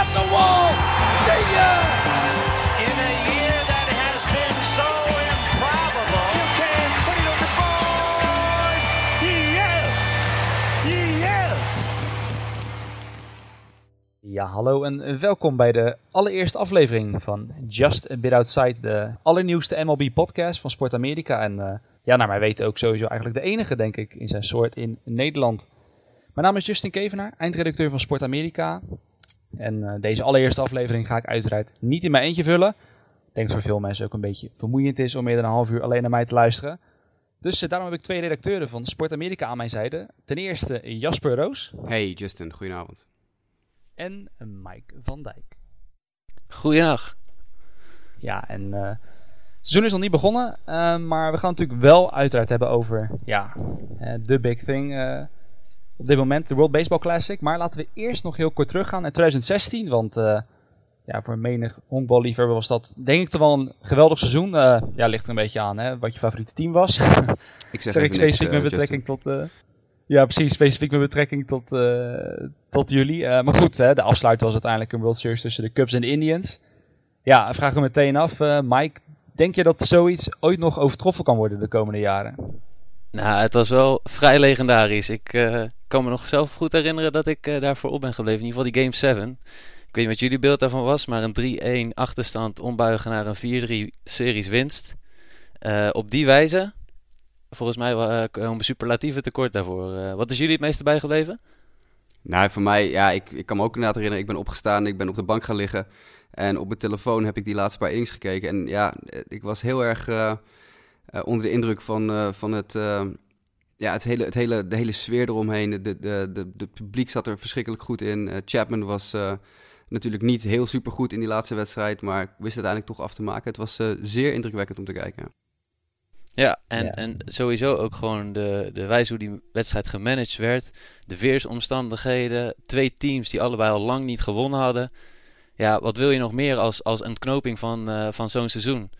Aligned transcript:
At 0.00 0.08
the 0.16 0.24
wall. 0.34 0.68
See 1.26 1.44
ya! 1.56 1.72
In 2.86 2.96
a 3.08 3.12
year 3.30 3.56
that 3.70 3.88
has 4.02 4.20
been 4.36 4.58
so 4.78 4.88
improbable. 5.30 6.26
You 6.38 6.46
can 6.60 6.88
put 7.06 7.16
it 7.22 7.26
on 7.32 7.38
the 7.44 7.50
board. 7.58 8.80
Yes! 9.58 9.96
Yes! 11.20 11.62
Ja, 14.20 14.46
hallo 14.46 14.84
en 14.84 15.20
welkom 15.20 15.56
bij 15.56 15.72
de 15.72 15.96
allereerste 16.10 16.58
aflevering 16.58 17.22
van 17.22 17.50
Just 17.68 18.10
a 18.10 18.16
Bit 18.16 18.32
Outside, 18.32 18.80
de 18.80 19.10
allernieuwste 19.22 19.84
MLB-podcast 19.84 20.60
van 20.60 20.70
Sport 20.70 20.94
Amerika. 20.94 21.40
En 21.42 21.60
eh, 21.60 21.74
ja, 22.02 22.16
naar 22.16 22.28
mij 22.28 22.40
weten 22.40 22.66
ook 22.66 22.78
sowieso 22.78 23.06
eigenlijk 23.06 23.40
de 23.40 23.46
enige, 23.50 23.76
denk 23.76 23.96
ik, 23.96 24.14
in 24.14 24.28
zijn 24.28 24.42
soort 24.42 24.76
in 24.76 24.98
Nederland. 25.04 25.66
Mijn 26.34 26.46
naam 26.46 26.56
is 26.56 26.66
Justin 26.66 26.90
Kevenaar, 26.90 27.34
eindredacteur 27.38 27.90
van 27.90 28.00
Sport 28.00 28.22
Amerika. 28.22 28.80
En 29.58 29.88
eh, 29.88 30.00
deze 30.00 30.22
allereerste 30.22 30.60
aflevering 30.60 31.06
ga 31.06 31.16
ik 31.16 31.26
uiteraard 31.26 31.72
niet 31.80 32.04
in 32.04 32.10
mijn 32.10 32.24
eentje 32.24 32.44
vullen. 32.44 32.68
Ik 33.28 33.34
denk 33.34 33.48
dat 33.48 33.56
voor 33.56 33.66
veel 33.66 33.80
mensen 33.80 34.04
ook 34.04 34.12
een 34.12 34.20
beetje 34.20 34.50
vermoeiend 34.54 34.98
is 34.98 35.14
om 35.14 35.24
meer 35.24 35.36
dan 35.36 35.44
een 35.44 35.50
half 35.50 35.70
uur 35.70 35.82
alleen 35.82 36.00
naar 36.00 36.10
mij 36.10 36.24
te 36.24 36.34
luisteren. 36.34 36.80
Dus 37.40 37.62
eh, 37.62 37.68
daarom 37.68 37.90
heb 37.90 37.98
ik 37.98 38.04
twee 38.04 38.20
redacteuren 38.20 38.68
van 38.68 38.84
Sport 38.84 39.12
Amerika 39.12 39.46
aan 39.46 39.56
mijn 39.56 39.70
zijde. 39.70 40.08
Ten 40.24 40.36
eerste 40.36 40.98
Jasper 40.98 41.34
Roos 41.34 41.72
Hey 41.84 42.10
Justin, 42.10 42.52
goedenavond. 42.52 43.06
en 43.94 44.28
Mike 44.38 44.94
van 45.02 45.22
Dijk. 45.22 45.56
Goeiedag. 46.48 47.16
Ja, 48.18 48.48
en 48.48 48.74
eh, 48.74 48.88
het 48.88 48.98
seizoen 49.60 49.84
is 49.84 49.92
nog 49.92 50.00
niet 50.00 50.10
begonnen, 50.10 50.56
eh, 50.64 50.96
maar 50.96 51.32
we 51.32 51.38
gaan 51.38 51.50
het 51.50 51.58
natuurlijk 51.58 51.80
wel 51.80 52.12
uiteraard 52.12 52.48
hebben 52.48 52.68
over 52.68 53.10
ja, 53.24 53.52
de 54.20 54.40
big 54.40 54.64
thing 54.64 54.94
eh, 54.94 55.22
op 55.96 56.06
dit 56.06 56.16
moment, 56.16 56.48
de 56.48 56.54
World 56.54 56.70
Baseball 56.70 56.98
Classic. 56.98 57.40
Maar 57.40 57.58
laten 57.58 57.80
we 57.80 57.86
eerst 57.94 58.24
nog 58.24 58.36
heel 58.36 58.50
kort 58.50 58.68
teruggaan 58.68 59.02
naar 59.02 59.12
2016, 59.12 59.88
want 59.88 60.16
eh, 60.16 60.40
ja, 61.06 61.22
voor 61.22 61.38
menig 61.38 61.78
honkballiefhebber 61.86 62.54
was 62.54 62.68
dat 62.68 62.92
denk 62.96 63.22
ik 63.22 63.28
toch 63.28 63.40
wel 63.40 63.52
een 63.52 63.72
geweldig 63.82 64.18
seizoen. 64.18 64.56
Eh, 64.56 64.82
ja, 64.94 65.06
ligt 65.06 65.22
er 65.24 65.28
een 65.30 65.34
beetje 65.36 65.60
aan 65.60 65.78
hè, 65.78 65.98
wat 65.98 66.12
je 66.12 66.18
favoriete 66.18 66.52
team 66.52 66.72
was. 66.72 66.98
Ik 67.72 67.82
zeg, 67.82 67.92
zeg 67.92 68.02
ik 68.02 68.10
niks, 68.10 68.14
specifiek 68.16 68.48
eh, 68.48 68.54
met 68.54 68.62
betrekking 68.62 69.04
tot... 69.04 69.26
eh, 69.26 69.42
ja, 70.06 70.24
precies. 70.24 70.52
Specifiek 70.52 70.90
met 70.90 71.00
betrekking 71.00 71.46
tot, 71.46 71.72
eh, 71.72 72.46
tot 72.70 72.90
jullie. 72.90 73.26
Eh, 73.26 73.42
maar 73.44 73.54
goed, 73.54 73.76
hè, 73.76 73.94
de 73.94 74.02
afsluiter 74.02 74.44
was 74.44 74.52
uiteindelijk 74.52 74.92
een 74.92 75.00
World 75.00 75.16
Series 75.18 75.40
tussen 75.40 75.64
de 75.64 75.72
Cubs 75.72 75.92
en 75.92 76.00
de 76.00 76.06
Indians. 76.10 76.60
Ja, 77.22 77.54
vraag 77.54 77.68
ik 77.70 77.74
me 77.74 77.80
meteen 77.80 78.16
af. 78.16 78.40
eh, 78.40 78.60
Mike, 78.62 79.00
denk 79.32 79.54
je 79.54 79.62
dat 79.62 79.82
zoiets 79.82 80.36
ooit 80.40 80.58
nog 80.58 80.78
overtroffen 80.78 81.24
kan 81.24 81.36
worden 81.36 81.60
de 81.60 81.68
komende 81.68 81.98
jaren? 82.00 82.34
Nou, 83.10 83.40
het 83.40 83.54
was 83.54 83.68
wel 83.68 84.00
vrij 84.02 84.38
legendarisch. 84.38 85.10
Ik 85.10 85.32
eh, 85.32 85.62
kan 85.94 86.04
me 86.04 86.10
nog 86.10 86.28
zelf 86.28 86.54
goed 86.54 86.72
herinneren 86.72 87.12
dat 87.12 87.26
ik 87.26 87.46
eh, 87.46 87.60
daarvoor 87.60 87.90
op 87.90 88.00
ben 88.00 88.14
gebleven. 88.14 88.40
In 88.40 88.46
ieder 88.46 88.58
geval 88.58 88.72
die 88.72 88.82
Game 88.82 88.96
7. 88.96 89.38
Ik 89.86 89.94
weet 89.94 89.94
niet 89.94 90.06
wat 90.06 90.18
jullie 90.18 90.38
beeld 90.38 90.60
daarvan 90.60 90.84
was, 90.84 91.06
maar 91.06 91.22
een 91.22 91.90
3-1 91.90 91.94
achterstand 91.94 92.60
ombuigen 92.60 93.10
naar 93.10 93.26
een 93.26 93.90
4-3 93.90 93.94
series 94.04 94.46
winst. 94.46 94.94
Eh, 95.58 95.88
op 95.92 96.10
die 96.10 96.26
wijze, 96.26 96.72
volgens 97.50 97.78
mij 97.78 97.92
uh, 97.92 98.24
komen 98.30 98.64
superlatieven 98.64 99.22
tekort 99.22 99.52
daarvoor. 99.52 99.96
Eh, 99.96 100.14
wat 100.14 100.30
is 100.30 100.36
jullie 100.36 100.52
het 100.52 100.60
meeste 100.60 100.82
bijgebleven? 100.82 101.40
Nou, 102.22 102.50
voor 102.50 102.62
mij, 102.62 102.90
ja, 102.90 103.10
ik, 103.10 103.30
ik 103.30 103.46
kan 103.46 103.56
me 103.56 103.62
ook 103.62 103.74
inderdaad 103.74 103.94
herinneren, 103.94 104.26
ik 104.28 104.32
ben 104.32 104.40
opgestaan, 104.40 104.86
ik 104.86 104.98
ben 104.98 105.08
op 105.08 105.14
de 105.14 105.22
bank 105.22 105.44
gaan 105.44 105.56
liggen. 105.56 105.86
En 106.30 106.58
op 106.58 106.66
mijn 106.66 106.78
telefoon 106.78 107.24
heb 107.24 107.36
ik 107.36 107.44
die 107.44 107.54
laatste 107.54 107.78
paar 107.78 107.90
innings 107.90 108.10
gekeken. 108.10 108.48
En 108.48 108.66
ja, 108.66 108.94
eh, 109.06 109.20
ik 109.28 109.42
was 109.42 109.62
heel 109.62 109.84
erg 109.84 110.08
eh, 110.08 110.32
eh, 111.14 111.22
onder 111.24 111.42
de 111.46 111.50
indruk 111.50 111.80
van, 111.80 112.10
eh, 112.10 112.32
van 112.32 112.52
het, 112.52 112.74
eh, 112.74 113.04
ja, 113.76 113.92
het 113.92 114.04
hele, 114.04 114.24
het 114.24 114.34
hele, 114.34 114.66
de 114.66 114.76
hele 114.76 114.92
sfeer 114.92 115.28
eromheen. 115.28 115.70
De, 115.70 115.80
de, 115.98 116.30
de, 116.32 116.50
de 116.54 116.66
publiek 116.66 117.10
zat 117.10 117.26
er 117.26 117.38
verschrikkelijk 117.38 117.82
goed 117.82 118.00
in. 118.00 118.28
Eh, 118.28 118.40
Chapman 118.44 118.84
was 118.84 119.12
eh, 119.12 119.32
natuurlijk 119.88 120.22
niet 120.22 120.42
heel 120.42 120.66
supergoed 120.66 121.12
in 121.12 121.18
die 121.18 121.28
laatste 121.28 121.54
wedstrijd, 121.54 122.00
maar 122.02 122.20
wist 122.38 122.56
het 122.56 122.64
uiteindelijk 122.64 122.86
toch 122.86 123.00
af 123.00 123.14
te 123.14 123.22
maken. 123.22 123.48
Het 123.48 123.56
was 123.56 123.78
eh, 123.78 123.90
zeer 124.02 124.32
indrukwekkend 124.32 124.78
om 124.78 124.84
te 124.84 124.92
kijken. 124.92 125.32
Ja, 126.34 126.60
en, 126.68 126.84
Ja. 126.84 126.90
en 126.92 127.16
sowieso 127.24 127.74
ook 127.74 127.94
gewoon 127.94 128.32
de, 128.32 128.70
de 128.72 128.86
wijze 128.86 129.08
hoe 129.14 129.28
die 129.28 129.40
wedstrijd 129.52 129.88
gemanaged 129.88 130.36
werd. 130.36 130.78
De 131.06 131.18
weersomstandigheden. 131.18 132.54
Twee 132.66 132.96
teams 132.96 133.30
die 133.30 133.42
allebei 133.42 133.70
al 133.70 133.80
lang 133.80 134.04
niet 134.04 134.20
gewonnen 134.20 134.60
hadden. 134.60 134.90
Ja, 135.54 135.80
wat 135.80 135.96
wil 135.96 136.10
je 136.10 136.18
nog 136.18 136.32
meer 136.32 136.56
als, 136.56 136.84
als 136.84 137.04
een 137.04 137.18
knoping 137.18 137.58
van, 137.58 137.90
eh, 137.90 138.08
van 138.12 138.28
zo'n 138.30 138.48
seizoen? 138.48 138.90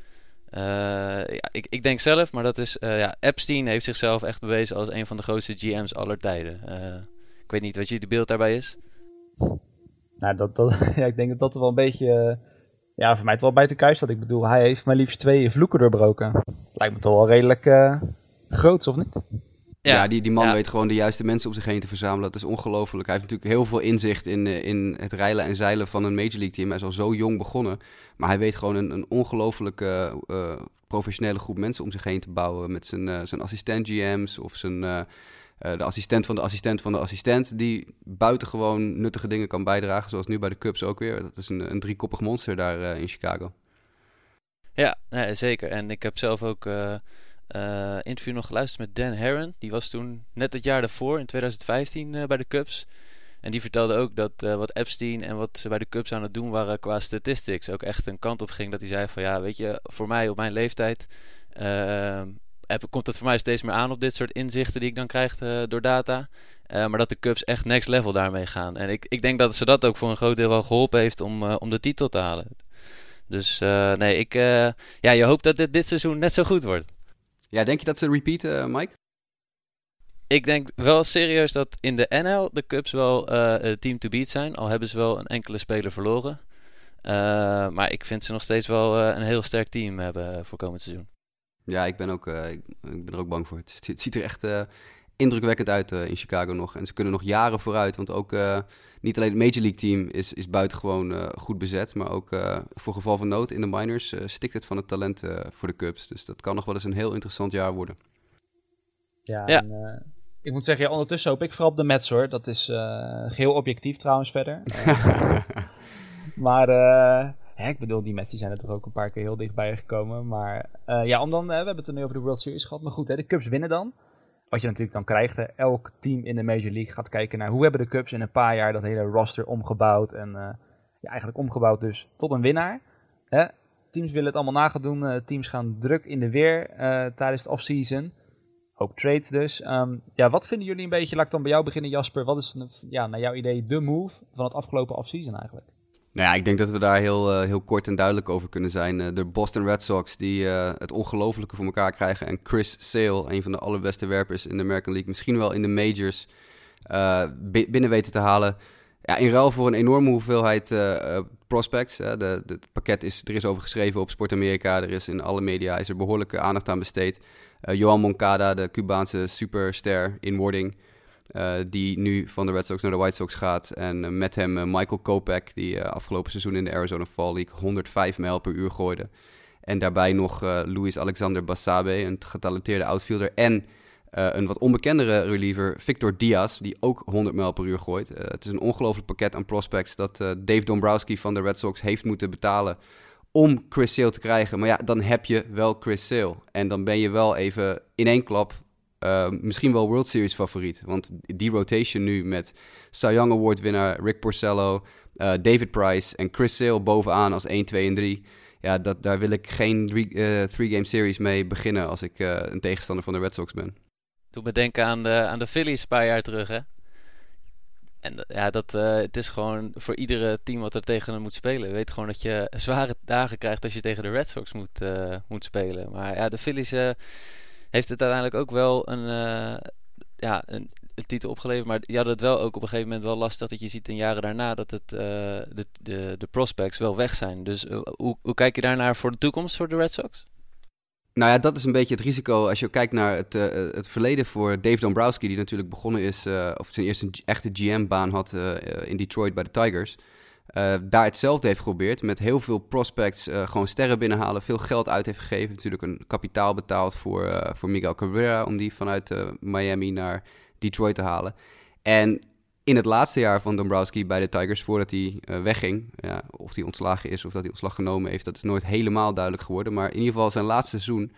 Eh, 0.54 1.26
ja, 1.26 1.48
ik, 1.52 1.66
ik 1.68 1.82
denk 1.82 2.00
zelf, 2.00 2.32
maar 2.32 2.42
dat 2.42 2.58
is... 2.58 2.78
eh, 2.78 2.98
ja, 2.98 3.14
Epstein 3.20 3.66
heeft 3.66 3.84
zichzelf 3.84 4.22
echt 4.22 4.40
bewezen 4.40 4.76
als 4.76 4.92
een 4.92 5.06
van 5.06 5.16
de 5.16 5.22
grootste 5.22 5.54
GM's 5.56 5.94
aller 5.94 6.18
tijden. 6.18 6.60
Eh, 6.66 6.98
ik 7.44 7.50
weet 7.50 7.60
niet 7.60 7.76
wat 7.76 7.88
jullie 7.88 8.08
beeld 8.08 8.28
daarbij 8.28 8.54
is. 8.54 8.76
Nou, 10.18 10.36
dat, 10.36 10.56
dat, 10.56 10.78
ja, 10.96 11.06
ik 11.06 11.16
denk 11.16 11.28
dat 11.28 11.38
dat 11.38 11.54
wel 11.54 11.68
een 11.68 11.74
beetje... 11.74 12.38
ja, 12.94 13.14
voor 13.14 13.24
mij 13.24 13.32
het 13.32 13.42
wel 13.42 13.52
bij 13.52 13.66
te 13.66 13.74
kuis 13.74 13.96
staat. 13.96 14.08
Ik 14.08 14.20
bedoel, 14.20 14.46
hij 14.48 14.62
heeft 14.62 14.84
maar 14.84 14.96
liefst 14.96 15.18
twee 15.18 15.50
vloeken 15.50 15.78
doorbroken. 15.78 16.42
Lijkt 16.72 16.94
me 16.94 17.00
toch 17.00 17.14
wel 17.14 17.28
redelijk 17.28 17.98
groots, 18.48 18.88
of 18.88 18.96
niet? 18.96 19.20
Ja, 19.92 20.06
die, 20.06 20.20
die 20.20 20.32
man 20.32 20.46
ja. 20.46 20.52
weet 20.52 20.68
gewoon 20.68 20.88
de 20.88 20.94
juiste 20.94 21.24
mensen 21.24 21.48
om 21.48 21.54
zich 21.54 21.64
heen 21.64 21.80
te 21.80 21.88
verzamelen. 21.88 22.32
Dat 22.32 22.34
is 22.34 22.44
ongelooflijk. 22.44 23.06
Hij 23.06 23.16
heeft 23.16 23.30
natuurlijk 23.30 23.56
heel 23.56 23.64
veel 23.64 23.78
inzicht 23.78 24.26
in, 24.26 24.46
eh, 24.46 24.64
in 24.64 24.96
het 25.00 25.12
reilen 25.12 25.44
en 25.44 25.56
zeilen 25.56 25.86
van 25.86 26.04
een 26.04 26.14
Major 26.14 26.30
League 26.30 26.50
team. 26.50 26.68
Hij 26.68 26.76
is 26.76 26.84
al 26.84 26.92
zo 26.92 27.14
jong 27.14 27.38
begonnen. 27.38 27.78
Maar 28.16 28.28
hij 28.28 28.38
weet 28.38 28.56
gewoon 28.56 28.74
een, 28.74 28.90
een 28.90 29.06
ongelooflijke 29.08 30.20
eh, 30.26 30.60
professionele 30.86 31.38
groep 31.38 31.58
mensen 31.58 31.84
om 31.84 31.90
zich 31.90 32.04
heen 32.04 32.20
te 32.20 32.30
bouwen. 32.30 32.72
Met 32.72 32.86
zijn, 32.86 33.08
eh, 33.08 33.20
zijn 33.24 33.40
assistent 33.40 33.88
GM's 33.88 34.38
of 34.38 34.56
zijn, 34.56 34.80
de 35.58 35.84
assistent 35.84 36.26
van 36.26 36.34
de 36.34 36.40
assistent 36.40 36.80
van 36.80 36.92
de 36.92 36.98
assistent. 36.98 37.58
Die 37.58 37.94
buitengewoon 38.04 39.00
nuttige 39.00 39.28
dingen 39.28 39.48
kan 39.48 39.64
bijdragen. 39.64 40.10
Zoals 40.10 40.26
nu 40.26 40.38
bij 40.38 40.48
de 40.48 40.58
Cubs 40.58 40.82
ook 40.82 40.98
weer. 40.98 41.22
Dat 41.22 41.36
is 41.36 41.48
een, 41.48 41.70
een 41.70 41.80
driekoppig 41.80 42.20
monster 42.20 42.56
daar 42.56 42.98
in 42.98 43.08
Chicago. 43.08 43.52
Ja, 44.72 44.96
nee, 45.10 45.34
zeker. 45.34 45.68
En 45.68 45.90
ik 45.90 46.02
heb 46.02 46.18
zelf 46.18 46.42
ook 46.42 46.66
eh 47.46 47.98
interview 48.02 48.34
nog 48.34 48.46
geluisterd 48.46 48.80
met 48.80 48.96
Dan 48.96 49.12
Herron. 49.12 49.54
Die 49.58 49.70
was 49.70 49.88
toen 49.88 50.24
net 50.32 50.52
het 50.52 50.64
jaar 50.64 50.80
daarvoor, 50.80 51.18
in 51.18 51.26
2015, 51.26 52.14
eh, 52.14 52.24
bij 52.24 52.36
de 52.36 52.44
Cubs. 52.48 52.86
En 53.40 53.50
die 53.50 53.60
vertelde 53.60 53.94
ook 53.94 54.16
dat 54.16 54.32
eh, 54.36 54.54
wat 54.54 54.76
Epstein 54.76 55.22
en 55.22 55.36
wat 55.36 55.58
ze 55.58 55.68
bij 55.68 55.78
de 55.78 55.88
Cubs 55.88 56.12
aan 56.12 56.22
het 56.22 56.34
doen 56.34 56.50
waren 56.50 56.78
qua 56.78 57.00
statistics 57.00 57.70
ook 57.70 57.82
echt 57.82 58.06
een 58.06 58.18
kant 58.18 58.42
op 58.42 58.50
ging. 58.50 58.70
Dat 58.70 58.80
hij 58.80 58.88
zei 58.88 59.08
van 59.08 59.22
ja, 59.22 59.40
weet 59.40 59.56
je, 59.56 59.80
voor 59.82 60.08
mij 60.08 60.28
op 60.28 60.36
mijn 60.36 60.52
leeftijd 60.52 61.06
komt 62.90 63.06
het 63.06 63.16
voor 63.16 63.26
mij 63.26 63.38
steeds 63.38 63.62
meer 63.62 63.74
aan 63.74 63.90
op 63.90 64.00
dit 64.00 64.14
soort 64.14 64.32
inzichten 64.32 64.80
die 64.80 64.88
ik 64.88 64.96
dan 64.96 65.06
krijg 65.06 65.36
door 65.68 65.80
data. 65.80 66.28
Maar 66.68 66.98
dat 66.98 67.08
de 67.08 67.18
Cubs 67.20 67.44
echt 67.44 67.64
next 67.64 67.88
level 67.88 68.12
daarmee 68.12 68.46
gaan. 68.46 68.76
En 68.76 68.88
ik, 68.88 69.06
ik 69.08 69.22
denk 69.22 69.38
dat 69.38 69.54
ze 69.54 69.64
dat 69.64 69.84
ook 69.84 69.96
voor 69.96 70.10
een 70.10 70.16
groot 70.16 70.36
deel 70.36 70.48
wel 70.48 70.62
geholpen 70.62 71.00
heeft 71.00 71.20
om, 71.20 71.42
om 71.42 71.70
de 71.70 71.80
titel 71.80 72.08
te 72.08 72.18
halen. 72.18 72.46
Dus 73.26 73.58
nee, 73.98 74.16
ik, 74.16 74.32
ja, 75.00 75.10
je 75.12 75.24
hoopt 75.24 75.44
dat 75.44 75.56
dit, 75.56 75.72
dit 75.72 75.86
seizoen 75.86 76.18
net 76.18 76.32
zo 76.32 76.44
goed 76.44 76.64
wordt. 76.64 76.93
Ja, 77.54 77.64
denk 77.64 77.78
je 77.78 77.84
dat 77.84 77.98
ze 77.98 78.10
repeaten, 78.10 78.60
eh, 78.60 78.66
Mike? 78.66 78.92
Ik 80.26 80.44
denk 80.44 80.68
wel 80.74 81.04
serieus 81.04 81.52
dat 81.52 81.76
in 81.80 81.96
de 81.96 82.06
NL 82.22 82.50
de 82.52 82.66
Cubs 82.66 82.90
wel 82.90 83.28
eh, 83.28 83.72
team 83.72 83.98
to 83.98 84.08
beat 84.08 84.28
zijn. 84.28 84.54
Al 84.54 84.68
hebben 84.68 84.88
ze 84.88 84.96
wel 84.96 85.18
een 85.18 85.26
enkele 85.26 85.58
speler 85.58 85.92
verloren. 85.92 86.40
Eh, 87.00 87.68
maar 87.68 87.92
ik 87.92 88.04
vind 88.04 88.24
ze 88.24 88.32
nog 88.32 88.42
steeds 88.42 88.66
wel 88.66 88.98
een 88.98 89.22
heel 89.22 89.42
sterk 89.42 89.68
team 89.68 89.98
hebben 89.98 90.44
voor 90.44 90.58
komend 90.58 90.82
seizoen. 90.82 91.08
Ja, 91.64 91.86
ik 91.86 91.96
ben, 91.96 92.10
ook, 92.10 92.26
ik, 92.26 92.62
ik 92.68 93.04
ben 93.04 93.14
er 93.14 93.18
ook 93.18 93.28
bang 93.28 93.46
voor. 93.46 93.58
Het, 93.58 93.86
het 93.86 94.00
ziet 94.00 94.14
er 94.14 94.22
echt 94.22 94.42
indrukwekkend 95.16 95.68
uit 95.68 95.92
eh, 95.92 96.08
in 96.08 96.16
Chicago 96.16 96.52
nog. 96.52 96.76
En 96.76 96.86
ze 96.86 96.92
kunnen 96.92 97.12
nog 97.12 97.22
jaren 97.22 97.60
vooruit. 97.60 97.96
Want 97.96 98.10
ook 98.10 98.32
eh, 98.32 98.58
niet 99.00 99.16
alleen 99.16 99.28
het 99.28 99.38
Major 99.38 99.60
League 99.60 99.74
team 99.74 100.08
is, 100.10 100.32
is 100.32 100.50
buitengewoon 100.50 101.12
eh, 101.12 101.28
goed 101.38 101.58
bezet. 101.58 101.94
Maar 101.94 102.10
ook 102.10 102.32
eh, 102.32 102.58
voor 102.70 102.94
geval 102.94 103.16
van 103.16 103.28
nood 103.28 103.50
in 103.50 103.60
de 103.60 103.66
minors 103.66 104.12
eh, 104.12 104.22
stikt 104.26 104.52
het 104.52 104.64
van 104.64 104.76
het 104.76 104.88
talent 104.88 105.22
eh, 105.22 105.40
voor 105.50 105.68
de 105.68 105.76
Cubs. 105.76 106.06
Dus 106.08 106.24
dat 106.24 106.40
kan 106.40 106.54
nog 106.54 106.64
wel 106.64 106.74
eens 106.74 106.84
een 106.84 106.92
heel 106.92 107.12
interessant 107.12 107.52
jaar 107.52 107.72
worden. 107.72 107.96
Ja, 109.22 109.42
Ja. 109.46 109.62
En, 109.62 109.70
eh, 109.72 110.00
ik 110.42 110.52
moet 110.52 110.64
zeggen, 110.64 110.84
ja, 110.84 110.90
ondertussen 110.90 111.30
hoop 111.30 111.42
ik 111.42 111.50
vooral 111.52 111.70
op 111.70 111.76
de 111.76 111.84
Mets 111.84 112.08
hoor. 112.08 112.28
Dat 112.28 112.46
is 112.46 112.68
eh 112.68 112.76
geheel 113.28 113.52
objectief 113.52 113.96
trouwens 113.96 114.30
verder. 114.30 114.62
Maar 116.34 116.68
eh, 116.68 117.28
hè, 117.54 117.68
ik 117.68 117.78
bedoel, 117.78 118.02
die 118.02 118.14
Mets 118.14 118.30
die 118.30 118.38
zijn 118.38 118.50
er 118.50 118.58
toch 118.58 118.70
ook 118.70 118.86
een 118.86 118.92
paar 118.92 119.10
keer 119.10 119.22
heel 119.22 119.36
dichtbij 119.36 119.76
gekomen. 119.76 120.26
Maar 120.28 120.66
eh, 120.84 121.04
ja, 121.04 121.20
om 121.20 121.30
dan, 121.30 121.42
eh, 121.42 121.48
we 121.48 121.54
hebben 121.54 121.76
het 121.76 121.86
er 121.86 121.94
nu 121.94 122.02
over 122.02 122.14
de 122.14 122.20
World 122.20 122.40
Series 122.40 122.64
gehad. 122.64 122.82
Maar 122.82 122.92
goed, 122.92 123.08
hè, 123.08 123.16
de 123.16 123.26
Cubs 123.26 123.48
winnen 123.48 123.68
dan. 123.68 123.92
Wat 124.54 124.62
je 124.62 124.68
natuurlijk 124.68 124.96
dan 124.96 125.16
krijgt, 125.16 125.54
elk 125.56 125.90
team 125.98 126.24
in 126.24 126.36
de 126.36 126.42
Major 126.42 126.70
League 126.70 126.92
gaat 126.92 127.08
kijken 127.08 127.38
naar 127.38 127.48
hoe 127.48 127.62
hebben 127.62 127.80
de 127.80 127.88
Cubs 127.88 128.12
in 128.12 128.20
een 128.20 128.30
paar 128.30 128.56
jaar 128.56 128.72
dat 128.72 128.82
hele 128.82 129.02
roster 129.02 129.46
omgebouwd. 129.46 130.12
En 130.12 130.28
eh, 130.28 130.54
ja, 131.00 131.08
eigenlijk 131.08 131.38
omgebouwd 131.38 131.80
dus 131.80 132.08
tot 132.16 132.30
een 132.30 132.40
winnaar. 132.40 132.80
Hè? 133.28 133.46
Teams 133.90 134.10
willen 134.10 134.26
het 134.26 134.34
allemaal 134.34 134.62
na 134.62 134.68
gaan 134.68 134.82
doen. 134.82 135.06
eh, 135.06 135.20
teams 135.20 135.48
gaan 135.48 135.76
druk 135.78 136.04
in 136.04 136.20
de 136.20 136.30
weer 136.30 136.70
eh, 136.70 137.06
tijdens 137.06 137.42
de 137.42 137.50
offseason. 137.50 138.12
Hoop 138.74 138.96
trades 138.96 139.28
dus. 139.28 139.60
Ehm, 139.60 139.96
ja, 140.14 140.30
wat 140.30 140.46
vinden 140.46 140.66
jullie 140.66 140.84
een 140.84 140.90
beetje, 140.90 141.16
laat 141.16 141.24
ik 141.24 141.30
dan 141.30 141.42
bij 141.42 141.50
jou 141.50 141.64
beginnen 141.64 141.90
Jasper. 141.90 142.24
Wat 142.24 142.36
is 142.36 142.84
ja, 142.90 143.06
naar 143.06 143.20
jouw 143.20 143.34
idee 143.34 143.64
de 143.64 143.80
move 143.80 144.14
van 144.34 144.44
het 144.44 144.54
afgelopen 144.54 144.96
offseason 144.96 145.36
eigenlijk? 145.36 145.66
Nou 146.14 146.28
ja, 146.28 146.34
ik 146.34 146.44
denk 146.44 146.58
dat 146.58 146.70
we 146.70 146.78
daar 146.78 147.00
heel, 147.00 147.32
eh, 147.32 147.46
heel 147.46 147.60
kort 147.60 147.86
en 147.86 147.94
duidelijk 147.94 148.28
over 148.28 148.48
kunnen 148.48 148.70
zijn. 148.70 149.00
Eh, 149.00 149.08
de 149.14 149.24
Boston 149.24 149.64
Red 149.64 149.82
Sox 149.82 150.16
die 150.16 150.48
eh, 150.48 150.72
het 150.78 150.92
ongelofelijke 150.92 151.56
voor 151.56 151.64
elkaar 151.64 151.92
krijgen. 151.92 152.26
En 152.26 152.38
Chris 152.42 152.76
Sale, 152.78 153.32
een 153.32 153.42
van 153.42 153.52
de 153.52 153.58
allerbeste 153.58 154.06
werpers 154.06 154.46
in 154.46 154.56
de 154.56 154.62
American 154.62 154.92
League. 154.92 155.08
Misschien 155.10 155.38
wel 155.38 155.52
in 155.52 155.62
de 155.62 155.68
majors 155.68 156.26
bi- 157.34 157.70
binnen 157.70 157.90
weten 157.90 158.12
te 158.12 158.18
halen. 158.18 158.56
ja, 159.02 159.16
in 159.16 159.30
ruil 159.30 159.50
voor 159.50 159.66
een 159.66 159.74
enorme 159.74 160.10
hoeveelheid 160.10 160.70
uh, 160.70 161.18
prospects. 161.46 161.98
Het 161.98 162.58
pakket 162.72 163.02
is, 163.02 163.20
er 163.24 163.34
is 163.34 163.44
over 163.44 163.62
geschreven 163.62 164.00
op 164.00 164.10
Sport 164.10 164.32
Amerika. 164.32 164.82
Er 164.82 164.90
is 164.90 165.08
in 165.08 165.20
alle 165.22 165.40
media 165.40 165.78
is 165.78 165.88
er 165.88 165.96
behoorlijke 165.96 166.38
aandacht 166.40 166.68
aan 166.68 166.78
besteed. 166.78 167.20
Uh, 167.64 167.74
Johan 167.74 168.00
Moncada, 168.00 168.54
de 168.54 168.70
Cubaanse 168.70 169.26
superster 169.26 170.16
in 170.20 170.36
wording. 170.36 170.76
Uh, 171.32 171.54
die 171.66 171.98
nu 171.98 172.28
van 172.28 172.46
de 172.46 172.52
Red 172.52 172.66
Sox 172.66 172.82
naar 172.82 172.90
de 172.90 172.96
White 172.96 173.16
Sox 173.16 173.34
gaat. 173.34 173.70
En 173.70 174.18
met 174.18 174.34
hem 174.34 174.70
Michael 174.70 174.98
Kopech, 174.98 175.52
die 175.54 175.82
afgelopen 175.82 176.30
seizoen 176.30 176.56
in 176.56 176.64
de 176.64 176.74
Arizona 176.74 177.06
Fall 177.06 177.32
League 177.32 177.60
105 177.60 178.18
mijl 178.18 178.38
per 178.38 178.52
uur 178.52 178.70
gooide. 178.70 179.08
En 179.60 179.78
daarbij 179.78 180.12
nog 180.12 180.40
Luis 180.42 180.98
Alexander 180.98 181.44
Basabe, 181.44 181.92
een 181.92 182.16
getalenteerde 182.26 182.84
outfielder. 182.84 183.32
En 183.34 183.64
een 184.10 184.46
wat 184.46 184.58
onbekendere 184.58 185.20
reliever, 185.22 185.74
Victor 185.78 186.16
Diaz, 186.16 186.58
die 186.58 186.76
ook 186.80 187.02
100 187.04 187.36
mijl 187.36 187.52
per 187.52 187.64
uur 187.64 187.78
gooit. 187.78 188.08
Het 188.08 188.44
is 188.44 188.50
een 188.50 188.60
ongelooflijk 188.60 189.06
pakket 189.06 189.36
aan 189.36 189.44
prospects 189.44 189.96
dat 189.96 190.16
Dave 190.16 190.64
Dombrowski 190.64 191.18
van 191.18 191.34
de 191.34 191.40
Red 191.40 191.58
Sox 191.58 191.80
heeft 191.80 192.04
moeten 192.04 192.30
betalen 192.30 192.76
om 193.32 193.64
Chris 193.68 193.94
Sale 193.94 194.10
te 194.10 194.20
krijgen. 194.20 194.58
Maar 194.58 194.68
ja, 194.68 194.78
dan 194.84 195.00
heb 195.00 195.24
je 195.24 195.44
wel 195.50 195.76
Chris 195.80 196.06
Sale. 196.06 196.34
En 196.50 196.68
dan 196.68 196.84
ben 196.84 196.98
je 196.98 197.10
wel 197.10 197.36
even 197.36 197.80
in 197.94 198.06
één 198.06 198.22
klap 198.22 198.62
misschien 199.40 199.72
wel 199.72 199.88
World 199.88 200.06
Series 200.06 200.34
favoriet. 200.34 200.82
Want 200.84 201.10
die 201.20 201.50
rotation 201.50 202.04
nu 202.04 202.24
met 202.24 202.54
Cy 202.90 203.06
Young 203.06 203.32
Award 203.32 203.60
winnaar 203.60 204.00
Rick 204.02 204.20
Porcello, 204.20 204.84
David 205.16 205.70
Price 205.70 206.16
en 206.16 206.28
Chris 206.32 206.56
Sale 206.56 206.80
bovenaan 206.80 207.32
als 207.32 207.46
1, 207.46 207.64
2 207.64 207.88
en 207.88 207.94
3 207.94 208.24
ja, 208.64 208.78
dat, 208.78 209.02
daar 209.02 209.18
wil 209.18 209.30
ik 209.30 209.50
geen 209.50 209.86
three-game 209.86 210.84
series 210.84 211.18
mee 211.18 211.46
beginnen 211.46 211.88
als 211.88 212.02
ik 212.02 212.18
een 212.18 212.60
tegenstander 212.60 213.04
van 213.04 213.12
de 213.12 213.18
Red 213.18 213.34
Sox 213.34 213.52
ben. 213.52 213.76
Doe 214.30 214.42
me 214.42 214.52
denken 214.52 214.84
aan 214.84 215.02
de, 215.02 215.26
aan 215.28 215.38
de 215.38 215.46
Phillies 215.46 215.80
een 215.80 215.88
paar 215.88 216.06
jaar 216.06 216.20
terug, 216.20 216.48
hè? 216.48 216.58
En 218.00 218.24
ja, 218.28 218.50
dat, 218.50 218.72
het 218.72 219.16
is 219.16 219.28
gewoon 219.28 219.72
voor 219.74 219.96
iedere 219.96 220.38
team 220.42 220.60
wat 220.60 220.74
er 220.74 220.80
tegen 220.80 221.12
hem 221.12 221.22
moet 221.22 221.34
spelen. 221.34 221.72
weet 221.72 221.90
gewoon 221.90 222.08
dat 222.08 222.22
je 222.22 222.46
zware 222.56 222.96
dagen 223.04 223.38
krijgt 223.38 223.64
als 223.64 223.74
je 223.74 223.80
tegen 223.80 224.02
de 224.02 224.10
Red 224.10 224.28
Sox 224.28 224.52
moet, 224.52 224.80
moet 225.28 225.44
spelen. 225.44 225.90
Maar 225.90 226.14
ja, 226.14 226.28
de 226.28 226.38
Phillies 226.38 226.72
heeft 227.74 227.88
het 227.88 228.00
uiteindelijk 228.00 228.40
ook 228.40 228.50
wel 228.50 228.88
een, 228.88 229.06
ja, 230.16 230.42
een, 230.46 230.70
titel 231.06 231.30
opgeleverd. 231.30 231.66
Maar 231.66 231.80
die 231.80 231.96
hadden 231.96 232.14
het 232.14 232.22
wel 232.22 232.40
ook 232.40 232.56
op 232.56 232.62
een 232.62 232.68
gegeven 232.68 232.88
moment 232.88 233.06
wel 233.06 233.16
lastig. 233.16 233.48
Dat 233.48 233.60
je 233.60 233.68
ziet 233.68 233.88
in 233.88 233.96
jaren 233.96 234.22
daarna 234.22 234.54
dat 234.54 234.70
het, 234.70 234.88
de, 234.88 235.66
de, 235.80 236.14
de 236.18 236.26
prospects 236.26 236.78
wel 236.78 236.96
weg 236.96 237.14
zijn. 237.14 237.44
Dus 237.44 237.66
hoe, 237.96 238.16
hoe 238.22 238.34
kijk 238.34 238.54
je 238.54 238.60
daarnaar 238.60 238.96
voor 238.96 239.10
de 239.10 239.18
toekomst 239.18 239.56
voor 239.56 239.68
de 239.68 239.76
Red 239.76 239.92
Sox? 239.92 240.26
Nou 241.14 241.30
ja, 241.30 241.38
dat 241.38 241.56
is 241.56 241.64
een 241.64 241.72
beetje 241.72 241.94
het 241.94 242.04
risico 242.04 242.48
als 242.48 242.60
je 242.60 242.68
kijkt 242.68 242.92
naar 242.92 243.16
het, 243.16 243.32
het 243.74 243.88
verleden 243.88 244.26
voor 244.26 244.60
Dave 244.60 244.80
Dombrowski, 244.80 245.28
die 245.28 245.36
natuurlijk 245.36 245.70
begonnen 245.70 246.00
is, 246.00 246.26
of 246.56 246.68
zijn 246.70 246.86
eerste 246.86 247.10
echte 247.24 247.50
GM-baan 247.52 248.10
had 248.10 248.32
in 248.84 248.96
Detroit 248.96 249.34
bij 249.34 249.44
de 249.44 249.50
Tigers. 249.50 249.96
Daar 250.82 251.04
hetzelfde 251.04 251.46
heeft 251.46 251.58
geprobeerd, 251.58 252.02
met 252.02 252.18
heel 252.18 252.40
veel 252.40 252.58
prospects 252.58 253.28
gewoon 253.44 253.68
sterren 253.68 253.98
binnenhalen, 253.98 254.42
veel 254.42 254.58
geld 254.58 254.88
uit 254.88 255.06
heeft 255.06 255.18
gegeven. 255.18 255.54
Natuurlijk 255.54 255.82
een 255.82 256.04
kapitaal 256.06 256.54
betaald 256.54 256.94
voor, 256.94 257.50
voor 257.54 257.70
Miguel 257.70 257.94
Cabrera 257.94 258.44
om 258.44 258.56
die 258.56 258.74
vanuit 258.74 259.14
Miami 259.40 259.90
naar 259.90 260.22
Detroit 260.58 260.94
te 260.94 261.02
halen. 261.02 261.34
En 261.82 262.20
in 262.64 262.76
het 262.76 262.84
laatste 262.84 263.20
jaar 263.20 263.40
van 263.40 263.56
Dombrowski 263.56 264.06
bij 264.06 264.20
de 264.20 264.28
Tigers, 264.28 264.62
voordat 264.62 264.90
hij 264.90 265.20
uh, 265.24 265.42
wegging, 265.42 265.92
ja, 265.96 266.22
of 266.30 266.54
hij 266.54 266.64
ontslagen 266.64 267.10
is 267.10 267.24
of 267.24 267.32
dat 267.32 267.40
hij 267.40 267.50
ontslag 267.50 267.74
genomen 267.74 268.10
heeft, 268.10 268.24
dat 268.24 268.36
is 268.36 268.42
nooit 268.42 268.64
helemaal 268.64 269.14
duidelijk 269.14 269.44
geworden. 269.44 269.72
Maar 269.72 269.90
in 269.90 269.98
ieder 269.98 270.12
geval 270.12 270.30
zijn 270.30 270.44
laatste 270.44 270.80
seizoen, 270.80 271.12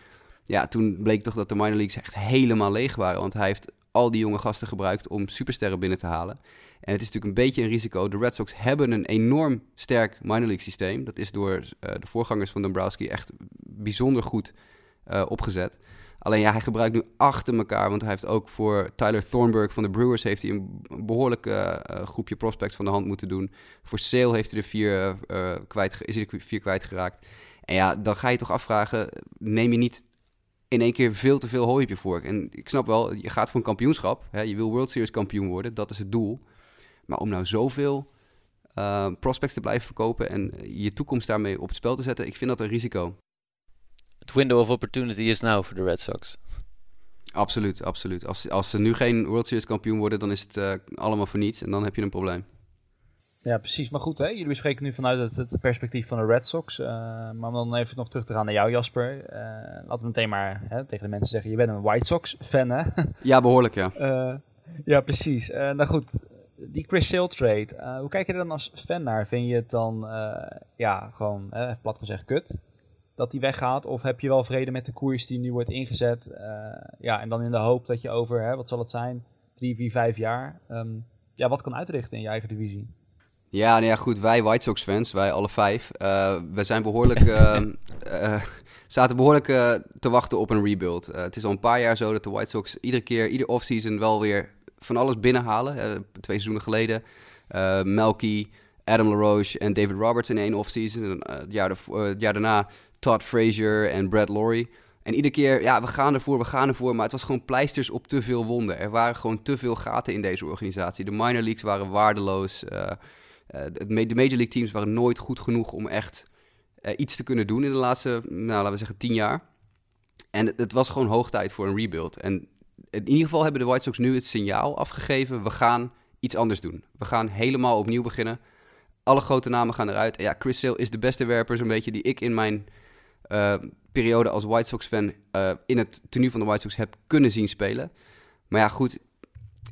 ja, 0.45 0.67
toen 0.67 0.99
bleek 1.03 1.23
toch 1.23 1.35
dat 1.35 1.49
de 1.49 1.55
minor 1.55 1.75
leagues 1.75 1.97
echt 1.97 2.15
helemaal 2.15 2.73
leeg 2.73 2.97
waren. 2.97 3.21
Want 3.21 3.33
hij 3.33 3.47
heeft 3.47 3.73
al 3.91 4.11
die 4.11 4.21
jonge 4.21 4.39
gasten 4.39 4.69
gebruikt 4.69 5.09
om 5.09 5.29
supersterren 5.29 5.81
binnen 5.81 5.99
te 5.99 6.07
halen. 6.07 6.39
En 6.87 6.93
het 6.93 7.01
is 7.01 7.07
natuurlijk 7.07 7.39
een 7.39 7.45
beetje 7.45 7.63
een 7.63 7.69
risico. 7.69 8.09
De 8.09 8.19
Red 8.19 8.35
Sox 8.35 8.57
hebben 8.57 8.91
een 8.93 9.05
enorm 9.05 9.63
sterk 9.75 10.19
minor 10.21 10.39
league 10.39 10.61
systeem. 10.61 11.05
Dat 11.05 11.19
is 11.19 11.33
door 11.33 11.53
uh, 11.53 11.61
de 11.81 12.07
voorgangers 12.07 12.51
van 12.51 12.63
Dombrowski 12.63 13.09
echt 13.09 13.33
bijzonder 13.59 14.23
goed 14.23 14.53
uh, 15.11 15.25
opgezet. 15.29 15.79
Alleen 16.19 16.41
ja, 16.41 16.53
hij 16.53 16.61
gebruikt 16.61 16.95
nu 16.95 17.03
achter 17.17 17.57
elkaar, 17.57 17.89
want 17.89 18.01
hij 18.01 18.11
heeft 18.11 18.27
ook 18.27 18.49
voor 18.49 18.91
Tyler 18.97 19.29
Thornburg 19.29 19.73
van 19.73 19.83
de 19.83 19.91
Brewers 19.91 20.23
heeft 20.23 20.43
hij 20.43 20.51
een 20.51 20.83
behoorlijk 21.07 21.47
uh, 21.47 21.77
groepje 21.87 22.37
prospects 22.37 22.77
van 22.77 22.85
de 22.85 22.91
hand 22.91 23.07
moeten 23.07 23.29
doen. 23.29 23.51
Voor 23.83 23.99
Sale 23.99 24.35
heeft 24.35 24.51
hij 24.51 24.61
er 24.61 24.67
vier, 24.67 25.19
kwijt, 25.67 25.97
is 26.01 26.15
hij 26.15 26.27
er 26.31 26.41
vier 26.41 26.61
kwijtgeraakt. 26.61 27.27
En 27.65 27.75
ja, 27.75 27.97
dan 27.97 28.17
ga 28.17 28.29
je 28.29 28.39
toch 28.39 28.51
afvragen, 28.51 29.09
neem 29.39 29.73
je 29.73 29.79
niet 29.79 30.05
in 30.69 30.81
één 30.81 30.93
keer 30.93 31.15
veel 31.15 31.39
te 31.39 31.49
veel 31.49 31.65
hooi 31.65 31.83
op 31.83 31.91
je 31.91 31.97
vork? 31.97 32.25
En 32.25 32.49
ik 32.51 32.69
snap 32.69 32.87
wel, 32.87 33.15
je 33.15 33.31
gaat 33.31 33.51
voor 33.51 33.61
een 33.61 33.67
kampioenschap, 33.67 34.25
hè, 34.31 34.41
je 34.41 34.57
wil 34.57 34.71
World 34.71 34.91
Series 34.91 35.11
kampioen 35.11 35.49
worden, 35.49 35.75
dat 35.75 35.91
is 35.91 35.99
het 35.99 36.13
doel. 36.13 36.39
Maar 37.07 37.19
om 37.19 37.29
nou 37.29 37.45
zoveel 37.45 38.07
uh, 38.75 39.13
prospects 39.21 39.55
te 39.55 39.61
blijven 39.61 39.87
verkopen 39.87 40.31
en 40.31 40.53
je 40.63 40.93
toekomst 40.93 41.27
daarmee 41.27 41.61
op 41.61 41.69
het 41.69 41.77
spel 41.77 41.97
te 41.97 42.03
zetten, 42.03 42.27
ik 42.27 42.37
vind 42.37 42.51
dat 42.51 42.61
een 42.61 42.69
risico 42.69 43.17
het 44.19 44.33
window 44.33 44.59
of 44.59 44.71
opportunity 44.71 45.21
is 45.21 45.41
now 45.41 45.65
voor 45.65 45.75
de 45.77 45.85
Red 45.85 46.01
Sox. 46.01 46.37
Absoluut, 47.33 47.85
absoluut. 47.85 48.27
Als, 48.27 48.51
als 48.51 48.71
ze 48.71 48.79
nu 48.79 48.95
geen 48.95 49.27
World 49.27 49.47
Series 49.47 49.67
kampioen 49.67 49.99
worden, 49.99 50.19
dan 50.19 50.31
is 50.31 50.41
het 50.41 50.57
uh, 50.57 50.73
allemaal 50.95 51.27
voor 51.27 51.39
niets 51.39 51.63
en 51.63 51.71
dan 51.71 51.85
heb 51.85 51.97
je 51.97 52.03
een 52.03 52.11
probleem. 52.11 52.45
Ja, 53.43 53.59
precies. 53.59 53.91
Maar 53.91 54.01
goed, 54.01 54.19
hè? 54.19 54.27
jullie 54.27 54.55
spreken 54.55 54.85
nu 54.85 54.93
vanuit 54.93 55.19
het, 55.19 55.51
het 55.51 55.61
perspectief 55.61 56.07
van 56.07 56.19
de 56.19 56.27
Red 56.27 56.47
Sox. 56.47 56.79
Uh, 56.79 56.87
maar 57.31 57.49
om 57.49 57.53
dan 57.53 57.75
even 57.75 57.97
nog 57.97 58.09
terug 58.09 58.25
te 58.25 58.33
gaan 58.33 58.45
naar 58.45 58.55
jou, 58.55 58.71
Jasper. 58.71 59.17
Uh, 59.17 59.89
laten 59.89 59.99
we 59.99 60.07
meteen 60.07 60.29
maar 60.29 60.63
hè, 60.69 60.85
tegen 60.85 61.05
de 61.05 61.11
mensen 61.11 61.29
zeggen, 61.29 61.51
je 61.51 61.57
bent 61.57 61.69
een 61.69 61.83
White 61.83 62.07
Sox-fan, 62.07 62.71
hè? 62.71 62.83
Ja, 63.23 63.41
behoorlijk, 63.41 63.75
ja. 63.75 63.93
ja, 64.85 65.01
precies. 65.01 65.49
nou 65.49 65.87
goed, 65.87 66.19
die 66.57 66.85
Chris 66.89 67.09
Sale 67.09 67.29
trade, 67.29 67.99
hoe 68.01 68.09
kijk 68.09 68.27
je 68.27 68.33
er 68.33 68.39
dan 68.39 68.51
als 68.51 68.73
fan 68.75 69.03
naar? 69.03 69.27
Vind 69.27 69.49
je 69.49 69.55
het 69.55 69.71
dan, 69.71 70.01
ja, 70.77 71.11
gewoon, 71.13 71.53
even 71.53 71.79
plat 71.83 71.99
gezegd, 71.99 72.25
kut? 72.25 72.61
dat 73.15 73.31
die 73.31 73.41
weggaat? 73.41 73.87
Of 73.87 74.03
heb 74.03 74.21
je 74.21 74.29
wel 74.29 74.45
vrede 74.45 74.71
met 74.71 74.87
de 74.87 74.93
koers 74.93 75.27
die 75.27 75.39
nu 75.39 75.53
wordt 75.53 75.71
ingezet? 75.71 76.31
Ja, 76.99 77.21
en 77.21 77.29
dan 77.29 77.43
in 77.43 77.51
de 77.51 77.59
hoop 77.59 77.87
dat 77.87 78.01
je 78.01 78.11
over, 78.11 78.43
hè, 78.43 78.57
wat 78.57 78.69
zal 78.69 78.79
het 78.79 78.91
zijn, 78.91 79.25
drie, 79.55 79.77
vier, 79.77 79.91
vijf 79.91 80.17
jaar, 80.17 80.61
um, 80.71 81.05
ja, 81.35 81.49
wat 81.49 81.63
kan 81.63 81.75
uitrichten 81.75 82.17
in 82.17 82.23
je 82.23 82.29
eigen 82.29 82.49
divisie? 82.49 82.89
Ja, 83.49 83.73
nou 83.73 83.85
ja, 83.85 83.97
goed. 83.97 84.19
Wij 84.19 84.43
White 84.43 84.63
Sox 84.63 84.83
fans, 84.83 85.13
wij 85.13 85.33
alle 85.33 85.49
vijf, 85.49 85.91
we 86.53 86.65
zijn 86.65 86.83
behoorlijk, 86.83 87.21
uh, 87.21 87.63
zaten 88.87 89.17
behoorlijk 89.17 89.45
te 89.99 90.11
wachten 90.11 90.39
op 90.39 90.51
een 90.51 90.65
rebuild. 90.65 91.07
het 91.07 91.37
is 91.37 91.45
al 91.45 91.51
een 91.51 91.61
paar 91.61 91.81
jaar 91.81 91.97
zo 91.97 92.13
dat 92.13 92.25
de 92.25 92.31
White 92.31 92.51
Sox 92.51 92.77
iedere 92.81 93.03
keer, 93.03 93.29
ieder 93.29 93.47
offseason 93.47 93.99
wel 93.99 94.21
weer 94.21 94.55
van 94.79 94.97
alles 94.97 95.21
binnenhalen. 95.21 95.75
twee 96.21 96.41
seizoenen 96.41 96.63
geleden, 96.63 97.03
Melky, 97.95 98.47
Adam 98.85 99.09
LaRoche 99.09 99.59
en 99.59 99.73
David 99.73 99.97
Roberts 99.97 100.31
in 100.31 100.39
één 100.39 100.55
offseason. 100.55 101.21
het, 101.21 101.53
jaar 101.53 101.77
jaar 102.19 102.33
daarna 102.33 102.69
Todd 102.99 103.23
Frazier 103.23 103.91
en 103.91 104.09
Brad 104.09 104.29
Laurie. 104.29 104.69
En 105.03 105.15
iedere 105.15 105.35
keer, 105.35 105.63
ja, 105.63 105.81
we 105.81 105.87
gaan 105.87 106.15
ervoor, 106.15 106.39
we 106.39 106.45
gaan 106.45 106.69
ervoor. 106.69 106.95
Maar 106.95 107.03
het 107.03 107.13
was 107.13 107.23
gewoon 107.23 107.45
pleisters 107.45 107.91
op 107.91 108.07
te 108.07 108.23
veel 108.23 108.45
wonden. 108.45 108.79
Er 108.79 108.91
waren 108.91 109.17
gewoon 109.17 109.43
te 109.43 109.59
veel 109.59 109.75
gaten 109.75 110.13
in 110.13 110.23
deze 110.23 110.47
organisatie. 110.47 111.05
De 111.05 111.11
minor 111.11 111.43
leagues 111.43 111.63
waren 111.63 111.91
waardeloos. 111.91 112.65
Uh, 112.65 112.81
uh, 112.81 113.61
de 113.73 114.15
major 114.15 114.15
league 114.15 114.49
teams 114.49 114.71
waren 114.71 114.93
nooit 114.93 115.19
goed 115.19 115.41
genoeg 115.41 115.73
om 115.73 115.87
echt 115.87 116.27
uh, 116.83 116.93
iets 116.97 117.17
te 117.17 117.23
kunnen 117.23 117.47
doen 117.47 117.65
in 117.65 117.71
de 117.71 117.77
laatste, 117.77 118.23
nou, 118.25 118.47
laten 118.47 118.71
we 118.71 118.77
zeggen, 118.77 118.97
tien 118.97 119.15
jaar. 119.15 119.43
En 120.31 120.53
het, 120.57 120.73
was 120.73 120.89
gewoon 120.89 121.09
hoog 121.09 121.31
tijd 121.31 121.53
voor 121.53 121.67
een 121.67 121.77
rebuild. 121.77 122.17
En 122.17 122.49
in 123.05 123.09
ieder 123.09 123.25
geval 123.25 123.43
hebben 123.43 123.61
de 123.61 123.67
White 123.67 123.83
Sox 123.83 123.99
nu 123.99 124.15
het 124.15 124.25
signaal 124.25 124.79
afgegeven: 124.79 125.43
we 125.43 125.51
gaan 125.51 125.93
iets 126.21 126.37
anders 126.37 126.61
doen. 126.61 126.85
We 126.99 127.05
gaan 127.05 127.29
helemaal 127.29 127.79
opnieuw 127.79 128.03
beginnen. 128.03 128.41
Alle 129.03 129.21
grote 129.21 129.49
namen 129.49 129.75
gaan 129.75 129.89
eruit. 129.89 130.17
En 130.17 130.25
ja, 130.25 130.37
Chris 130.39 130.59
Sale 130.59 130.77
is 130.77 130.91
de 130.91 130.99
beste 130.99 131.25
werper, 131.25 131.57
zo'n 131.57 131.69
beetje, 131.69 131.93
die 131.93 132.03
ik 132.03 132.21
in 132.21 132.35
mijn 132.35 132.67
uh, 133.29 133.55
periode 133.93 134.29
als 134.29 134.45
White 134.45 134.69
Sox-fan 134.69 135.13
uh, 135.33 135.53
in 135.67 135.79
het 135.79 136.01
tenue 136.09 136.31
van 136.31 136.41
de 136.41 136.47
White 136.47 136.61
Sox 136.61 136.77
heb 136.77 136.97
kunnen 137.07 137.31
zien 137.31 137.49
spelen. 137.49 137.93
Maar 138.49 138.61
ja, 138.61 138.69
goed. 138.69 138.99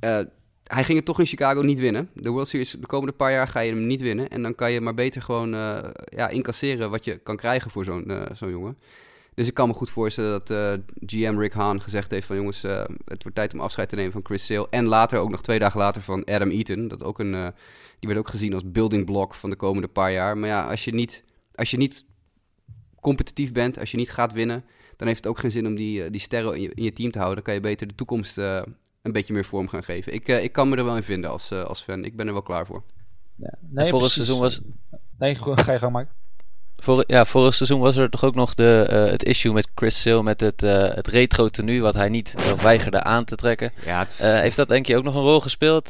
Uh, 0.05 0.21
hij 0.65 0.85
ging 0.85 0.97
het 0.97 1.07
toch 1.07 1.19
in 1.19 1.27
Chicago 1.27 1.61
niet 1.61 1.79
winnen. 1.79 2.11
De 2.15 2.31
World 2.31 2.49
Series 2.49 2.71
de 2.71 2.87
komende 2.87 3.13
paar 3.13 3.33
jaar 3.33 3.49
ga 3.49 3.61
je 3.61 3.73
hem 3.73 3.87
niet 3.87 4.01
winnen. 4.01 4.29
En 4.29 4.43
dan 4.43 4.55
kan 4.55 4.73
je 4.73 4.81
maar 4.81 4.95
beter 4.95 5.23
gewoon 5.23 5.51
ja, 6.05 6.29
incasseren 6.29 6.91
wat 6.91 7.05
je 7.05 7.19
kan 7.19 7.37
krijgen 7.37 7.71
voor 7.71 7.85
zo'n 7.85 8.13
zo'n 8.33 8.51
jongen. 8.51 8.79
Dus 9.35 9.47
ik 9.47 9.55
kan 9.55 9.69
me 9.69 9.75
goed 9.75 9.91
voorstellen 9.91 10.31
dat 10.31 10.81
GM 11.07 11.39
Rick 11.39 11.53
Hahn 11.53 11.79
gezegd 11.79 12.11
heeft 12.11 12.27
van... 12.27 12.37
jongens, 12.37 12.63
het 12.63 13.23
wordt 13.23 13.35
tijd 13.35 13.53
om 13.53 13.61
afscheid 13.61 13.89
te 13.89 13.95
nemen 13.95 14.13
van 14.13 14.25
Chris 14.25 14.47
Sale. 14.47 14.67
En 14.71 14.85
later, 14.85 15.19
ook 15.19 15.31
nog 15.31 15.43
twee 15.43 15.59
dagen 15.59 15.81
later, 15.81 16.03
van 16.03 16.25
Adam 16.25 16.51
Eaton. 16.51 16.89
Dat 16.89 17.03
ook 17.03 17.19
een, 17.19 17.53
die 17.99 18.09
werd 18.09 18.19
ook 18.19 18.29
gezien 18.29 18.55
als 18.55 18.71
building 18.71 19.05
block 19.05 19.35
van 19.35 19.51
de 19.51 19.57
komende 19.57 19.89
paar 19.89 20.13
jaar. 20.13 20.39
Maar 20.39 20.49
ja, 20.49 20.71
als 20.71 20.85
je 20.85 20.95
niet, 20.95 21.25
als 21.55 21.71
je 21.71 21.77
niet 21.77 22.05
competitief 23.01 23.53
bent, 23.53 23.79
als 23.79 23.91
je 23.91 23.97
niet 23.97 24.11
gaat 24.11 24.33
winnen, 24.33 24.65
dan 24.97 25.07
heeft 25.07 25.25
het 25.25 25.33
ook 25.33 25.39
geen 25.39 25.51
zin 25.51 25.67
om 25.67 25.75
die, 25.75 26.05
eh, 26.05 26.11
die 26.11 26.21
sterren 26.21 26.55
in 26.55 26.61
je, 26.61 26.71
in 26.75 26.83
je 26.83 26.93
team 26.93 27.11
te 27.11 27.19
houden. 27.19 27.37
Dan 27.37 27.45
kan 27.45 27.55
je 27.55 27.69
beter 27.69 27.87
de 27.87 27.95
toekomst 27.95 28.39
uh, 28.39 28.63
een 29.03 29.13
beetje 29.13 29.33
meer 29.33 29.45
vorm 29.45 29.69
gaan 29.69 29.85
geven. 29.85 30.13
Ik, 30.13 30.29
uh, 30.29 30.43
ik 30.43 30.53
kan 30.53 30.69
me 30.69 30.77
er 30.77 30.85
wel 30.85 30.97
in 30.97 31.03
vinden 31.03 31.31
als, 31.31 31.51
uh, 31.51 31.63
als 31.63 31.83
fan. 31.83 32.05
Ik 32.05 32.17
ben 32.17 32.27
er 32.27 32.33
wel 32.33 32.43
klaar 32.43 32.67
voor. 32.67 32.83
Ja. 33.37 33.55
Nee, 33.61 33.91
vorig 33.91 34.11
seizoen 34.11 34.41
was... 34.41 34.61
Nee, 35.19 35.35
ga 35.35 35.73
je 35.73 35.79
gang, 35.79 35.93
Mike. 35.97 36.11
Vor, 36.85 37.05
ja, 37.07 37.25
vorig 37.25 37.55
seizoen 37.55 37.81
was 37.81 37.97
er 37.97 38.11
toch 38.11 38.25
ook 38.25 38.35
nog 38.35 38.55
de, 38.55 38.89
uh, 38.93 39.11
het 39.11 39.25
issue 39.25 39.53
met 39.53 39.69
Chris 39.75 40.03
Sale 40.03 40.23
met 40.23 40.41
het, 40.41 40.63
uh, 40.63 40.71
het 40.95 41.07
retro 41.09 41.49
tenue 41.49 41.81
wat 41.81 41.95
hij 41.95 42.09
niet 42.09 42.35
uh, 42.39 42.53
weigerde 42.53 43.03
aan 43.03 43.25
te 43.25 43.37
trekken. 43.37 43.73
Ja, 43.85 44.07
heeft 44.17 44.57
dat 44.57 44.69
denk 44.69 44.87
je 44.87 44.97
ook 44.97 45.05
nog 45.05 45.15
een 45.15 45.21
rol 45.21 45.41
gespeeld 45.41 45.87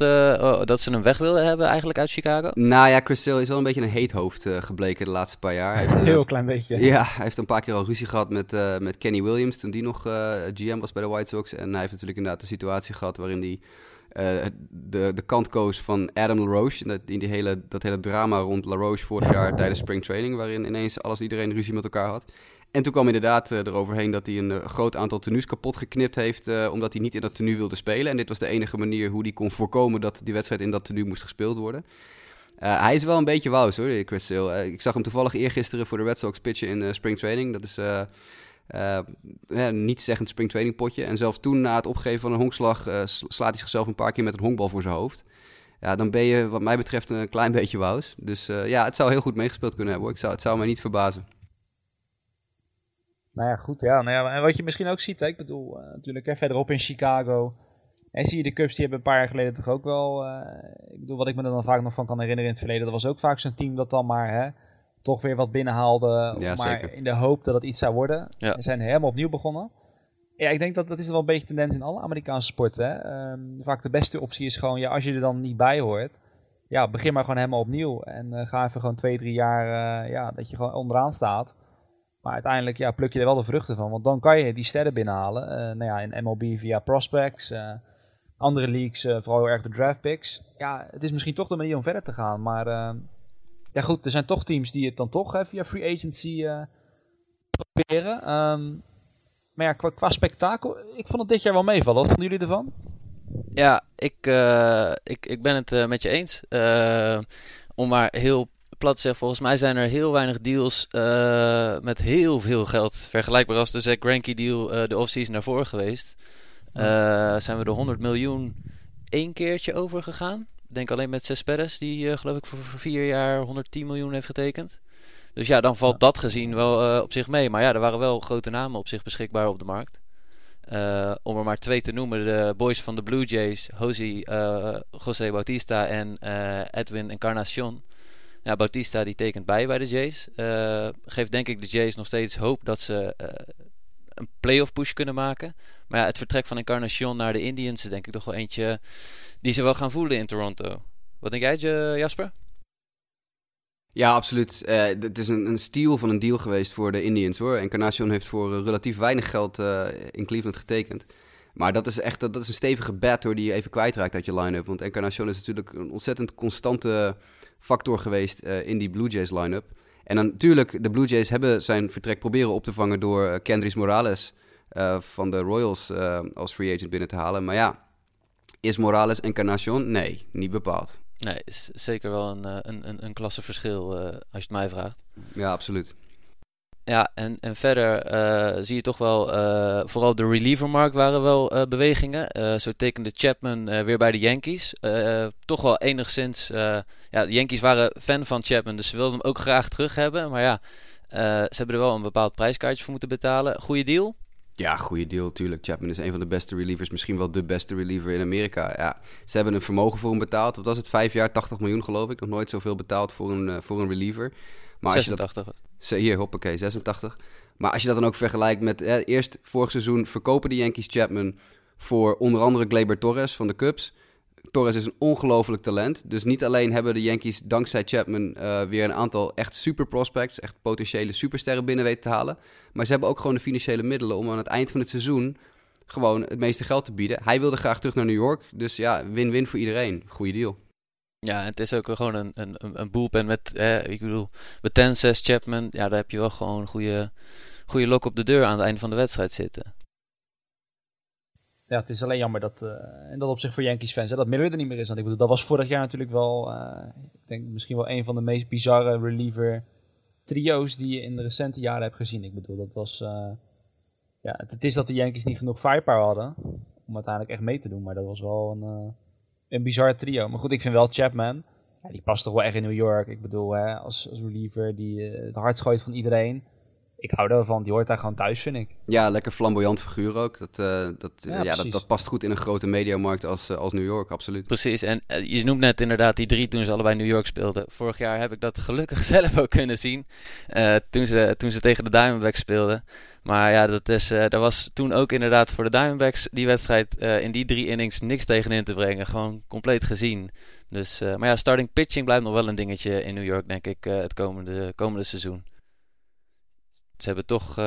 dat 0.67 0.81
ze 0.81 0.91
hem 0.91 1.01
weg 1.01 1.17
wilden 1.17 1.45
hebben 1.45 1.67
eigenlijk 1.67 1.97
uit 1.99 2.11
Chicago? 2.11 2.51
Nou 2.53 2.89
ja, 2.89 3.01
Chris 3.03 3.23
Sale 3.23 3.41
is 3.41 3.47
wel 3.47 3.57
een 3.57 3.63
beetje 3.63 3.81
een 3.81 3.89
heet 3.89 4.11
hoofd 4.11 4.45
gebleken 4.59 5.05
de 5.05 5.11
laatste 5.11 5.37
paar 5.37 5.53
jaar. 5.53 5.73
Hij 5.73 5.83
heeft, 5.83 5.95
een 5.95 6.05
heel 6.05 6.25
klein 6.25 6.45
beetje. 6.45 6.79
Ja, 6.79 7.03
hij 7.03 7.23
heeft 7.23 7.37
een 7.37 7.45
paar 7.45 7.61
keer 7.61 7.73
al 7.73 7.85
ruzie 7.85 8.07
gehad 8.07 8.29
met, 8.29 8.51
met 8.79 8.97
Kenny 8.97 9.23
Williams 9.23 9.57
toen 9.57 9.71
die 9.71 9.83
nog 9.83 10.01
GM 10.53 10.79
was 10.79 10.91
bij 10.91 11.03
de 11.03 11.09
White 11.09 11.35
Sox. 11.35 11.53
En 11.53 11.69
hij 11.69 11.79
heeft 11.79 11.91
natuurlijk 11.91 12.17
inderdaad 12.17 12.41
een 12.41 12.47
situatie 12.47 12.95
gehad 12.95 13.17
waarin 13.17 13.41
hij 13.41 13.59
de, 14.69 15.11
de 15.13 15.21
kant 15.25 15.49
koos 15.49 15.81
van 15.81 16.09
Adam 16.13 16.39
LaRoche. 16.39 16.87
Dat, 16.87 16.99
in 17.05 17.19
die 17.19 17.29
hele, 17.29 17.61
dat 17.67 17.83
hele 17.83 17.99
drama 17.99 18.39
rond 18.39 18.65
LaRoche 18.65 19.05
vorig 19.05 19.31
jaar 19.31 19.55
tijdens 19.55 19.79
spring 19.79 20.03
training, 20.03 20.35
waarin 20.35 20.65
ineens 20.65 21.01
alles 21.01 21.21
iedereen 21.21 21.53
ruzie 21.53 21.73
met 21.73 21.83
elkaar 21.83 22.09
had. 22.09 22.31
En 22.71 22.81
toen 22.81 22.91
kwam 22.91 23.05
inderdaad 23.05 23.51
uh, 23.51 23.59
eroverheen 23.59 24.11
dat 24.11 24.25
hij 24.25 24.37
een 24.37 24.49
uh, 24.49 24.65
groot 24.65 24.95
aantal 24.95 25.19
tenues 25.19 25.45
kapot 25.45 25.75
geknipt 25.75 26.15
heeft, 26.15 26.69
omdat 26.69 26.93
hij 26.93 27.01
niet 27.01 27.15
in 27.15 27.21
dat 27.21 27.35
tenue 27.35 27.55
wilde 27.55 27.75
spelen. 27.75 28.11
En 28.11 28.17
dit 28.17 28.29
was 28.29 28.39
de 28.39 28.47
enige 28.47 28.77
manier 28.77 29.09
hoe 29.09 29.21
hij 29.21 29.31
kon 29.31 29.51
voorkomen 29.51 30.01
dat 30.01 30.21
die 30.23 30.33
wedstrijd 30.33 30.61
in 30.61 30.71
dat 30.71 30.85
tenue 30.85 31.05
moest 31.05 31.21
gespeeld 31.21 31.57
worden. 31.57 31.85
hij 32.57 32.95
is 32.95 33.03
wel 33.03 33.17
een 33.17 33.23
beetje 33.23 33.49
wous 33.49 33.77
hoor, 33.77 33.89
Chris 34.05 34.29
ik 34.65 34.81
zag 34.81 34.93
hem 34.93 35.03
toevallig 35.03 35.33
eergisteren 35.33 35.87
voor 35.87 35.97
de 35.97 36.03
Red 36.03 36.19
Sox 36.19 36.39
pitchen 36.39 36.67
in 36.67 36.95
spring 36.95 37.17
training. 37.17 37.53
Dat 37.53 37.63
is 37.63 37.77
uh, 38.69 38.99
ja, 39.47 39.69
niet 39.69 40.01
zeggend 40.01 40.29
springtraining 40.29 40.75
potje. 40.75 41.03
En 41.03 41.17
zelfs 41.17 41.39
toen, 41.39 41.61
na 41.61 41.75
het 41.75 41.85
opgeven 41.85 42.19
van 42.19 42.31
een 42.31 42.39
honkslag, 42.39 42.87
uh, 42.87 43.01
slaat 43.05 43.49
hij 43.49 43.59
zichzelf 43.59 43.87
een 43.87 43.95
paar 43.95 44.11
keer 44.11 44.23
met 44.23 44.33
een 44.33 44.43
honkbal 44.43 44.69
voor 44.69 44.81
zijn 44.81 44.93
hoofd. 44.93 45.25
Ja, 45.79 45.95
dan 45.95 46.11
ben 46.11 46.21
je 46.21 46.47
wat 46.47 46.61
mij 46.61 46.77
betreft 46.77 47.09
een 47.09 47.29
klein 47.29 47.51
beetje 47.51 47.77
wous. 47.77 48.15
Dus 48.17 48.49
uh, 48.49 48.67
ja, 48.67 48.83
het 48.83 48.95
zou 48.95 49.11
heel 49.11 49.21
goed 49.21 49.35
meegespeeld 49.35 49.75
kunnen 49.75 49.93
hebben 49.93 50.07
hoor. 50.07 50.15
Ik 50.15 50.21
zou, 50.21 50.33
het 50.33 50.41
zou 50.41 50.57
mij 50.57 50.67
niet 50.67 50.81
verbazen. 50.81 51.27
Nou 53.31 53.49
ja, 53.49 53.55
goed. 53.55 53.81
Ja. 53.81 54.01
Nou 54.01 54.09
ja, 54.09 54.35
en 54.35 54.41
wat 54.41 54.57
je 54.57 54.63
misschien 54.63 54.87
ook 54.87 54.99
ziet, 54.99 55.19
hè, 55.19 55.27
ik 55.27 55.37
bedoel, 55.37 55.77
natuurlijk 55.93 56.25
hè, 56.25 56.35
verderop 56.35 56.71
in 56.71 56.79
Chicago. 56.79 57.55
En 58.11 58.25
zie 58.25 58.37
je 58.37 58.43
de 58.43 58.53
Cubs, 58.53 58.75
die 58.75 58.81
hebben 58.81 58.97
een 58.97 59.11
paar 59.11 59.17
jaar 59.17 59.27
geleden 59.27 59.53
toch 59.53 59.67
ook 59.67 59.83
wel... 59.83 60.25
ik 60.91 60.99
bedoel, 60.99 61.17
wat 61.17 61.27
ik 61.27 61.35
me 61.35 61.43
er 61.43 61.49
dan 61.49 61.63
vaak 61.63 61.81
nog 61.81 61.93
van 61.93 62.05
kan 62.05 62.19
herinneren 62.19 62.49
in 62.49 62.55
het 62.55 62.59
verleden, 62.59 62.83
dat 62.83 62.93
was 62.93 63.05
ook 63.05 63.19
vaak 63.19 63.39
zo'n 63.39 63.55
team 63.55 63.75
dat 63.75 63.89
dan 63.89 64.05
maar... 64.05 64.33
Hè, 64.33 64.49
toch 65.05 65.21
weer 65.21 65.35
wat 65.35 65.51
binnenhaalde. 65.51 66.35
Ja, 66.39 66.55
maar 66.55 66.79
zeker. 66.79 66.93
in 66.93 67.03
de 67.03 67.13
hoop 67.13 67.43
dat 67.43 67.53
het 67.53 67.63
iets 67.63 67.79
zou 67.79 67.93
worden. 67.93 68.27
Ja. 68.37 68.53
Ze 68.53 68.61
zijn 68.61 68.79
helemaal 68.79 69.09
opnieuw 69.09 69.29
begonnen. 69.29 69.71
Ja, 70.37 70.49
ik 70.49 70.59
denk 70.59 70.75
dat 70.75 70.87
dat 70.87 70.99
is 70.99 71.09
wel 71.09 71.19
een 71.19 71.25
beetje 71.25 71.47
tendens 71.47 71.75
in 71.75 71.81
alle 71.81 72.01
Amerikaanse 72.01 72.47
sporten. 72.47 72.85
Hè? 72.85 73.31
Um, 73.31 73.59
vaak 73.63 73.81
de 73.81 73.89
beste 73.89 74.21
optie 74.21 74.45
is 74.45 74.57
gewoon, 74.57 74.79
ja, 74.79 74.89
als 74.89 75.03
je 75.03 75.13
er 75.13 75.19
dan 75.19 75.41
niet 75.41 75.57
bij 75.57 75.79
hoort, 75.79 76.19
ja, 76.67 76.87
begin 76.87 77.13
maar 77.13 77.23
gewoon 77.23 77.37
helemaal 77.37 77.59
opnieuw. 77.59 78.01
En 78.01 78.33
uh, 78.33 78.47
ga 78.47 78.65
even 78.65 78.79
gewoon 78.79 78.95
twee, 78.95 79.17
drie 79.17 79.33
jaar, 79.33 79.65
uh, 80.05 80.11
ja, 80.11 80.31
dat 80.31 80.49
je 80.49 80.55
gewoon 80.55 80.73
onderaan 80.73 81.11
staat. 81.11 81.55
Maar 82.21 82.33
uiteindelijk, 82.33 82.77
ja, 82.77 82.91
pluk 82.91 83.13
je 83.13 83.19
er 83.19 83.25
wel 83.25 83.35
de 83.35 83.43
vruchten 83.43 83.75
van. 83.75 83.91
Want 83.91 84.03
dan 84.03 84.19
kan 84.19 84.39
je 84.39 84.53
die 84.53 84.63
sterren 84.63 84.93
binnenhalen. 84.93 85.43
Uh, 85.43 85.57
nou 85.57 85.83
ja, 85.83 85.99
in 85.99 86.23
MLB 86.23 86.57
via 86.57 86.79
prospects, 86.79 87.53
andere 88.37 88.67
leagues, 88.67 89.01
vooral 89.01 89.37
heel 89.37 89.49
erg 89.49 89.61
de 89.61 89.69
draft 89.69 90.01
picks. 90.01 90.53
Ja, 90.57 90.87
het 90.91 91.03
is 91.03 91.11
misschien 91.11 91.33
toch 91.33 91.47
de 91.47 91.55
manier 91.55 91.75
om 91.75 91.83
verder 91.83 92.03
te 92.03 92.13
gaan. 92.13 92.41
Maar 92.41 92.67
ehm, 92.67 92.97
ja, 93.75 93.81
goed, 93.81 94.05
er 94.05 94.11
zijn 94.11 94.25
toch 94.25 94.43
teams 94.43 94.71
die 94.71 94.85
het 94.85 94.97
dan 94.97 95.09
toch 95.09 95.31
hè, 95.31 95.45
via 95.45 95.65
free 95.65 95.95
agency 95.95 96.43
uh, 96.43 96.61
proberen. 97.51 98.31
Um, 98.31 98.83
maar 99.53 99.65
ja, 99.65 99.73
qua, 99.73 99.89
qua, 99.89 100.09
spektakel, 100.09 100.77
ik 100.95 101.07
vond 101.07 101.19
het 101.19 101.29
dit 101.29 101.41
jaar 101.41 101.53
wel 101.53 101.63
meevallen. 101.63 102.01
Wat 102.01 102.11
vonden 102.11 102.23
jullie 102.23 102.39
ervan? 102.39 102.73
Ja, 103.53 103.83
ik, 103.95 104.27
uh, 104.27 104.91
ik, 105.03 105.25
ik 105.25 105.41
ben 105.41 105.55
het 105.55 105.71
uh, 105.71 105.85
met 105.85 106.01
je 106.01 106.09
eens. 106.09 106.41
om 107.75 107.89
maar 107.89 108.07
heel 108.11 108.47
plat 108.77 108.95
te 108.95 109.01
zeggen, 109.01 109.19
volgens 109.19 109.39
mij 109.39 109.57
zijn 109.57 109.77
er 109.77 109.87
heel 109.87 110.11
weinig 110.11 110.41
deals 110.41 110.87
met 111.81 111.97
heel 111.97 112.39
veel 112.39 112.65
geld. 112.65 112.93
Vergelijkbaar 112.95 113.57
als 113.57 113.71
de 113.71 113.81
Zack 113.81 113.97
Greinke 113.99 114.33
deal 114.33 114.87
de 114.87 114.97
offseason 114.97 115.33
daarvoor 115.33 115.65
geweest. 115.65 116.15
zijn 117.37 117.57
we 117.57 117.63
de 117.63 117.71
100 117.71 117.99
miljoen 117.99 118.55
één 119.09 119.33
keertje 119.33 119.73
overgegaan 119.73 120.47
denk 120.75 120.91
alleen 120.91 121.09
met 121.09 121.25
Cespedes, 121.25 121.77
die 121.77 122.05
uh, 122.05 122.17
geloof 122.17 122.37
ik 122.37 122.45
voor, 122.45 122.59
vier 122.59 123.05
jaar 123.05 123.41
110 123.41 123.85
miljoen 123.85 124.13
heeft 124.13 124.25
getekend. 124.25 124.79
Dus 125.33 125.47
ja, 125.47 125.61
dan 125.61 125.77
valt 125.77 125.99
dat 125.99 126.17
gezien 126.17 126.55
wel 126.55 126.95
uh, 126.95 127.01
op 127.01 127.11
zich 127.11 127.27
mee. 127.27 127.49
Maar 127.49 127.61
ja, 127.61 127.73
er 127.73 127.79
waren 127.79 127.99
wel 127.99 128.19
grote 128.19 128.49
namen 128.49 128.79
op 128.79 128.87
zich 128.87 129.03
beschikbaar 129.03 129.47
op 129.47 129.59
de 129.59 129.65
markt. 129.65 129.99
Uh, 130.71 131.15
om 131.23 131.37
er 131.37 131.43
maar 131.43 131.57
twee 131.57 131.81
te 131.81 131.91
noemen, 131.91 132.25
de 132.25 132.53
boys 132.57 132.81
van 132.81 132.95
de 132.95 133.03
Blue 133.03 133.25
Jays, 133.25 133.69
Jose, 133.79 134.83
José 135.05 135.31
Bautista 135.31 135.87
en 135.87 136.17
Edwin 136.71 137.09
Encarnacion. 137.09 137.83
Ja, 138.43 138.55
Bautista 138.55 139.03
die 139.03 139.15
tekent 139.15 139.45
bij 139.45 139.67
bij 139.67 139.77
de 139.77 139.85
Jays. 139.85 140.27
geeft 141.05 141.31
denk 141.31 141.47
ik 141.47 141.61
de 141.61 141.67
Jays 141.67 141.95
nog 141.95 142.05
steeds 142.05 142.35
hoop 142.35 142.65
dat 142.65 142.79
ze 142.79 143.15
een 144.15 144.29
playoff 144.39 144.73
push 144.73 144.91
kunnen 144.91 145.15
maken. 145.15 145.55
Maar 145.87 145.99
ja, 145.99 146.05
het 146.05 146.17
vertrek 146.17 146.47
van 146.47 146.57
Encarnacion 146.57 147.17
naar 147.17 147.33
de 147.33 147.41
Indians 147.41 147.83
is 147.83 147.89
denk 147.89 148.07
ik 148.07 148.13
toch 148.13 148.25
wel 148.25 148.33
eentje 148.33 148.79
die 149.45 149.53
ze 149.53 149.63
wel 149.63 149.73
gaan 149.73 149.91
voelen 149.91 150.17
in 150.17 150.25
Toronto. 150.25 150.81
Wat 151.19 151.31
denk 151.31 151.43
jij, 151.43 151.55
Jasper? 151.97 152.31
Ja, 153.91 154.13
absoluut. 154.13 154.63
Uh, 154.65 154.83
het 154.85 155.17
is 155.17 155.27
een, 155.27 155.45
een 155.45 155.57
steal 155.57 155.97
van 155.97 156.09
een 156.09 156.19
deal 156.19 156.37
geweest 156.37 156.73
voor 156.73 156.91
de 156.91 157.03
Indians 157.03 157.37
hoor. 157.37 157.55
Encarnacion 157.55 158.09
heeft 158.09 158.25
voor 158.25 158.63
relatief 158.63 158.97
weinig 158.97 159.29
geld 159.29 159.59
uh, 159.59 159.87
in 160.11 160.25
Cleveland 160.25 160.55
getekend. 160.55 161.05
Maar 161.53 161.73
dat 161.73 161.87
is 161.87 161.99
echt 161.99 162.19
dat 162.19 162.35
is 162.35 162.47
een 162.47 162.53
stevige 162.53 162.93
bet 162.93 163.23
hoor, 163.23 163.35
die 163.35 163.45
je 163.45 163.53
even 163.53 163.71
kwijtraakt 163.71 164.13
uit 164.15 164.25
je 164.25 164.39
line-up. 164.39 164.65
Want 164.65 164.81
Encarnacion 164.81 165.29
is 165.29 165.37
natuurlijk 165.37 165.73
een 165.73 165.91
ontzettend 165.91 166.35
constante 166.35 167.15
factor 167.59 167.99
geweest 167.99 168.39
in 168.39 168.77
die 168.77 168.89
Blue 168.89 169.09
Jays 169.09 169.31
line-up. 169.31 169.65
En 170.03 170.15
dan 170.15 170.25
natuurlijk, 170.25 170.83
de 170.83 170.89
Blue 170.89 171.05
Jays 171.05 171.29
hebben 171.29 171.61
zijn 171.61 171.91
vertrek 171.91 172.19
proberen 172.19 172.49
op 172.49 172.63
te 172.63 172.73
vangen 172.73 172.99
door 172.99 173.39
Kendrys 173.39 173.75
Morales 173.75 174.33
van 174.99 175.29
de 175.29 175.39
Royals 175.39 175.91
als 176.33 176.53
free 176.53 176.73
agent 176.73 176.89
binnen 176.89 177.07
te 177.07 177.15
halen. 177.15 177.45
Maar 177.45 177.55
ja, 177.55 177.84
is 178.59 178.77
Morales 178.77 179.19
Encarnacion? 179.19 179.91
Nee, 179.91 180.25
niet 180.31 180.51
bepaald. 180.51 180.99
Nee, 181.17 181.41
is 181.43 181.69
zeker 181.73 182.09
wel 182.09 182.29
een, 182.29 182.45
eh, 182.45 182.57
een, 182.61 182.89
een, 182.89 183.05
een 183.05 183.13
klasseverschil 183.13 183.97
uh, 183.97 184.05
als 184.05 184.15
je 184.31 184.39
het 184.39 184.49
mij 184.49 184.69
vraagt. 184.69 185.03
Ja, 185.33 185.51
absoluut. 185.51 185.95
Ja, 186.83 187.11
en, 187.13 187.35
en 187.39 187.55
verder 187.55 188.13
uh, 188.13 188.63
zie 188.63 188.75
je 188.75 188.81
toch 188.81 188.97
wel, 188.97 189.33
uh, 189.33 189.81
vooral 189.85 190.15
de 190.15 190.27
relievermarkt 190.27 190.95
waren 190.95 191.21
wel 191.21 191.67
bewegingen. 191.67 192.61
zo 192.61 192.71
tekende 192.71 193.11
Chapman 193.13 193.65
weer 193.85 193.97
bij 193.97 194.11
de 194.11 194.19
Yankees. 194.19 194.73
toch 195.45 195.61
wel 195.61 195.77
enigszins, 195.77 196.47
ja, 196.47 196.85
de 197.09 197.31
Yankees 197.31 197.59
waren 197.59 197.95
fan 198.01 198.25
van 198.25 198.43
Chapman, 198.43 198.75
dus 198.75 198.87
ze 198.87 198.95
wilden 198.95 199.19
hem 199.19 199.27
ook 199.29 199.37
graag 199.37 199.69
terug 199.69 199.95
hebben. 199.95 200.29
Maar 200.31 200.41
ja, 200.41 200.59
ze 201.49 201.55
hebben 201.55 201.75
er 201.75 201.81
wel 201.81 201.95
een 201.95 202.01
bepaald 202.01 202.35
prijskaartje 202.35 202.83
voor 202.83 202.91
moeten 202.91 203.09
betalen. 203.09 203.61
Goede 203.61 203.83
deal? 203.83 204.15
Ja, 204.55 204.77
goede 204.77 205.07
deal, 205.07 205.31
tuurlijk. 205.31 205.65
Chapman 205.65 205.89
is 205.89 205.97
een 205.97 206.11
van 206.11 206.19
de 206.19 206.27
beste 206.27 206.55
relievers, 206.55 206.89
misschien 206.89 207.17
wel 207.17 207.31
de 207.31 207.43
beste 207.43 207.75
reliever 207.75 208.11
in 208.11 208.21
Amerika. 208.21 208.73
Ja, 208.77 208.97
ze 209.25 209.35
hebben 209.35 209.53
een 209.53 209.61
vermogen 209.61 209.99
voor 209.99 210.09
hem 210.09 210.19
betaald. 210.19 210.55
Wat 210.55 210.65
was 210.65 210.77
het? 210.77 210.87
Vijf 210.87 211.13
jaar, 211.13 211.31
80 211.31 211.59
miljoen 211.59 211.83
geloof 211.83 212.09
ik. 212.09 212.19
Nog 212.19 212.29
nooit 212.29 212.49
zoveel 212.49 212.75
betaald 212.75 213.11
voor 213.11 213.31
een, 213.31 213.47
uh, 213.47 213.57
voor 213.61 213.81
een 213.81 213.87
reliever. 213.87 214.33
Maar 214.79 214.91
86. 214.91 215.45
Als 215.45 215.55
je 215.89 215.95
dat, 215.95 215.99
hier, 215.99 216.17
hoppakee, 216.17 216.57
86. 216.57 217.17
Maar 217.57 217.71
als 217.71 217.81
je 217.81 217.87
dat 217.87 217.97
dan 217.97 218.05
ook 218.05 218.15
vergelijkt 218.15 218.61
met... 218.61 218.81
eerst 218.81 219.39
vorig 219.41 219.71
seizoen 219.71 220.05
verkopen 220.05 220.49
de 220.49 220.55
Yankees 220.55 220.87
Chapman 220.89 221.35
voor 221.77 222.15
onder 222.15 222.41
andere 222.41 222.65
Gleyber 222.67 222.97
Torres 222.97 223.35
van 223.35 223.47
de 223.47 223.55
Cubs... 223.55 223.93
Torres 224.51 224.75
is 224.75 224.85
een 224.85 224.95
ongelooflijk 224.97 225.61
talent. 225.61 226.01
Dus 226.05 226.23
niet 226.23 226.43
alleen 226.43 226.73
hebben 226.73 226.93
de 226.93 227.01
Yankees 227.01 227.41
dankzij 227.43 227.83
Chapman 227.85 228.35
uh, 228.37 228.63
weer 228.63 228.83
een 228.83 228.93
aantal 228.93 229.33
echt 229.33 229.55
super 229.55 229.87
prospects, 229.87 230.39
echt 230.39 230.55
potentiële 230.61 231.11
supersterren 231.11 231.65
binnen 231.65 231.85
weten 231.85 232.01
te 232.01 232.09
halen. 232.09 232.37
Maar 232.73 232.85
ze 232.85 232.91
hebben 232.91 233.09
ook 233.09 233.19
gewoon 233.19 233.35
de 233.35 233.41
financiële 233.41 233.83
middelen 233.83 234.17
om 234.17 234.29
aan 234.29 234.37
het 234.37 234.47
eind 234.47 234.71
van 234.71 234.79
het 234.79 234.89
seizoen 234.89 235.37
gewoon 235.85 236.21
het 236.21 236.39
meeste 236.39 236.63
geld 236.63 236.85
te 236.85 236.91
bieden. 236.91 237.23
Hij 237.23 237.39
wilde 237.39 237.57
graag 237.57 237.79
terug 237.79 237.95
naar 237.95 238.05
New 238.05 238.15
York. 238.15 238.43
Dus 238.53 238.75
ja, 238.75 239.09
win-win 239.09 239.47
voor 239.47 239.59
iedereen. 239.59 240.03
Goeie 240.07 240.33
deal. 240.33 240.57
Ja, 241.19 241.43
het 241.43 241.59
is 241.59 241.73
ook 241.73 241.95
gewoon 241.95 242.15
een, 242.15 242.31
een, 242.33 242.55
een 242.73 242.91
boelpen 242.91 243.25
met, 243.25 243.53
eh, 243.53 243.87
ik 243.87 243.99
bedoel, 243.99 244.29
met 244.61 244.73
Tenses, 244.73 245.21
Chapman. 245.21 245.67
Ja, 245.69 245.89
daar 245.89 245.97
heb 245.97 246.11
je 246.11 246.17
wel 246.17 246.29
gewoon 246.29 246.61
een 246.61 246.67
goede, 246.67 247.11
goede 247.65 247.87
lok 247.87 248.05
op 248.05 248.15
de 248.15 248.23
deur 248.23 248.45
aan 248.45 248.51
het 248.51 248.61
einde 248.61 248.79
van 248.79 248.89
de 248.89 248.95
wedstrijd 248.95 249.31
zitten 249.31 249.75
ja, 251.67 251.79
het 251.79 251.89
is 251.89 252.03
alleen 252.03 252.17
jammer 252.17 252.39
dat, 252.39 252.61
en 253.09 253.19
dat 253.19 253.29
op 253.29 253.39
zich 253.39 253.53
voor 253.53 253.63
Yankees 253.63 253.93
fans, 253.93 254.09
hè, 254.09 254.15
dat 254.15 254.27
Miller 254.27 254.51
er 254.51 254.57
niet 254.57 254.67
meer 254.67 254.79
is. 254.79 254.87
Want 254.87 254.99
ik 254.99 255.03
bedoel, 255.03 255.19
dat 255.19 255.29
was 255.29 255.45
vorig 255.45 255.67
jaar 255.67 255.79
natuurlijk 255.79 256.11
wel, 256.11 256.51
uh, 256.51 256.85
ik 257.13 257.27
denk 257.27 257.45
misschien 257.45 257.75
wel 257.75 257.89
een 257.89 258.03
van 258.03 258.15
de 258.15 258.21
meest 258.21 258.47
bizarre 258.47 258.99
reliever 258.99 259.63
trio's 260.23 260.75
die 260.75 260.95
je 260.95 261.01
in 261.01 261.15
de 261.15 261.21
recente 261.21 261.59
jaren 261.59 261.81
hebt 261.83 261.95
gezien. 261.95 262.23
Ik 262.23 262.33
bedoel, 262.33 262.57
dat 262.57 262.73
was, 262.73 263.01
uh, 263.01 263.31
ja, 264.21 264.33
het, 264.47 264.63
is 264.63 264.73
dat 264.73 264.87
de 264.87 264.93
Yankees 264.93 265.23
niet 265.23 265.37
genoeg 265.37 265.59
firepower 265.59 266.03
hadden 266.03 266.35
om 266.85 266.93
uiteindelijk 266.93 267.33
echt 267.33 267.43
mee 267.43 267.59
te 267.59 267.69
doen. 267.69 267.83
Maar 267.83 267.95
dat 267.95 268.05
was 268.05 268.21
wel 268.21 268.51
een, 268.51 268.93
een 269.49 269.63
bizarre 269.63 269.95
trio. 269.95 270.27
Maar 270.29 270.39
goed, 270.39 270.51
ik 270.51 270.61
vind 270.61 270.73
wel 270.73 270.87
Chapman, 270.87 271.43
ja, 271.83 271.89
die 271.89 272.01
past 272.01 272.23
toch 272.23 272.33
wel 272.33 272.43
echt 272.43 272.55
in 272.55 272.63
New 272.63 272.73
York. 272.73 273.07
Ik 273.07 273.21
bedoel, 273.21 273.51
hè, 273.51 273.75
als, 273.75 274.09
als 274.09 274.19
reliever 274.19 274.75
die 274.75 275.01
het 275.01 275.35
hardst 275.35 275.61
gooit 275.61 275.83
van 275.83 275.93
iedereen. 275.93 276.43
Ik 276.97 277.11
hou 277.11 277.31
ervan. 277.31 277.63
Die 277.63 277.71
hoort 277.71 277.87
daar 277.87 277.97
gewoon 277.97 278.15
thuis, 278.15 278.39
vind 278.39 278.55
ik. 278.55 278.69
Ja, 278.85 279.09
lekker 279.09 279.31
flamboyant 279.31 279.81
figuur 279.81 280.15
ook. 280.15 280.37
Dat, 280.37 280.59
uh, 280.59 280.89
dat, 280.97 281.11
Ja, 281.17 281.43
ja, 281.43 281.55
dat, 281.55 281.87
past 281.87 282.07
goed 282.07 282.23
in 282.23 282.31
een 282.31 282.37
grote 282.37 282.67
mediamarkt 282.67 283.25
als, 283.25 283.49
uh, 283.49 283.57
als 283.57 283.73
New 283.73 283.83
York, 283.83 284.11
absoluut. 284.11 284.47
Precies, 284.47 284.81
en 284.81 285.01
uh, 285.07 285.25
je 285.25 285.43
noemt 285.43 285.59
net 285.59 285.81
inderdaad 285.81 286.15
die 286.15 286.25
drie 286.25 286.47
toen 286.47 286.65
ze 286.65 286.71
allebei 286.71 286.95
New 286.95 287.07
York 287.07 287.25
speelden. 287.25 287.65
Vorig 287.67 287.97
jaar 287.97 288.19
heb 288.19 288.31
ik 288.31 288.41
dat 288.41 288.59
gelukkig 288.59 289.03
zelf 289.13 289.39
ook 289.39 289.49
kunnen 289.49 289.77
zien. 289.77 290.05
Uh, 290.55 290.75
toen, 290.89 291.05
ze, 291.05 291.35
toen 291.37 291.51
ze 291.51 291.59
tegen 291.59 291.83
de 291.83 291.89
Diamondbacks 291.89 292.39
speelden. 292.39 292.83
Maar 293.23 293.51
ja, 293.51 293.67
dat, 293.67 293.89
is, 293.89 294.11
uh, 294.11 294.25
daar 294.27 294.39
was 294.39 294.69
toen 294.73 294.93
ook 294.93 295.11
inderdaad 295.11 295.51
voor 295.51 295.63
de 295.63 295.69
Diamondbacks 295.69 296.27
die 296.31 296.45
wedstrijd 296.45 296.95
uh, 296.99 297.21
in 297.21 297.31
die 297.31 297.45
drie 297.45 297.67
innings 297.67 298.01
niks 298.01 298.25
tegenin 298.25 298.63
te 298.63 298.73
brengen. 298.73 299.05
Gewoon 299.05 299.43
compleet 299.47 299.83
gezien. 299.83 300.29
Dus, 300.69 301.01
uh, 301.01 301.15
maar 301.15 301.29
ja, 301.29 301.35
starting 301.35 301.73
pitching 301.73 302.05
blijft 302.05 302.23
nog 302.23 302.33
wel 302.33 302.47
een 302.47 302.55
dingetje 302.55 303.03
in 303.03 303.13
New 303.13 303.23
York, 303.23 303.47
denk 303.47 303.67
ik, 303.67 303.85
uh, 303.85 303.97
het 303.97 304.13
komende, 304.13 304.73
komende 304.75 305.03
seizoen. 305.03 305.43
Ze 306.97 307.05
hebben 307.05 307.25
toch 307.25 307.59
uh, 307.59 307.65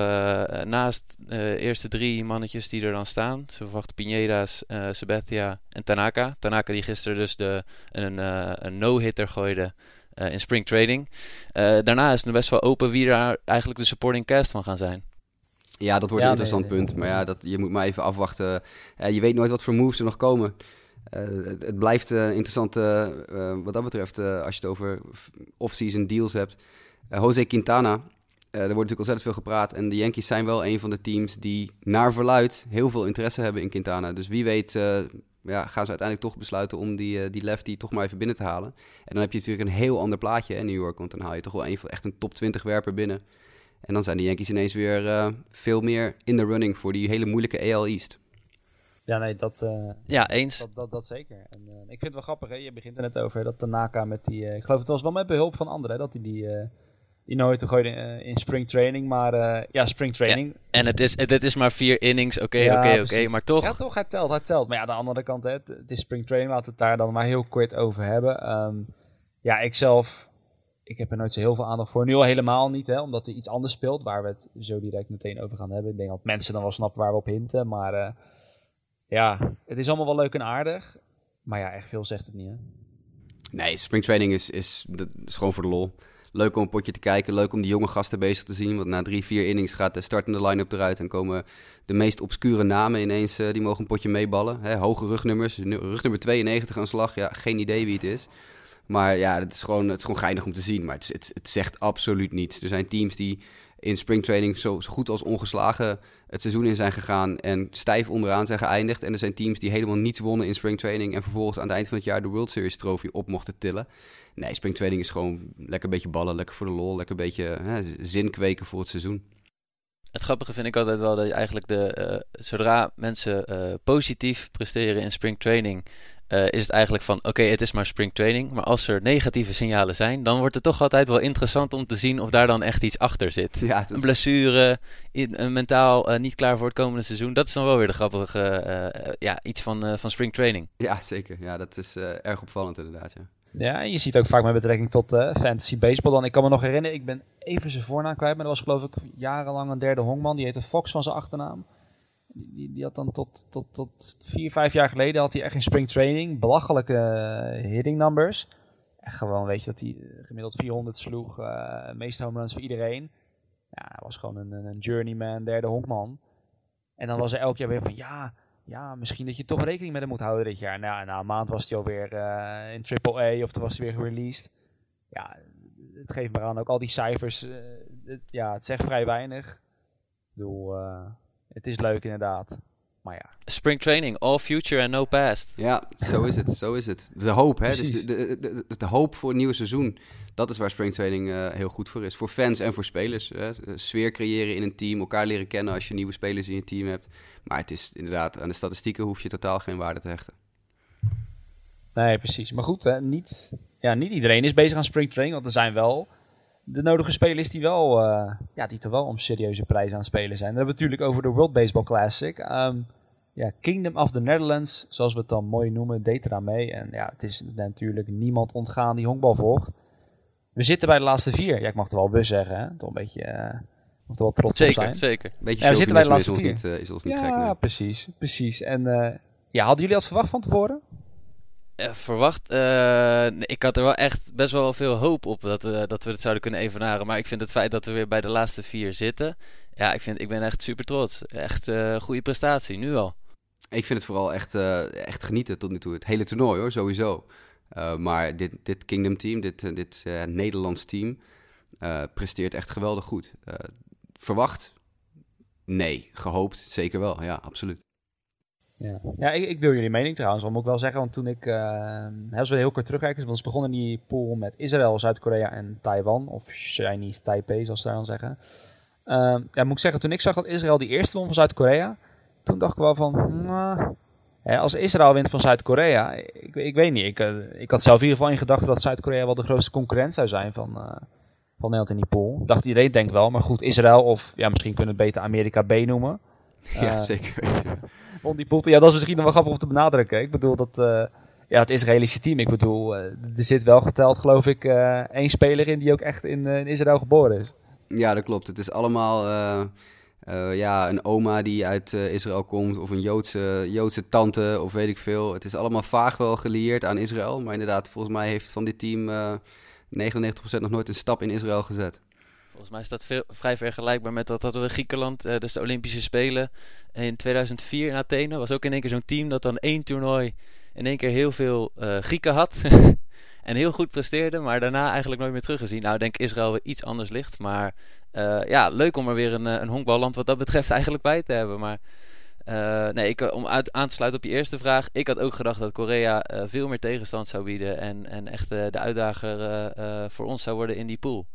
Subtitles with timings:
[0.64, 3.44] naast de eerste drie mannetjes die er dan staan.
[3.50, 6.37] Ze verwachten Pineda's, uh, Sabathia en Tanaka.
[6.38, 9.73] Tanaka die gisteren dus de, een, uh, een no-hitter gooide
[10.14, 11.08] uh, in spring training.
[11.52, 15.04] daarna is het best wel open wie daar eigenlijk de supporting cast van gaan zijn.
[15.78, 16.87] Ja, dat wordt Ja, een interessant nee, nee.
[16.87, 16.99] punt.
[16.99, 18.62] Maar ja, dat, je moet maar even afwachten.
[19.00, 20.54] Uh, je weet nooit wat voor moves er nog komen.
[21.14, 22.75] Uh, het, het, blijft uh, interessant
[23.64, 25.00] wat dat betreft als je het over
[25.56, 26.56] off-season deals hebt.
[27.11, 28.00] Jose Quintana,
[28.50, 29.73] er wordt natuurlijk ontzettend veel gepraat.
[29.73, 33.40] En de Yankees zijn wel een van de teams die naar verluid heel veel interesse
[33.40, 34.12] hebben in Quintana.
[34.12, 34.73] Dus wie weet
[35.43, 38.43] ja, gaan ze uiteindelijk toch besluiten om die, die lefty toch maar even binnen te
[38.43, 38.75] halen.
[39.05, 40.99] En dan heb je natuurlijk een heel ander plaatje in New York.
[40.99, 43.21] Want dan haal je toch wel een van echt een top 20 werper binnen.
[43.81, 47.09] En dan zijn de Yankees ineens weer uh, veel meer in de running voor die
[47.09, 48.19] hele moeilijke AL East.
[49.05, 50.59] Ja, nee, dat, uh, ja, eens.
[50.59, 51.47] dat, dat, dat zeker.
[51.50, 52.55] En, uh, ik vind het wel grappig, hè?
[52.55, 54.55] je begint er net over, dat Tanaka met die...
[54.55, 56.47] ik geloof het was wel met behulp van anderen, hè, dat hij die,
[57.28, 59.08] die nooit gooide in spring training.
[59.08, 60.52] Maar ja, spring training...
[60.52, 63.64] Ja, en het is, het is maar vier innings, oké, oké, oké, maar toch...
[63.64, 64.68] Ja, toch, hij telt, hij telt.
[64.68, 66.88] Maar ja, aan de andere kant, hè, het, het is spring training, laten we het
[66.88, 68.50] daar dan maar heel kort over hebben.
[68.50, 68.87] Um,
[69.40, 70.28] ja, ik zelf
[70.88, 72.04] ik heb er nooit zo heel veel aandacht voor.
[72.04, 75.08] Nu al helemaal niet, hè, omdat er iets anders speelt waar we het zo direct
[75.08, 75.90] meteen over gaan hebben.
[75.90, 77.68] Ik denk dat mensen dan wel snappen waar we op hinten.
[77.68, 78.08] Maar uh,
[79.06, 80.97] ja, het is allemaal wel leuk en aardig.
[81.42, 82.54] Maar ja, echt veel zegt het niet, hè?
[83.50, 84.87] Nee, springtraining is, is,
[85.25, 85.94] is gewoon voor de lol.
[86.32, 88.76] Leuk om een potje te kijken, leuk om die jonge gasten bezig te zien.
[88.76, 91.44] Want na drie, vier innings gaat de startende line-up eruit en komen
[91.85, 94.61] de meest obscure namen ineens, uh, die mogen een potje meeballen.
[94.61, 98.28] Hè, hoge rugnummers, rugnummer 92 aan slag, ja, geen idee wie het is.
[98.87, 100.85] Maar ja, het is gewoon, het is gewoon geinig om te zien.
[100.85, 102.61] Maar het, het zegt absoluut niets.
[102.61, 103.38] Er zijn teams die
[103.78, 108.46] in springtraining zo, zo goed als ongeslagen het seizoen in zijn gegaan en stijf onderaan
[108.46, 109.03] zijn geëindigd.
[109.03, 111.88] En er zijn teams die helemaal niets wonnen in springtraining en vervolgens aan het eind
[111.88, 113.88] van het jaar de World Series trofee op mochten tillen.
[114.35, 117.59] Nee, springtraining is gewoon lekker een beetje ballen, lekker voor de lol, lekker een beetje
[117.62, 119.24] hè, zin kweken voor het seizoen.
[120.11, 124.50] Het grappige vind ik altijd wel dat je eigenlijk de, uh, zodra mensen uh, positief
[124.50, 125.85] presteren in springtraining,
[126.29, 128.51] uh, is het eigenlijk van oké, okay, het is maar springtraining.
[128.51, 131.97] Maar als er negatieve signalen zijn, dan wordt het toch altijd wel interessant om te
[131.97, 133.59] zien of daar dan echt iets achter zit.
[133.59, 134.79] Ja, Een blessure,
[135.12, 137.33] een mentaal uh, niet klaar voor het komende seizoen.
[137.33, 140.69] Dat is dan wel weer de grappige uh, ja, iets van, van springtraining.
[140.77, 141.37] Ja, zeker.
[141.41, 143.12] Ja, dat is erg opvallend inderdaad.
[143.17, 143.23] Ja.
[143.53, 146.25] Ja, en je ziet ook vaak met betrekking tot uh, fantasy baseball dan.
[146.25, 148.83] Ik kan me nog herinneren, ik ben even zijn voornaam kwijt, maar dat was geloof
[148.83, 150.37] ik jarenlang een derde honkman.
[150.37, 151.64] Die heette Fox van zijn achternaam.
[152.46, 155.62] Die, die had dan tot, tot, tot vier, vijf jaar geleden had hij echt in
[155.62, 156.92] spring training belachelijke
[157.62, 158.48] uh, hitting numbers.
[159.01, 163.11] En gewoon weet je dat hij gemiddeld 400 sloeg, uh, meeste home runs voor iedereen.
[163.70, 166.18] Ja, hij was gewoon een, een journeyman, derde honkman.
[166.96, 168.33] En dan was er elk jaar weer van ja,
[168.64, 170.79] ja, misschien dat je toch rekening met hem moet houden dit jaar.
[170.79, 173.96] Nou, na een maand was hij alweer uh, in AAA of toen was hij weer
[173.96, 174.51] gereleased.
[175.11, 175.37] Ja,
[175.94, 177.40] het geeft me aan ook al die cijfers.
[178.05, 179.53] Het, ja, het zegt vrij weinig.
[179.55, 180.74] Ik bedoel,
[181.59, 182.57] het is leuk inderdaad.
[183.03, 183.31] Maar ja.
[183.44, 185.53] Spring training, all future and no past.
[185.57, 187.11] Ja, zo is het, zo is het.
[187.14, 187.68] De hoop, hè.
[187.68, 188.07] Dus Precies.
[188.07, 189.99] de, de, de, de, hoop voor het nieuwe seizoen.
[190.35, 192.16] Dat is waar springtraining uh, heel goed voor is.
[192.16, 193.29] Voor fans en voor spelers.
[193.29, 193.53] Hè.
[193.75, 196.88] Sfeer creëren in een team, elkaar leren kennen als je nieuwe spelers in je team
[196.88, 197.09] hebt.
[197.44, 200.35] Maar het is inderdaad, aan de statistieken hoef je totaal geen waarde te hechten.
[201.94, 202.53] Nee, precies.
[202.53, 205.35] Maar goed, hè, niet, ja, niet iedereen is bezig aan springtraining.
[205.35, 206.09] Want er zijn wel
[206.72, 210.07] de nodige spelers die wel, uh, ja, die toch wel om serieuze prijzen aan het
[210.07, 210.54] spelen zijn.
[210.54, 212.38] Dan hebben we het natuurlijk over de World Baseball Classic.
[212.38, 212.87] Um,
[213.33, 216.72] ja, Kingdom of the Netherlands, zoals we het dan mooi noemen, deed eraan mee.
[216.72, 219.70] En ja, het is natuurlijk niemand ontgaan die honkbal volgt.
[220.52, 221.61] We zitten bij de laatste vier.
[221.61, 222.76] Ja, ik mag er wel we zeggen, hè.
[222.76, 223.26] Toch een beetje...
[223.26, 223.61] Uh,
[224.07, 224.94] moet er wel trots zeker, op zijn.
[224.94, 226.52] Zeker, Beetje ja, we zitten bij de is laatste ons vier.
[226.52, 227.54] niet, uh, is ons niet ja, gek, nee.
[227.54, 228.62] precies, precies.
[228.62, 228.83] En
[229.50, 230.81] ja, hadden jullie dat verwacht van tevoren?
[231.81, 232.53] Uh, verwacht?
[232.53, 236.11] Uh, ik had er wel echt best wel veel hoop op dat we, dat we
[236.11, 237.07] het zouden kunnen evenaren.
[237.07, 239.37] Maar ik vind het feit dat we weer bij de laatste vier zitten.
[239.75, 241.25] Ja, ik, vind, ik ben echt super trots.
[241.25, 243.14] Echt uh, goede prestatie, nu al.
[243.69, 244.55] Ik vind het vooral echt,
[244.95, 245.93] echt genieten tot nu toe.
[245.93, 247.27] Het hele toernooi hoor, sowieso.
[247.99, 251.19] Maar dit, dit Kingdom team, dit, dit Nederlands team,
[252.14, 253.33] presteert echt geweldig goed.
[254.12, 254.73] verwacht?
[255.64, 256.11] Nee.
[256.12, 256.64] Gehoopt?
[256.69, 257.23] Zeker wel.
[257.23, 257.88] Ja, absoluut.
[258.79, 261.27] Ja, ja ik, ik wil jullie mening trouwens, want moet ik wel zeggen, want toen
[261.27, 265.51] ik, uh, als we heel kort terugkijken, want we begonnen die pool met Israël, Zuid-Korea
[265.51, 268.38] en Taiwan, of Chinese Taipei, zoals ze daar dan zeggen.
[269.05, 271.97] Ehm, ja, moet ik zeggen, toen ik zag dat Israël die eerste won van Zuid-Korea,
[272.43, 273.14] toen dacht ik wel van,
[274.43, 277.05] hè, als Israël wint van Zuid-Korea, ik, ik weet niet.
[277.05, 279.71] Ik, eh, ik had zelf in ieder geval in gedachten dat Zuid-Korea wel de grootste
[279.71, 280.97] concurrent zou zijn van, eh,
[281.59, 282.43] van Nederland in die pool.
[282.47, 285.62] Dacht iedereen denk wel, maar goed, Israël of ja, misschien kunnen we het beter Amerika
[285.62, 286.21] B noemen.
[286.62, 287.81] ja, Eh, zeker weten.
[288.37, 290.21] Die ja, dat is misschien nog wel grappig om te benadrukken.
[290.21, 291.05] Ik bedoel dat, eh,
[291.49, 293.03] ja, het Israëlische team, ik bedoel, eh,
[293.37, 296.67] er zit wel geteld geloof ik eh, één speler in die ook echt in, in
[296.67, 297.53] Israël geboren is.
[297.88, 298.47] Ja, dat klopt.
[298.47, 299.27] Het is allemaal
[300.53, 304.99] ja, een oma die uit Israël komt, of een Joodse, Joodse tante, of weet ik
[304.99, 305.33] veel.
[305.33, 307.41] Het is allemaal vaag wel gelieerd aan Israël.
[307.41, 309.33] Maar inderdaad, volgens mij heeft van dit team eh
[309.91, 312.01] 99% nog nooit een stap in Israël gezet.
[312.59, 315.61] Volgens mij is dat veel, vrij vergelijkbaar met wat hadden we Griekenland, eh, dus de
[315.61, 316.51] Olympische Spelen
[316.92, 318.38] in 2004 in Athene.
[318.38, 320.35] Was ook in één keer zo'n team dat dan één toernooi
[320.75, 322.61] in één keer heel veel eh, Grieken had.
[323.49, 325.83] en heel goed presteerde, maar daarna eigenlijk nooit meer teruggezien.
[325.83, 327.38] Nou, ik denk Israël weer iets anders ligt.
[327.38, 327.75] Maar
[328.11, 331.33] eh, ja, leuk om er weer een, een honkballand wat dat betreft eigenlijk bij te
[331.33, 331.59] hebben.
[331.59, 331.79] Maar
[332.92, 334.88] nee, ik, om uit, aan te sluiten op je eerste vraag.
[334.92, 337.79] Ik had ook gedacht dat Korea veel meer tegenstand zou bieden.
[337.79, 339.73] En, en echt de uitdager
[340.11, 341.27] voor ons zou worden in die pool.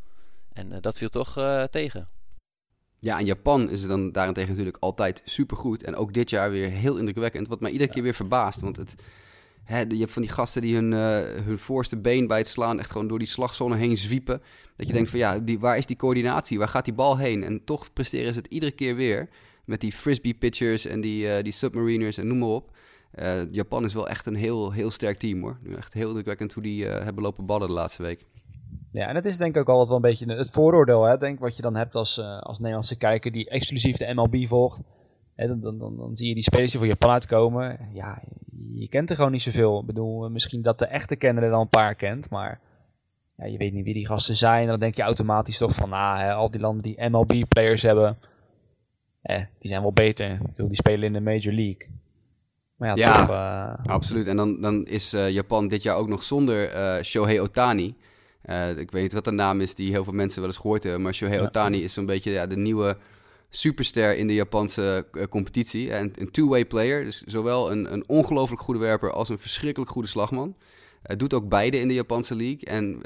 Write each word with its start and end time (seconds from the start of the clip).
En 0.54 0.72
eh, 0.72 0.80
dat 0.80 0.98
viel 0.98 1.08
toch 1.08 1.36
eh, 1.36 1.62
tegen. 1.62 2.06
Ja, 2.98 3.18
en 3.18 3.24
Japan 3.24 3.70
is 3.70 3.86
dan 3.86 4.12
daarentegen 4.12 4.50
natuurlijk 4.50 4.76
altijd 4.80 5.22
supergoed. 5.24 5.82
En 5.82 5.96
ook 5.96 6.14
dit 6.14 6.30
jaar 6.30 6.50
weer 6.50 6.68
heel 6.68 6.96
indrukwekkend. 6.96 7.48
Wat 7.48 7.60
mij 7.60 7.70
iedere 7.70 7.90
keer 7.90 8.02
weer 8.02 8.14
verbaast. 8.14 8.60
Want 8.60 8.76
het, 8.76 8.94
hè, 9.64 9.80
je 9.80 9.98
hebt 9.98 10.12
van 10.12 10.22
die 10.22 10.30
gasten 10.30 10.62
die 10.62 10.74
hun, 10.74 10.92
eh, 10.92 11.44
hun 11.44 11.58
voorste 11.58 11.96
been 11.96 12.26
bij 12.26 12.38
het 12.38 12.48
slaan 12.48 12.78
echt 12.78 12.90
gewoon 12.90 13.08
door 13.08 13.18
die 13.18 13.28
slagzone 13.28 13.76
heen 13.76 13.96
zwiepen. 13.96 14.42
Dat 14.76 14.86
je 14.86 14.92
denkt 14.92 15.10
van 15.10 15.18
ja, 15.18 15.38
die, 15.38 15.58
waar 15.58 15.76
is 15.76 15.86
die 15.86 15.96
coördinatie? 15.96 16.58
Waar 16.58 16.68
gaat 16.68 16.84
die 16.84 16.94
bal 16.94 17.18
heen? 17.18 17.44
En 17.44 17.64
toch 17.64 17.92
presteren 17.92 18.32
ze 18.32 18.38
het 18.38 18.48
iedere 18.48 18.72
keer 18.72 18.96
weer. 18.96 19.28
Met 19.64 19.80
die 19.80 19.92
frisbee 19.92 20.34
pitchers 20.34 20.86
en 20.86 21.00
die, 21.00 21.42
die 21.42 21.52
submariners 21.52 22.18
en 22.18 22.26
noem 22.26 22.38
maar 22.38 22.48
op. 22.48 22.76
Japan 23.50 23.84
is 23.84 23.94
wel 23.94 24.08
echt 24.08 24.26
een 24.26 24.34
heel, 24.34 24.72
heel 24.72 24.90
sterk 24.90 25.18
team 25.18 25.40
hoor. 25.40 25.58
Echt 25.76 25.92
heel 25.92 26.06
indrukwekkend 26.06 26.52
hoe 26.52 26.62
die 26.62 26.84
hebben 26.86 27.22
lopen 27.22 27.46
ballen 27.46 27.68
de 27.68 27.74
laatste 27.74 28.02
week. 28.02 28.24
Ja, 28.94 29.06
en 29.08 29.14
het 29.14 29.24
is 29.24 29.36
denk 29.36 29.54
ik 29.54 29.60
ook 29.60 29.68
altijd 29.68 29.88
wel 29.88 29.96
een 29.96 30.02
beetje 30.02 30.34
het 30.34 30.50
vooroordeel, 30.50 31.02
hè, 31.04 31.16
denk 31.16 31.38
wat 31.38 31.56
je 31.56 31.62
dan 31.62 31.76
hebt 31.76 31.94
als, 31.94 32.18
eh, 32.18 32.38
als 32.38 32.58
Nederlandse 32.58 32.96
kijker 32.98 33.32
die 33.32 33.48
exclusief 33.48 33.96
de 33.96 34.12
MLB 34.14 34.46
volgt. 34.46 34.80
Hè, 35.34 35.46
dan, 35.46 35.60
dan, 35.60 35.78
dan, 35.78 35.96
dan 35.96 36.14
zie 36.14 36.28
je 36.28 36.34
die 36.34 36.42
spelers 36.42 36.70
die 36.70 36.80
voor 36.80 36.88
Japan 36.88 37.10
uitkomen. 37.10 37.78
Ja, 37.92 38.22
je 38.74 38.88
kent 38.88 39.10
er 39.10 39.16
gewoon 39.16 39.30
niet 39.32 39.42
zoveel. 39.42 39.80
Ik 39.80 39.86
bedoel, 39.86 40.24
eh, 40.24 40.30
misschien 40.30 40.62
dat 40.62 40.78
de 40.78 40.86
echte 40.86 41.16
kenner 41.16 41.42
er 41.42 41.50
dan 41.50 41.60
een 41.60 41.68
paar 41.68 41.94
kent, 41.94 42.30
maar 42.30 42.60
ja, 43.36 43.44
je 43.46 43.58
weet 43.58 43.72
niet 43.72 43.84
wie 43.84 43.94
die 43.94 44.06
gasten 44.06 44.36
zijn. 44.36 44.62
En 44.62 44.68
dan 44.68 44.80
denk 44.80 44.94
je 44.96 45.02
automatisch 45.02 45.58
toch 45.58 45.74
van, 45.74 45.88
nou, 45.88 46.18
hè, 46.18 46.32
al 46.32 46.50
die 46.50 46.60
landen 46.60 46.82
die 46.82 47.08
MLB-players 47.08 47.82
hebben, 47.82 48.18
eh, 49.22 49.42
die 49.58 49.70
zijn 49.70 49.82
wel 49.82 49.92
beter. 49.92 50.30
Ik 50.30 50.42
bedoel, 50.46 50.68
die 50.68 50.76
spelen 50.76 51.02
in 51.04 51.12
de 51.12 51.20
Major 51.20 51.52
League. 51.54 51.88
Maar 52.76 52.88
ja, 52.88 52.94
Ja. 52.94 53.18
toch... 53.26 53.34
eh, 53.36 53.92
Absoluut. 53.94 54.26
En 54.26 54.36
dan, 54.36 54.60
dan 54.60 54.86
is 54.86 55.10
Japan 55.10 55.68
dit 55.68 55.82
jaar 55.82 55.96
ook 55.96 56.08
nog 56.08 56.22
zonder 56.22 56.70
Shohei 57.04 57.40
Otani. 57.40 57.94
Eh, 58.44 58.78
ik 58.78 58.90
weet 58.90 59.02
niet 59.02 59.12
wat 59.12 59.24
de 59.24 59.30
naam 59.30 59.60
is 59.60 59.74
die 59.74 59.90
heel 59.90 60.04
veel 60.04 60.12
mensen 60.12 60.40
wel 60.40 60.48
eens 60.48 60.58
gehoord 60.58 60.82
hebben. 60.82 61.02
Maar 61.02 61.14
Shohei 61.14 61.38
Ja. 61.38 61.44
Otani 61.44 61.82
is 61.82 61.92
zo'n 61.92 62.06
beetje 62.06 62.30
ja, 62.30 62.46
de 62.46 62.56
nieuwe 62.56 62.96
superster 63.50 64.16
in 64.16 64.26
de 64.26 64.34
Japanse 64.34 65.06
eh, 65.12 65.24
competitie. 65.26 65.92
En 65.92 66.12
een 66.18 66.30
two-way 66.30 66.64
player. 66.64 67.04
Dus 67.04 67.22
zowel 67.22 67.70
een, 67.70 67.92
een 67.92 68.04
ongelooflijk 68.06 68.62
goede 68.62 68.80
werper 68.80 69.12
als 69.12 69.28
een 69.28 69.38
verschrikkelijk 69.38 69.90
goede 69.90 70.08
slagman. 70.08 70.56
Hij 71.02 71.16
doet 71.16 71.34
ook 71.34 71.48
beide 71.48 71.78
in 71.78 71.88
de 71.88 71.94
Japanse 71.94 72.34
league. 72.34 72.60
En 72.60 73.02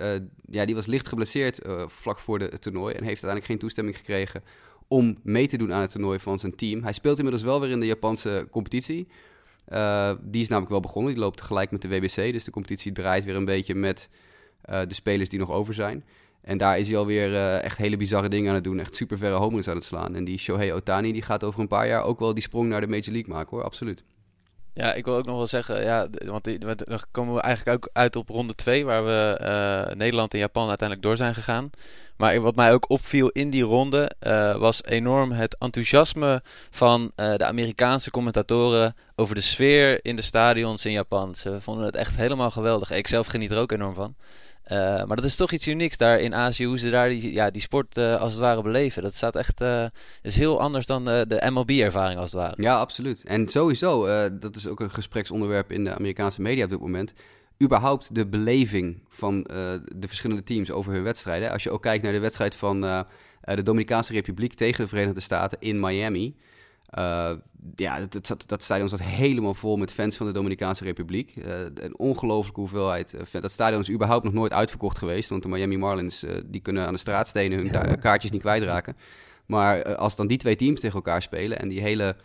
ja, 0.51 0.65
die 0.65 0.75
was 0.75 0.87
licht 0.87 1.09
geblesseerd 1.09 1.61
vlak 1.87 2.19
voor 2.19 2.39
de, 2.39 2.45
het 2.45 2.63
toernooi. 2.63 2.95
En 2.95 3.03
heeft 3.03 3.25
uiteindelijk 3.25 3.45
geen 3.45 3.59
toestemming 3.59 3.97
gekregen 3.97 4.43
om 4.89 5.19
mee 5.23 5.49
te 5.49 5.59
doen 5.59 5.73
aan 5.73 5.81
het 5.81 5.91
toernooi 5.91 6.19
van 6.19 6.39
zijn 6.39 6.55
team. 6.55 6.83
Hij 6.83 6.93
speelt 6.93 7.17
inmiddels 7.17 7.45
wel 7.45 7.61
weer 7.61 7.71
in 7.71 7.81
de 7.81 7.87
Japanse 7.87 8.49
competitie. 8.51 9.09
Die 10.21 10.41
is 10.41 10.49
namelijk 10.49 10.71
wel 10.71 10.81
begonnen. 10.81 11.13
Die 11.13 11.23
loopt 11.23 11.37
tegelijk 11.37 11.71
met 11.71 11.83
de 11.83 11.89
WBC. 11.89 12.33
Dus 12.33 12.45
de 12.45 12.51
competitie 12.51 12.93
draait 12.93 13.25
weer 13.25 13.37
een 13.37 13.45
beetje 13.45 13.75
met 13.75 14.09
eh, 14.69 14.81
de 14.89 14.95
spelers 14.95 15.29
die 15.29 15.39
nog 15.39 15.51
over 15.51 15.75
zijn. 15.75 16.05
En 16.41 16.59
daar 16.59 16.79
is 16.79 16.89
hij 16.89 16.97
alweer 16.97 17.35
eh 17.35 17.65
echt 17.65 17.79
hele 17.79 17.97
bizarre 17.97 18.29
dingen 18.29 18.49
aan 18.49 18.55
het 18.55 18.65
doen. 18.65 18.79
Echt 18.79 18.95
super 18.95 19.19
verre 19.19 19.35
homeruns 19.35 19.69
aan 19.69 19.77
het 19.77 19.85
slaan. 19.85 20.15
En 20.15 20.25
die 20.25 20.39
Shohei 20.39 20.73
Otani 20.73 21.13
die 21.13 21.23
gaat 21.23 21.45
over 21.45 21.61
een 21.61 21.69
paar 21.69 21.89
jaar 21.89 22.03
ook 22.03 22.19
wel 22.19 22.35
die 22.35 22.43
sprong 22.43 22.69
naar 22.69 22.81
de 22.81 22.87
Major 22.87 23.13
League 23.13 23.35
maken 23.35 23.57
hoor. 23.57 23.65
Absoluut. 23.65 24.05
Ja, 24.75 24.93
ik 24.95 25.05
wil 25.05 25.15
ook 25.17 25.25
nog 25.25 25.37
wel 25.37 25.47
zeggen, 25.47 25.83
ja, 25.83 26.09
want 26.25 26.45
dan 26.63 26.99
komen 27.11 27.35
we 27.35 27.41
eigenlijk 27.41 27.77
ook 27.77 27.91
uit 27.93 28.17
op 28.17 28.29
ronde 28.29 28.55
2, 28.55 28.85
waar 28.85 29.05
we 29.05 29.37
eh, 29.39 29.97
Nederland 29.97 30.33
en 30.33 30.39
Japan 30.39 30.69
uiteindelijk 30.69 31.09
door 31.09 31.17
zijn 31.17 31.35
gegaan. 31.35 31.71
Maar 32.17 32.41
wat 32.41 32.57
mij 32.57 32.73
ook 32.73 32.91
opviel 32.91 33.29
in 33.29 33.51
die 33.51 33.63
ronde 33.63 34.11
was 34.59 34.85
enorm 34.85 35.33
het 35.33 35.57
enthousiasme 35.59 36.43
van 36.71 37.13
de 37.15 37.45
Amerikaanse 37.45 38.11
commentatoren 38.11 38.95
over 39.17 39.35
de 39.35 39.41
sfeer 39.41 40.05
in 40.05 40.17
de 40.17 40.23
stadions 40.23 40.85
in 40.85 40.93
Japan. 40.93 41.35
Ze 41.35 41.61
vonden 41.61 41.85
het 41.85 41.97
echt 41.97 42.17
helemaal 42.17 42.51
geweldig. 42.51 42.91
Ik 42.91 43.09
zelf 43.09 43.27
geniet 43.27 43.51
er 43.51 43.59
ook 43.59 43.73
enorm 43.73 43.95
van. 43.95 44.15
Eh, 44.69 44.79
maar 44.79 45.17
dat 45.17 45.25
is 45.25 45.37
toch 45.37 45.53
iets 45.53 45.69
unieks 45.69 45.97
daar 45.97 46.21
in 46.21 46.35
Azië, 46.35 46.65
hoe 46.65 46.79
ze 46.79 46.91
daar 46.91 47.09
die, 47.09 47.33
ja, 47.33 47.51
die 47.51 47.63
sport 47.63 47.97
eh, 47.97 48.21
als 48.21 48.33
het 48.33 48.43
ware 48.43 48.63
beleven. 48.63 49.03
Dat 49.03 49.15
staat 49.15 49.37
echt, 49.37 49.61
eh, 49.61 49.85
is 50.23 50.37
heel 50.37 50.61
anders 50.61 50.87
dan 50.87 51.05
de 51.05 51.51
MLB-ervaring 51.51 52.21
als 52.21 52.33
het 52.33 52.41
ware. 52.41 52.63
Ja, 52.63 52.79
absoluut. 52.79 53.23
En 53.25 53.49
sowieso, 53.49 54.07
dat 54.39 54.57
is 54.57 54.67
ook 54.67 54.81
een 54.81 54.91
gespreksonderwerp 54.91 55.73
in 55.73 55.85
de 55.85 55.95
Amerikaanse 55.95 56.43
media 56.43 56.65
op 56.65 56.71
dit 56.71 56.81
moment. 56.81 57.13
Überhaupt 57.63 58.15
de 58.15 58.27
beleving 58.27 59.03
van 59.09 59.43
de 59.43 60.07
verschillende 60.07 60.43
teams 60.43 60.71
over 60.71 60.93
hun 60.93 61.03
wedstrijden. 61.03 61.51
Als 61.51 61.63
je 61.63 61.71
ook 61.71 61.83
kijkt 61.83 62.03
naar 62.03 62.13
de 62.13 62.19
wedstrijd 62.19 62.55
van 62.55 62.81
de 63.41 63.63
Dominicaanse 63.63 64.13
Republiek 64.13 64.55
tegen 64.55 64.83
de 64.83 64.89
Verenigde 64.89 65.21
Staten 65.21 65.59
in 65.61 65.81
Miami. 65.81 66.35
Eh, 66.89 67.33
ja, 67.75 68.07
dat, 68.07 68.45
dat, 68.47 68.63
stadion 68.63 68.89
zat 68.89 69.03
helemaal 69.03 69.55
vol 69.55 69.77
met 69.77 69.93
fans 69.93 70.17
van 70.17 70.27
de 70.27 70.33
Dominicaanse 70.33 70.85
Republiek. 70.85 71.37
Eh, 71.37 71.61
een 71.61 71.99
ongelooflijke 71.99 72.61
hoeveelheid. 72.61 73.15
eh, 73.33 73.43
dat 73.43 73.53
stadion 73.53 73.81
is 73.81 73.91
überhaupt 73.91 74.25
nog 74.25 74.33
nooit 74.33 74.53
uitverkocht 74.53 74.99
geweest. 74.99 75.29
Want 75.29 75.43
de 75.43 75.49
Miami 75.49 75.77
Marlins 75.77 76.25
die 76.45 76.61
kunnen 76.61 76.87
aan 76.87 76.93
de 76.93 76.99
straatstenen 76.99 77.59
hun 77.59 77.99
kaartjes 77.99 78.31
niet 78.31 78.41
kwijtraken. 78.41 78.97
Maar 79.47 79.97
als 79.97 80.17
dan 80.17 80.27
die 80.27 80.39
twee 80.39 80.57
teams 80.57 80.81
tegen 80.81 80.97
elkaar 80.97 81.23
spelen 81.23 81.59
en 81.59 81.69
die 81.69 81.81
hele 81.81 82.17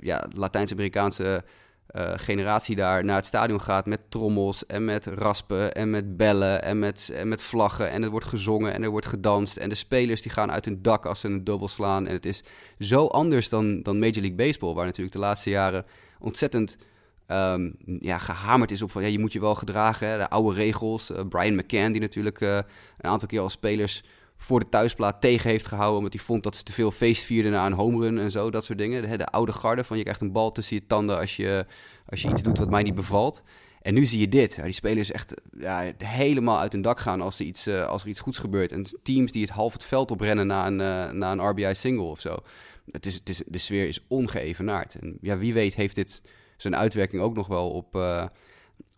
ja, 0.00 0.26
Latijns-Amerikaanse 0.34 1.44
eh, 1.88 2.12
generatie 2.16 2.76
daar 2.76 3.04
naar 3.04 3.16
het 3.16 3.26
stadion 3.26 3.60
gaat 3.60 3.86
met 3.86 4.00
trommels 4.08 4.66
en 4.66 4.84
met 4.84 5.06
raspen 5.06 5.74
en 5.74 5.90
met 5.90 6.16
bellen 6.16 6.62
en 6.62 6.78
met, 6.78 7.10
en 7.14 7.28
met 7.28 7.42
vlaggen. 7.42 7.90
En 7.90 8.02
er 8.02 8.10
wordt 8.10 8.26
gezongen 8.26 8.72
en 8.72 8.82
er 8.82 8.90
wordt 8.90 9.06
gedanst. 9.06 9.56
En 9.56 9.68
de 9.68 9.74
spelers 9.74 10.22
die 10.22 10.30
gaan 10.30 10.52
uit 10.52 10.64
hun 10.64 10.82
dak 10.82 11.06
als 11.06 11.20
ze 11.20 11.26
een 11.26 11.44
dubbel 11.44 11.68
slaan. 11.68 12.06
En 12.06 12.12
het 12.12 12.26
is 12.26 12.42
zo 12.78 13.06
anders 13.06 13.48
dan, 13.48 13.82
dan 13.82 13.98
Major 13.98 14.20
League 14.20 14.34
Baseball 14.34 14.74
waar 14.74 14.84
natuurlijk 14.84 15.14
de 15.14 15.20
laatste 15.20 15.50
jaren 15.50 15.84
ontzettend 16.18 16.76
ehm, 17.26 17.70
ja, 17.84 18.18
gehamerd 18.18 18.70
is 18.70 18.82
op 18.82 18.90
van 18.90 19.02
ja, 19.02 19.08
je 19.08 19.18
moet 19.18 19.32
je 19.32 19.40
wel 19.40 19.54
gedragen, 19.54 20.18
de 20.18 20.30
oude 20.30 20.56
regels. 20.56 21.10
Eh, 21.10 21.24
Brian 21.28 21.54
McCann 21.54 21.92
die 21.92 22.00
natuurlijk 22.00 22.40
eh, 22.40 22.56
een 22.98 23.10
aantal 23.10 23.28
keer 23.28 23.40
als 23.40 23.52
spelers 23.52 24.02
voor 24.38 24.60
de 24.60 24.68
thuisplaat 24.68 25.20
tegen 25.20 25.50
heeft 25.50 25.66
gehouden. 25.66 25.96
Omdat 25.96 26.12
hij 26.12 26.22
vond 26.22 26.42
dat 26.42 26.56
ze 26.56 26.62
te 26.62 26.72
veel 26.72 26.90
feest 26.90 27.22
vierden 27.22 27.52
na 27.52 27.66
een 27.66 27.72
home 27.72 28.00
run 28.00 28.18
en 28.18 28.30
zo. 28.30 28.50
Dat 28.50 28.64
soort 28.64 28.78
dingen. 28.78 29.10
De, 29.10 29.16
de 29.16 29.26
oude 29.26 29.52
garde 29.52 29.84
van 29.84 29.96
je 29.96 30.02
krijgt 30.02 30.20
een 30.20 30.32
bal 30.32 30.52
tussen 30.52 30.76
je 30.76 30.86
tanden 30.86 31.18
als 31.18 31.36
je, 31.36 31.66
als 32.06 32.22
je 32.22 32.28
iets 32.28 32.42
doet 32.42 32.58
wat 32.58 32.70
mij 32.70 32.82
niet 32.82 32.94
bevalt. 32.94 33.42
En 33.82 33.94
nu 33.94 34.04
zie 34.04 34.20
je 34.20 34.28
dit. 34.28 34.62
Die 34.62 34.72
spelers 34.72 35.10
echt 35.10 35.34
ja, 35.58 35.92
helemaal 35.98 36.58
uit 36.58 36.72
hun 36.72 36.82
dak 36.82 37.00
gaan 37.00 37.20
als 37.20 37.38
er, 37.38 37.46
iets, 37.46 37.66
eh, 37.66 37.86
als 37.86 38.02
er 38.02 38.08
iets 38.08 38.20
goeds 38.20 38.38
gebeurt. 38.38 38.72
En 38.72 38.86
teams 39.02 39.32
die 39.32 39.42
het 39.42 39.50
half 39.50 39.72
het 39.72 39.84
veld 39.84 40.10
oprennen 40.10 40.46
na 40.46 40.66
een, 40.66 40.80
eh, 40.80 41.12
na 41.12 41.32
een 41.32 41.48
RBI 41.48 41.74
single 41.74 42.04
of 42.04 42.20
zo. 42.20 42.36
Het 42.90 43.06
is, 43.06 43.14
het 43.14 43.28
is, 43.28 43.42
de 43.46 43.58
sfeer 43.58 43.88
is 43.88 44.04
ongeëvenaard. 44.08 44.94
En 44.94 45.18
ja, 45.20 45.38
wie 45.38 45.54
weet 45.54 45.74
heeft 45.74 45.94
dit 45.94 46.22
zijn 46.56 46.76
uitwerking 46.76 47.22
ook 47.22 47.34
nog 47.34 47.46
wel 47.46 47.70
op, 47.70 47.94
eh, 47.94 48.24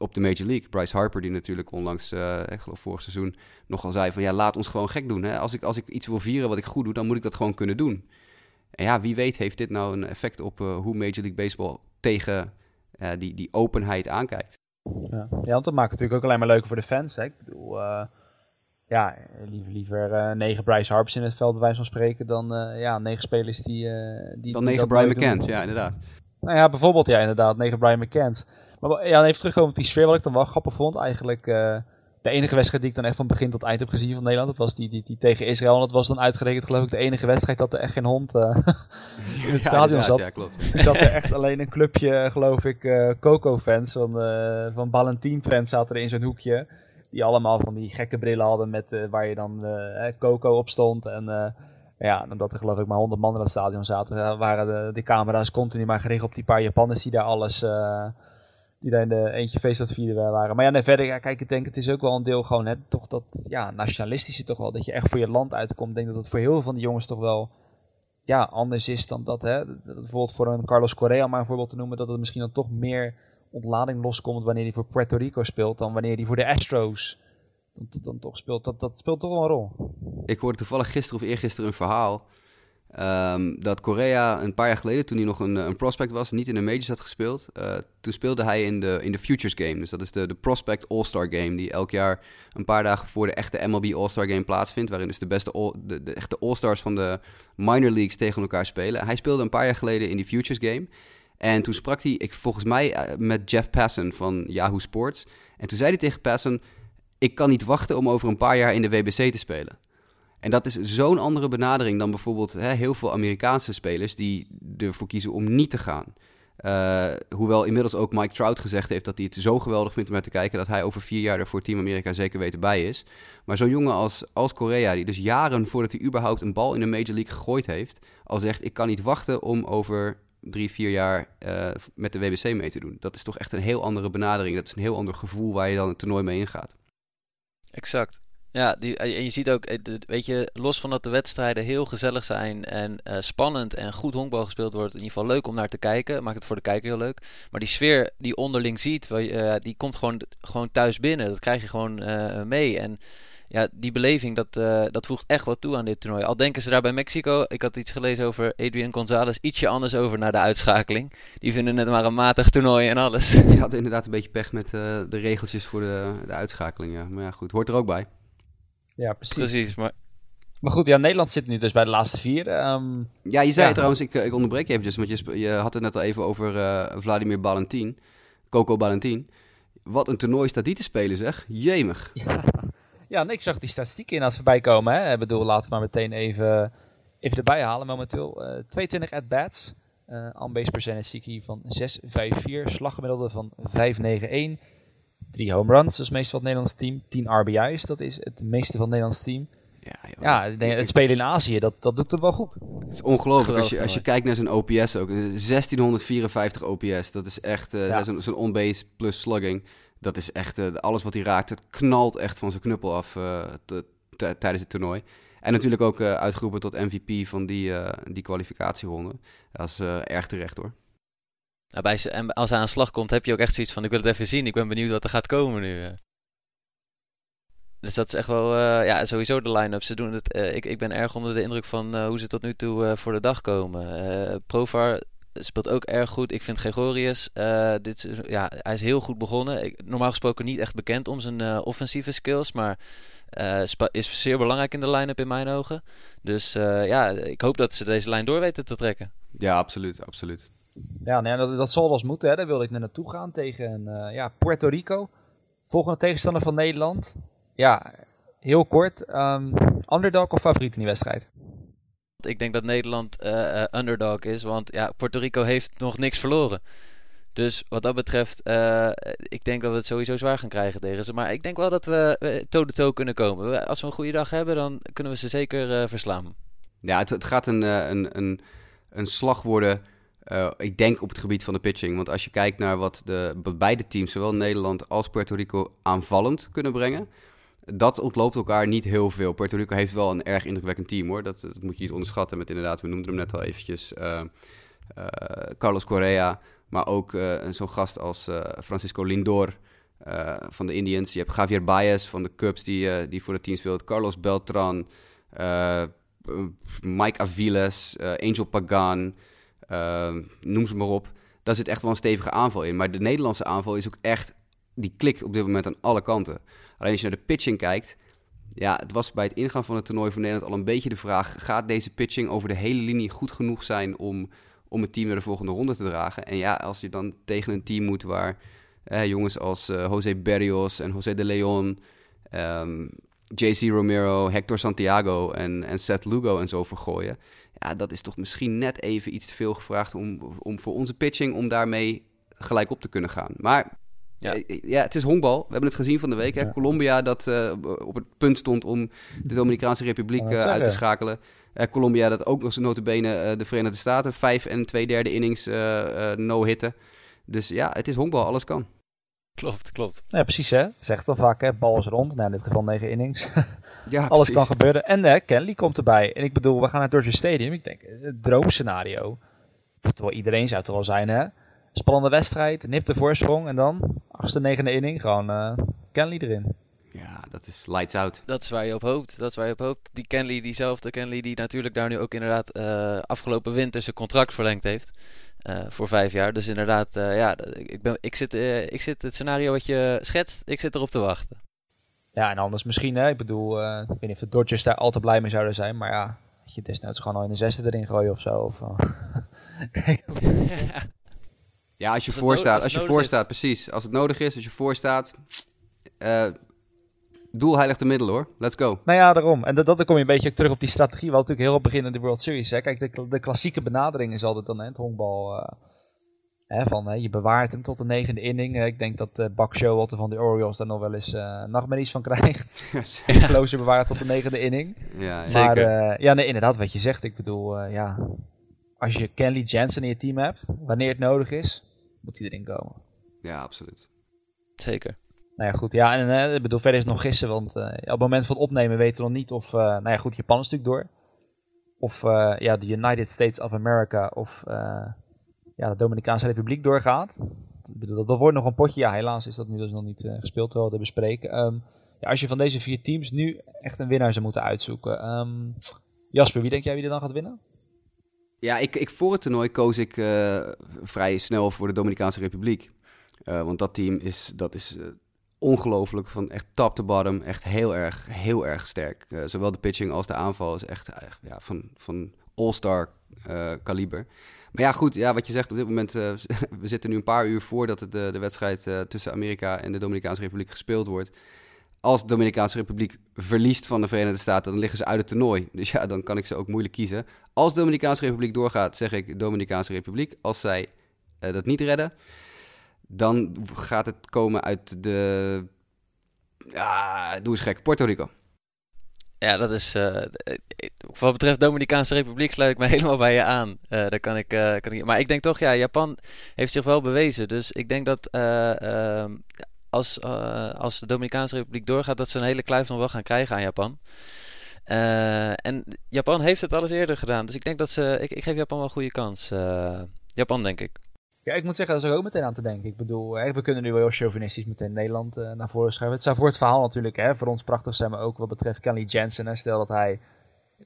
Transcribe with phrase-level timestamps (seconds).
[0.00, 0.68] op de Major League.
[0.68, 3.34] Bryce Harper, die natuurlijk onlangs, eh, ik geloof vorig seizoen,
[3.66, 5.22] nogal zei van ja, laat ons gewoon gek doen.
[5.22, 5.38] Hè?
[5.38, 7.34] Als, ik, als ik iets wil vieren wat ik goed doe, dan moet ik dat
[7.34, 8.08] gewoon kunnen doen.
[8.70, 11.76] En ja, wie weet heeft dit nou een effect op eh, hoe Major League Baseball
[12.00, 12.52] tegen
[12.92, 14.58] eh, die, die openheid aankijkt.
[15.10, 15.26] Ja.
[15.30, 17.16] ja, want dat maakt het natuurlijk ook alleen maar leuker voor de fans.
[17.16, 17.24] Hè?
[17.24, 17.78] Ik bedoel,
[18.86, 19.16] ja,
[19.48, 23.22] liever, liever negen Bryce Harpers in het veld, bij wijze van spreken, dan ja, negen
[23.22, 23.88] spelers die...
[24.36, 25.08] die Dan negen Brian.
[25.08, 25.98] McCann, ja, inderdaad.
[26.40, 28.46] Nou ja, bijvoorbeeld, ja, inderdaad, negen Brian McCanns.
[28.80, 30.96] Maar ja, even terugkomen op die sfeer, wat ik dan wel grappig vond.
[30.96, 31.76] Eigenlijk eh,
[32.22, 34.48] de enige wedstrijd die ik dan echt van begin tot eind heb gezien van Nederland,
[34.48, 35.74] dat was die, die, die tegen Israël.
[35.74, 38.34] En dat was dan uitgerekend, geloof ik, de enige wedstrijd dat er echt geen hond
[38.34, 38.42] eh,
[39.46, 40.18] in het Ja, stadion zat.
[40.18, 40.70] Ja, klopt.
[40.70, 44.12] Toen zat er echt alleen een clubje, geloof ik, eh Coco-fans, van,
[44.74, 46.66] van Ballantine-fans zaten er in zo'n hoekje.
[47.10, 49.64] Die allemaal van die gekke brillen hadden met, waar je dan
[50.18, 51.06] Coco op stond.
[51.06, 51.54] En
[51.98, 55.02] ja, omdat er geloof ik maar 100 man in het stadion zaten, waren de, de
[55.02, 57.64] camera's continu maar gericht op die paar Japanners die daar alles,
[58.80, 60.56] die daar in de eentje feest aan het vieren waren.
[60.56, 62.66] Maar ja, nee, verder, ja, kijk, ik denk het is ook wel een deel gewoon,
[62.66, 65.88] hè, toch dat, ja, nationalistische toch wel, dat je echt voor je land uitkomt.
[65.88, 67.48] Ik denk dat het voor heel veel van die jongens toch wel
[68.20, 69.66] ja, anders is dan dat, hè.
[69.66, 72.40] Dat- dat Bijvoorbeeld voor een Carlos Correa, maar een voorbeeld te noemen, dat het misschien
[72.40, 73.14] dan toch meer
[73.50, 77.18] ontlading loskomt wanneer hij voor Puerto Rico speelt dan wanneer hij voor de Astros
[77.74, 78.64] dan, dan toch speelt.
[78.64, 79.70] Dat, dat speelt toch wel een rol.
[80.26, 82.22] Ik hoorde toevallig gisteren of eergisteren een verhaal.
[82.94, 86.48] Ehm, dat Korea een paar jaar geleden, toen hij nog een, een prospect was, niet
[86.48, 87.46] in de majors had gespeeld.
[87.53, 89.81] eh, toen speelde hij in de, in de Futures Game.
[89.81, 92.20] Dus dat is de, de Prospect All-Star Game, die elk jaar
[92.53, 94.90] een paar dagen voor de echte MLB All-Star Game plaatsvindt.
[94.90, 97.20] Waarin dus de beste de, de echte All-Stars van de
[97.57, 99.05] minor leagues tegen elkaar spelen.
[99.05, 100.88] Hij speelde een paar jaar geleden in die Futures Game.
[101.37, 105.26] En toen sprak hij, ik, volgens mij, eh, met Jeff Passan van Yahoo Sports.
[105.57, 106.61] En toen zei hij tegen Passan,
[107.18, 109.79] ik kan niet wachten om over een paar jaar in de WBC te spelen.
[110.40, 115.07] En dat is zo'n andere benadering dan bijvoorbeeld hè, heel veel Amerikaanse spelers die ervoor
[115.07, 116.05] kiezen om niet te gaan.
[116.57, 120.14] Eh, hoewel inmiddels ook Mike Trout gezegd heeft dat hij het zo geweldig vindt om
[120.14, 122.85] naar te kijken dat hij over vier jaar er voor Team Amerika zeker weten bij
[122.85, 123.05] is.
[123.44, 126.81] Maar zo'n jongen als, als Korea, die dus jaren voordat hij überhaupt een bal in
[126.81, 130.90] de Major League gegooid heeft, al zegt ik kan niet wachten om over drie, vier
[130.90, 132.96] jaar eh, met de WBC mee te doen.
[133.00, 134.57] Dat is toch echt een heel andere benadering.
[134.57, 136.76] Dat is een heel ander gevoel waar je dan het toernooi mee ingaat.
[137.70, 138.20] Exact.
[138.52, 141.84] Ja, die, en je ziet ook, eh, weet je, los van dat de wedstrijden heel
[141.84, 145.54] gezellig zijn en eh, spannend en goed honkbal gespeeld wordt, in ieder geval leuk om
[145.54, 147.20] naar te kijken, maakt het voor de kijker heel leuk.
[147.50, 151.26] Maar die sfeer die onderling ziet, eh, die komt gewoon, gewoon thuis binnen.
[151.26, 152.78] Dat krijg je gewoon eh, mee.
[152.78, 152.98] En
[153.52, 156.24] ja, die beleving, dat, eh, dat voegt echt wat toe aan dit toernooi.
[156.24, 159.94] Al denken ze daar bij Mexico, ik had iets gelezen over Adrian Gonzalez, ietsje anders
[159.94, 161.12] over naar de uitschakeling.
[161.38, 163.32] Die vinden het maar een matig toernooi en alles.
[163.32, 166.92] Je had inderdaad een beetje pech met eh, de regeltjes voor de, de uitschakeling.
[166.92, 167.06] Ja.
[167.10, 168.06] Maar ja, goed, hoort er ook bij.
[169.00, 169.34] Ja, precies.
[169.36, 169.92] Precies, maar
[170.60, 172.48] Maar goed, ja, Nederland zit nu dus bij de laatste vier.
[172.48, 173.72] Ehm, Ja, je zei Ja.
[173.72, 176.22] trouwens, ik, eh, ik onderbreek je eventjes, want je, je had het net al even
[176.22, 177.98] over eh, Vladimir Balentin,
[178.48, 179.30] Coco Balentin.
[179.82, 182.10] Wat een toernooi staat die te spelen zeg, jemig.
[182.14, 182.44] ja.
[183.08, 184.94] ja, nee, ik zag die statistieken inderdaad voorbij komen.
[184.94, 185.12] Hè.
[185.12, 186.72] Ik bedoel, laten we maar meteen even,
[187.20, 188.44] even erbij halen momenteel.
[188.44, 189.74] Eh 22 at-bats.
[190.06, 192.68] eh on-base percentage zie ik hier van 6-5-4.
[192.70, 194.58] Slaggemiddelde van 5-9-1.
[195.30, 197.02] Drie home runs, dat is meestal van het Nederlands team.
[197.08, 199.48] 10 RBI's, dat is het meeste van het Nederlands team.
[199.80, 200.22] Ja, joh.
[200.22, 202.56] Ja, ik denk, het spelen in Azië, dat, dat doet het wel goed.
[202.80, 205.08] Het is ongelooflijk als je, als je kijkt naar zijn OPS ook.
[205.10, 208.02] eh, 1654 OPS, dat is echt eh, Ja.
[208.04, 209.64] zo'n zo'n on-base plus slugging.
[209.98, 213.16] Dat is echt, eh, alles wat hij raakt, het knalt echt van zijn knuppel af
[213.16, 213.44] eh,
[214.16, 215.02] tijdens het toernooi.
[215.40, 219.12] En natuurlijk ook eh, uitgeroepen tot MVP van die, eh, die kwalificatieronde.
[219.52, 220.72] Dat is eh, erg terecht hoor.
[221.70, 223.85] Nou, bij, en als hij aan de slag komt, heb je ook echt zoiets van:
[223.85, 224.46] ik wil het even zien.
[224.46, 225.85] Ik ben benieuwd wat er gaat komen nu.
[225.85, 225.90] eh.
[227.80, 229.83] Dus dat is echt wel, eh, ja, sowieso de line-up.
[229.83, 230.33] Ze doen het.
[230.33, 233.12] eh, ik, ik ben erg onder de indruk van hoe ze tot nu toe voor
[233.12, 234.42] de dag komen.
[234.46, 235.02] Provar
[235.33, 236.33] speelt ook erg goed.
[236.33, 237.28] Ik vind Gregorius,
[237.83, 239.64] dit ja, hij is heel goed begonnen.
[239.64, 242.78] Ik, normaal gesproken niet echt bekend om zijn offensieve skills, maar
[243.90, 245.83] is zeer belangrijk in de line-up in mijn ogen.
[246.22, 249.12] Dus ja, ik hoop dat ze deze lijn door weten te trekken.
[249.38, 250.50] Ja, absoluut, absoluut.
[251.04, 252.30] Ja, nee, dat, dat zal wel eens moeten.
[252.30, 252.37] Hè.
[252.37, 255.09] Daar wilde ik naar naartoe gaan tegen eh, ja, Puerto Rico.
[255.68, 257.14] Volgende tegenstander van Nederland.
[257.54, 257.92] Ja,
[258.40, 259.04] heel kort.
[259.04, 259.52] ehm,
[259.88, 261.28] underdog of favoriet in die wedstrijd?
[262.20, 266.18] Ik denk dat Nederland eh, eh, underdog is, want ja, Puerto Rico heeft nog niks
[266.18, 266.61] verloren.
[267.33, 271.04] Dus wat dat betreft, eh, ik denk dat we het sowieso zwaar gaan krijgen tegen
[271.04, 271.12] ze.
[271.12, 273.66] Maar ik denk wel dat we toe-to-toe kunnen komen.
[273.66, 276.35] Als we een goede dag hebben, dan kunnen we ze zeker eh, verslaan.
[276.80, 278.40] Ja, het, het gaat een, een, een,
[278.90, 279.80] een slag worden,
[280.20, 281.96] eh, ik denk op het gebied van de pitching.
[281.96, 286.48] Want als je kijkt naar wat, de, beide teams, zowel Nederland als Puerto Rico, aanvallend
[286.52, 287.09] kunnen brengen.
[287.64, 289.33] Dat ontloopt elkaar niet heel veel.
[289.33, 291.22] Puerto Rico heeft wel een erg indrukwekkend team hoor.
[291.22, 292.38] Dat, dat moet je niet onderschatten.
[292.38, 294.20] Met inderdaad, we noemden hem net al eventjes, eh,
[294.94, 295.06] eh,
[295.59, 296.40] Carlos Correa.
[296.68, 297.16] Maar ook
[297.50, 298.28] zo'n gast als
[298.62, 299.56] Francisco Lindor
[300.48, 301.12] van de Indians.
[301.12, 303.85] Je hebt Javier Baez van de Cubs die, die voor het team speelt.
[303.85, 304.87] Carlos Beltran.
[306.80, 309.14] Mike Aviles, Angel Pagan,
[309.70, 311.12] eh, noem ze maar op.
[311.42, 312.76] Daar zit echt wel een stevige aanval in.
[312.76, 314.35] Maar de Nederlandse aanval is ook echt,
[314.74, 316.38] die klikt op dit moment aan alle kanten.
[316.78, 317.96] Alleen als je naar de pitching kijkt,
[318.54, 320.96] ja, het was bij het ingaan van het toernooi voor Nederland al een beetje de
[320.96, 324.28] vraag: gaat deze pitching over de hele linie goed genoeg zijn om,
[324.68, 326.24] om het team naar de volgende ronde te dragen?
[326.24, 328.38] En ja, als je dan tegen een team moet waar
[328.85, 331.78] eh, jongens als uh, José Berrios en José de Leon,
[332.30, 332.87] ehm,
[333.35, 337.18] JC Romero, Hector Santiago en, en Seth Lugo en zo voor gooien.
[337.61, 340.94] Ja, dat is toch misschien net even iets te veel gevraagd om, om voor onze
[340.94, 343.33] pitching om daarmee gelijk op te kunnen gaan.
[343.37, 343.79] Maar
[344.18, 344.42] ja.
[344.46, 345.38] ja, het is honkbal.
[345.38, 346.35] We hebben het gezien van de week.
[346.35, 346.51] Hè?
[346.53, 348.90] Colombia dat uh, op het punt stond om
[349.23, 351.20] de Dominicaanse Republiek uh, uit te schakelen.
[351.55, 355.46] Uh, Colombia dat ook nog zijn notabene de Verenigde Staten vijf en twee derde innings
[356.16, 356.75] no-hitten.
[357.25, 358.25] Dus ja, het is honkbal.
[358.25, 358.66] Alles kan.
[359.40, 360.02] Klopt, klopt.
[360.06, 360.66] Ja, precies hè.
[360.80, 361.52] Zegt al vaak hè.
[361.52, 362.14] Bal is rond.
[362.14, 363.28] Nou, in dit geval negen innings.
[363.88, 364.84] ja, Alles kan gebeuren.
[364.84, 366.12] En uh, Kenley komt erbij.
[366.12, 367.52] En ik bedoel, we gaan naar Dodger Stadium.
[367.52, 369.18] Ik denk, het droomscenario.
[369.80, 371.26] Terwijl iedereen zou het er wel zijn hè
[371.72, 375.52] Spannende wedstrijd, nipte voorsprong en dan, achtste, negende inning, gewoon uh,
[375.92, 376.54] Kenley erin.
[376.92, 378.22] Ja, dat is lights out.
[378.24, 379.18] Dat is waar je op hoopt.
[379.18, 379.90] Dat is waar je op hoopt.
[379.92, 384.34] Die Kenley, diezelfde Kenley die natuurlijk daar nu ook inderdaad uh, afgelopen winter zijn contract
[384.34, 384.90] verlengd heeft.
[385.48, 386.33] Uh, voor vijf jaar.
[386.33, 388.35] Dus inderdaad, ja, ik, ben, ik, zit,
[388.72, 391.37] ik zit het scenario wat je schetst, ik zit erop te wachten.
[392.12, 393.09] Ja, en anders misschien, hè.
[393.09, 395.76] Ik bedoel, ik weet niet of de Dodgers daar al te blij mee zouden zijn.
[395.76, 398.38] Maar ja, je desnoods gewoon al in de zesde erin gooien of zo.
[398.38, 398.62] Of,
[399.72, 400.05] Kijk.
[401.76, 403.70] Ja, als je voorstaat, als, je voorstaat, precies.
[403.70, 405.14] Als het nodig is, als je voorstaat.
[407.32, 408.28] Doel heiligt de middel hoor.
[408.38, 408.78] Let's go.
[408.84, 409.44] Nou ja, daarom.
[409.44, 411.10] En dat, dat dan kom je een beetje terug op die strategie.
[411.10, 412.50] Wat natuurlijk heel op begin in de World Series.
[412.50, 412.60] Hè.
[412.60, 415.36] Kijk, de, de klassieke benadering is altijd dan hè, het honkbal.
[415.36, 415.46] Uh,
[416.46, 418.64] hè, van, hè, je bewaart hem tot de negende inning.
[418.64, 421.90] ik denk dat uh, Buck Showalter van de Orioles daar nog wel eens uh, nachtmerries
[421.90, 422.70] van krijgt.
[423.26, 424.76] Closer bewaart tot de negende inning.
[424.98, 425.16] Ja, ja.
[425.16, 426.02] Maar, Zeker.
[426.02, 427.04] ja, nee, inderdaad, wat je zegt.
[427.04, 427.96] Ik bedoel, ja,
[428.78, 431.64] als je Kenley Jensen in je team hebt, wanneer het nodig is,
[432.00, 432.72] moet hij erin komen.
[433.22, 433.88] Ja, absoluut.
[434.54, 434.96] Zeker.
[435.40, 435.72] Nou ja, goed.
[435.72, 438.26] Ja, en uh, ik bedoel, verder is het nog gissen, want uh, op het moment
[438.26, 440.98] van opnemen weten we nog niet of, uh, nou ja, goed, Japan is natuurlijk door.
[441.79, 442.00] Of
[442.38, 444.42] ja, de United States of America of
[445.57, 447.18] ja, de Dominicaanse Republiek doorgaat.
[447.68, 448.81] Bedoel, dat, dat wordt nog een potje.
[448.81, 451.38] Ja, helaas is dat nu dus nog niet gespeeld, terwijl we bespreken.
[451.38, 451.62] Um,
[452.00, 455.09] ja, als je van deze vier teams nu echt een winnaar zou moeten uitzoeken.
[455.09, 455.55] Um,
[456.11, 457.40] Jasper, wie denk jij wie er dan gaat winnen?
[458.38, 459.94] Ja, ik, ik, voor het toernooi koos ik
[460.83, 462.70] vrij snel voor de Dominicaanse Republiek.
[463.22, 464.79] Want dat team is, dat is
[465.40, 467.22] ongelooflijk van echt top to bottom.
[467.22, 469.07] Echt heel erg, heel erg sterk.
[469.24, 470.88] zowel de pitching als de aanval is echt
[471.22, 472.90] ja, van, van all-star
[473.62, 474.07] kaliber.
[474.53, 476.18] Maar ja, goed, ja, wat je zegt, op dit moment, we
[476.62, 480.50] zitten nu een paar uur voordat het, de, wedstrijd tussen Amerika en de Dominicaanse Republiek
[480.50, 481.11] gespeeld wordt
[481.81, 485.48] als de Dominicaanse Republiek verliest van de Verenigde Staten, dan liggen ze uit het toernooi.
[485.53, 487.07] Dus ja, dan kan ik ze ook moeilijk kiezen.
[487.33, 490.14] Als de Dominicaanse Republiek doorgaat, zeg ik Dominicaanse Republiek.
[490.20, 490.68] Als zij
[491.18, 491.92] dat niet redden,
[492.92, 495.46] dan gaat het komen uit de.
[496.55, 498.11] Ah, doe eens gek, Puerto Rico.
[499.18, 499.74] Ja, dat is.
[499.74, 500.03] Uh,
[500.98, 503.48] wat betreft Dominicaanse Republiek sluit ik me helemaal bij je aan.
[503.48, 504.29] Uh, daar kan ik,
[504.61, 505.98] kan ik, maar ik denk toch, ja, Japan
[506.35, 507.29] heeft zich wel bewezen.
[507.29, 509.16] Dus ik denk dat ehm,
[509.70, 510.00] als,
[510.59, 513.42] als de Dominicaanse Republiek doorgaat, dat ze een hele kluif nog wel gaan krijgen aan
[513.42, 513.79] Japan.
[515.35, 517.26] En Japan heeft het alles eerder gedaan.
[517.26, 517.98] Dus ik denk dat ze.
[518.00, 519.29] Ik, ik geef Japan wel een goede kans.
[520.14, 520.70] Japan, denk ik.
[521.22, 522.68] Ja, ik moet zeggen, daar is ook meteen aan te denken.
[522.68, 525.96] Ik bedoel, we kunnen nu wel heel chauvinistisch meteen Nederland naar voren schuiven.
[525.96, 528.61] Het zou voor het verhaal natuurlijk hè, voor ons prachtig zijn, maar ook wat betreft
[528.61, 529.26] Kenley Jensen.
[529.26, 530.00] Hè, stel dat hij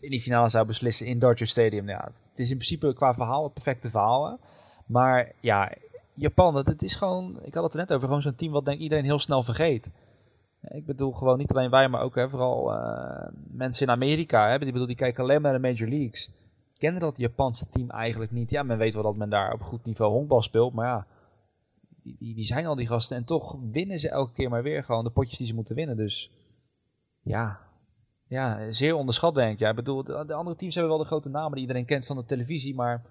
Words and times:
in 0.00 0.10
die 0.10 0.20
finale 0.20 0.48
zou 0.48 0.66
beslissen 0.66 1.06
in 1.06 1.18
Dodger 1.18 1.46
Stadium. 1.46 1.88
Ja, 1.88 2.04
het 2.04 2.38
is 2.38 2.50
in 2.50 2.56
principe 2.56 2.94
qua 2.94 3.14
verhaal 3.14 3.44
het 3.44 3.52
perfecte 3.52 3.90
verhaal. 3.90 4.38
Maar 4.86 5.32
ja, 5.40 5.72
Japan, 6.14 6.54
het, 6.56 6.66
het 6.66 6.82
is 6.82 6.96
gewoon, 6.96 7.38
ik 7.42 7.54
had 7.54 7.62
het 7.62 7.72
er 7.72 7.78
net 7.78 7.92
over, 7.92 8.06
gewoon 8.06 8.22
zo'n 8.22 8.34
team 8.34 8.52
wat 8.52 8.64
denk 8.64 8.80
iedereen 8.80 9.04
heel 9.04 9.18
snel 9.18 9.42
vergeet. 9.42 9.86
Ik 10.60 10.86
bedoel 10.86 11.12
gewoon 11.12 11.38
niet 11.38 11.52
alleen 11.52 11.70
wij, 11.70 11.88
maar 11.88 12.02
ook 12.02 12.14
hè, 12.14 12.28
vooral 12.28 12.72
uh, 12.72 13.26
mensen 13.50 13.86
in 13.86 13.92
Amerika. 13.92 14.50
Hè, 14.50 14.58
die, 14.58 14.72
bedoel, 14.72 14.86
die 14.86 14.96
kijken 14.96 15.22
alleen 15.22 15.42
maar 15.42 15.52
naar 15.52 15.60
de 15.60 15.68
Major 15.68 15.88
Leagues. 15.88 16.30
Kennen 16.78 17.00
dat 17.00 17.16
Japanse 17.16 17.68
team 17.68 17.90
eigenlijk 17.90 18.30
niet. 18.30 18.50
Ja, 18.50 18.62
men 18.62 18.78
weet 18.78 18.94
wel 18.94 19.02
dat 19.02 19.16
men 19.16 19.30
daar 19.30 19.52
op 19.52 19.62
goed 19.62 19.84
niveau 19.84 20.12
honkbal 20.12 20.42
speelt. 20.42 20.72
Maar 20.72 20.86
ja, 20.86 21.06
die, 22.18 22.44
zijn 22.44 22.66
al 22.66 22.74
die 22.74 22.86
gasten. 22.86 23.16
En 23.16 23.24
toch 23.24 23.58
winnen 23.70 23.98
ze 23.98 24.08
elke 24.08 24.32
keer 24.32 24.50
maar 24.50 24.62
weer 24.62 24.84
gewoon 24.84 25.04
de 25.04 25.10
potjes 25.10 25.38
die 25.38 25.46
ze 25.46 25.54
moeten 25.54 25.74
winnen. 25.74 25.96
Dus 25.96 26.30
ja, 27.22 27.60
ja 28.28 28.72
zeer 28.72 28.94
onderschat 28.94 29.34
denk 29.34 29.52
ik. 29.52 29.58
Ja, 29.58 29.68
ik 29.70 29.76
bedoel, 29.76 30.04
de, 30.04 30.24
de 30.26 30.34
andere 30.34 30.56
teams 30.56 30.74
hebben 30.74 30.92
wel 30.92 31.02
de 31.02 31.08
grote 31.08 31.28
namen 31.28 31.52
die 31.52 31.60
iedereen 31.60 31.84
kent 31.84 32.06
van 32.06 32.16
de 32.16 32.24
televisie. 32.24 32.74
Maar 32.74 33.02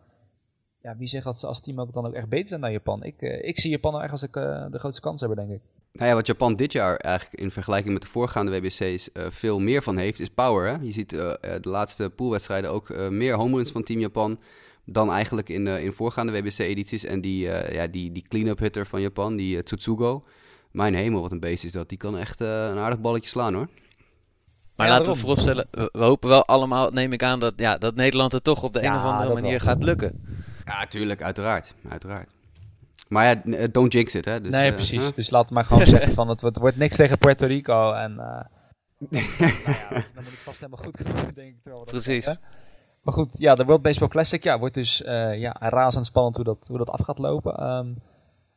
ja, 0.82 0.97
wie 0.97 1.08
zegt 1.08 1.23
dat 1.23 1.39
ze 1.39 1.47
als 1.47 1.62
team 1.62 1.80
ook 1.80 1.93
dan 1.93 2.06
ook 2.06 2.13
echt 2.13 2.30
beter 2.30 2.47
zijn 2.47 2.62
dan 2.62 2.71
Japan? 2.71 3.04
Ik, 3.04 3.21
uh, 3.21 3.43
ik 3.43 3.60
zie 3.60 3.71
Japan 3.71 3.91
nou 3.91 4.04
echt 4.04 4.12
als 4.12 4.23
ik, 4.23 4.36
uh, 4.36 4.65
de 4.71 4.80
grootste 4.80 5.02
kans 5.02 5.19
hebben, 5.19 5.38
denk 5.38 5.52
ik. 5.52 5.62
Nou 5.93 6.10
ja, 6.10 6.15
wat 6.15 6.27
Japan 6.27 6.56
dit 6.56 6.71
jaar 6.71 6.95
eigenlijk 6.95 7.41
in 7.41 7.51
vergelijking 7.51 7.93
met 7.93 8.01
de 8.01 8.08
voorgaande 8.08 8.60
WBC's 8.60 9.10
uh, 9.13 9.25
veel 9.29 9.60
meer 9.60 9.82
van 9.82 9.97
heeft, 9.97 10.19
is 10.19 10.29
power. 10.29 10.67
Hè? 10.67 10.77
Je 10.82 10.91
ziet 10.91 11.10
de 11.10 11.60
laatste 11.62 12.10
poolwedstrijden 12.10 12.71
ook 12.71 12.89
meer 13.10 13.36
home 13.36 13.56
runs 13.56 13.71
van 13.71 13.84
Team 13.84 13.99
Japan 13.99 14.39
dan 14.86 15.12
eigenlijk 15.12 15.49
in, 15.49 15.67
in 15.67 15.91
voorgaande 15.91 16.32
WBC-edities. 16.32 17.03
En 17.03 17.21
die, 17.21 17.39
ja, 17.71 17.87
die, 17.87 18.12
die 18.12 18.25
clean-up 18.27 18.60
hitter 18.60 18.85
van 18.85 19.02
Japan, 19.02 19.35
die 19.35 19.63
Tsutsugo, 19.63 20.23
mijn 20.71 20.96
hemel, 20.96 21.21
wat 21.21 21.31
een 21.31 21.39
beest 21.39 21.63
is 21.63 21.71
dat. 21.71 21.89
Die 21.89 21.98
kan 21.98 22.17
echt 22.17 22.39
een 22.39 22.77
aardig 22.77 23.00
balletje 23.00 23.29
slaan 23.29 23.54
hoor. 23.54 23.67
Maar 24.75 24.87
ja, 24.87 24.94
laten 24.94 25.12
we 25.12 25.19
vooropstellen, 25.19 25.67
we, 25.71 25.89
we, 25.91 26.04
hopen 26.04 26.29
wel 26.29 26.46
allemaal, 26.46 26.89
neem 26.89 27.13
ik 27.13 27.23
aan, 27.23 27.39
dat, 27.39 27.54
ja, 27.56 27.77
dat 27.77 27.96
Nederland 27.96 28.31
het 28.31 28.44
toch 28.44 28.63
op 28.63 28.73
de 28.73 28.81
ja, 28.81 28.91
een 28.91 28.98
of 28.98 29.04
andere 29.04 29.33
manier 29.33 29.50
wel. 29.50 29.60
gaat 29.60 29.83
lukken. 29.83 30.25
Ja, 30.65 30.85
tuurlijk, 30.85 31.21
uiteraard. 31.21 31.73
uiteraard. 31.89 32.29
Maar 33.13 33.25
ja, 33.25 33.57
eh, 33.57 33.67
don't 33.71 33.93
jinx 33.93 34.15
it, 34.15 34.25
hè. 34.25 34.41
Dus, 34.41 34.51
nee, 34.51 34.69
uh, 34.69 34.75
precies. 34.75 35.03
Huh? 35.03 35.13
Dus 35.13 35.29
laat 35.29 35.49
maar 35.49 35.63
gewoon 35.63 35.85
zeggen 35.85 36.13
van, 36.13 36.29
het, 36.29 36.41
het, 36.41 36.57
wordt 36.57 36.77
niks 36.77 36.95
tegen 36.95 37.17
Puerto 37.17 37.47
Rico. 37.47 37.91
En 37.91 38.11
uh, 38.11 38.17
nou 39.09 39.25
ja, 39.37 39.89
dan 39.89 40.23
moet 40.23 40.31
ik 40.31 40.37
vast 40.37 40.59
helemaal 40.59 40.83
goed 40.83 40.97
genoeg, 40.97 41.33
denk 41.33 41.55
ik. 41.63 41.85
Precies. 41.85 42.25
Maar 43.01 43.13
goed, 43.13 43.29
ja, 43.37 43.55
de 43.55 43.65
World 43.65 43.81
Baseball 43.81 44.07
Classic, 44.09 44.43
ja, 44.43 44.59
wordt 44.59 44.73
dus 44.73 44.97
ja, 45.35 45.55
razend 45.59 46.05
spannend 46.05 46.35
hoe 46.35 46.45
dat, 46.45 46.65
hoe 46.67 46.77
dat 46.77 46.89
af 46.89 47.01
gaat 47.01 47.17
lopen. 47.17 47.63
Um, 47.69 48.01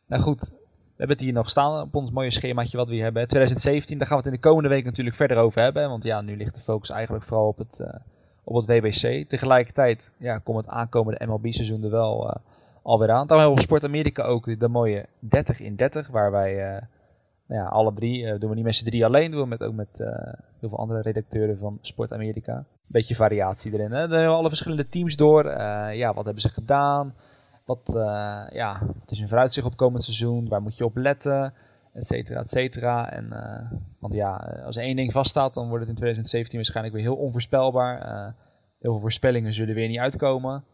nou 0.07 0.23
goed, 0.23 0.41
We 0.41 1.03
hebben 1.03 1.17
het 1.17 1.25
hier 1.25 1.35
nog 1.35 1.51
staan 1.51 1.81
op 1.81 1.95
ons 1.95 2.11
mooie 2.11 2.31
schemaatje 2.31 2.77
wat 2.77 2.89
we 2.89 2.95
hier 2.95 3.03
hebben. 3.03 3.29
2017, 3.29 3.99
daar 3.99 4.07
gaan 4.07 4.17
we 4.17 4.23
het 4.23 4.33
in 4.33 4.41
de 4.41 4.49
komende 4.49 4.69
week 4.69 4.85
natuurlijk 4.85 5.17
verder 5.17 5.37
over 5.37 5.63
hebben. 5.63 5.89
Want 5.89 6.05
ja, 6.05 6.21
nu 6.21 6.37
ligt 6.37 6.55
de 6.55 6.61
focus 6.61 6.91
eigenlijk 6.91 7.25
vooral 7.25 7.47
op 7.47 7.59
het, 7.59 7.79
uh, 7.81 7.89
op 8.45 8.57
het 8.57 8.67
WBC. 8.67 9.29
Tegelijkertijd 9.29 10.11
ja, 10.17 10.39
komt 10.39 10.57
het 10.57 10.69
aankomende 10.69 11.27
MLB-seizoen 11.27 11.85
er 11.85 11.91
wel 11.91 12.27
uh, 12.27 12.35
alweer 12.87 13.11
aan. 13.11 13.27
Dan 13.27 13.39
hebben 13.39 13.55
we 13.55 13.61
op 13.61 13.67
Sport 13.67 13.85
Amerika 13.85 14.23
ook 14.23 14.61
de 14.61 14.69
mooie 14.69 15.07
30 15.19 15.61
in 15.61 15.77
30. 15.77 16.09
Waar 16.09 16.31
wij 16.31 16.75
uh, 16.75 16.83
nou 17.47 17.63
ja, 17.63 17.67
alle 17.67 17.93
drie, 17.93 18.39
doen 18.39 18.49
we 18.49 18.55
niet 18.55 18.65
met 18.65 18.75
z'n 18.75 18.85
drie 18.85 19.05
alleen, 19.05 19.31
doen 19.31 19.41
we 19.41 19.47
met, 19.47 19.63
ook 19.63 19.75
met 19.75 19.99
heel 20.61 20.69
veel 20.69 20.79
andere 20.79 21.03
redacteuren 21.03 21.59
van 21.59 21.79
Sport 21.81 22.13
Amerika. 22.13 22.65
Beetje 22.87 23.15
variatie 23.15 23.73
erin. 23.73 23.91
Dan 23.91 23.99
hebben 23.99 24.21
we 24.21 24.27
alle 24.27 24.49
verschillende 24.49 24.89
teams 24.89 25.17
door. 25.17 25.45
ja, 25.93 26.15
wat 26.15 26.25
hebben 26.25 26.43
ze 26.43 26.49
gedaan? 26.49 27.15
Wat, 27.65 27.91
ja, 28.53 28.83
is 29.07 29.19
hun 29.19 29.29
vooruitzicht 29.29 29.67
op 29.67 29.77
komend 29.77 30.03
seizoen? 30.03 30.49
Waar 30.49 30.63
moet 30.63 30.77
je 30.77 30.85
op 30.85 30.97
letten? 30.97 31.55
Et 31.95 32.07
cetera, 32.07 32.41
et 32.41 32.51
cetera. 32.51 33.11
En, 33.13 33.29
want 33.99 34.15
ja, 34.15 34.37
als 34.65 34.77
één 34.77 34.97
ding 34.97 35.13
vaststaat, 35.13 35.55
dan 35.55 35.69
wordt 35.69 35.81
het 35.81 35.89
in 35.89 35.95
2017 35.95 36.57
waarschijnlijk 36.57 36.95
weer 36.95 37.05
heel 37.05 37.17
onvoorspelbaar. 37.17 37.99
Heel 38.81 38.93
veel 38.93 39.01
voorspellingen 39.01 39.55
zullen 39.55 39.75
weer 39.75 39.89
niet 39.89 39.99
uitkomen. 39.99 40.65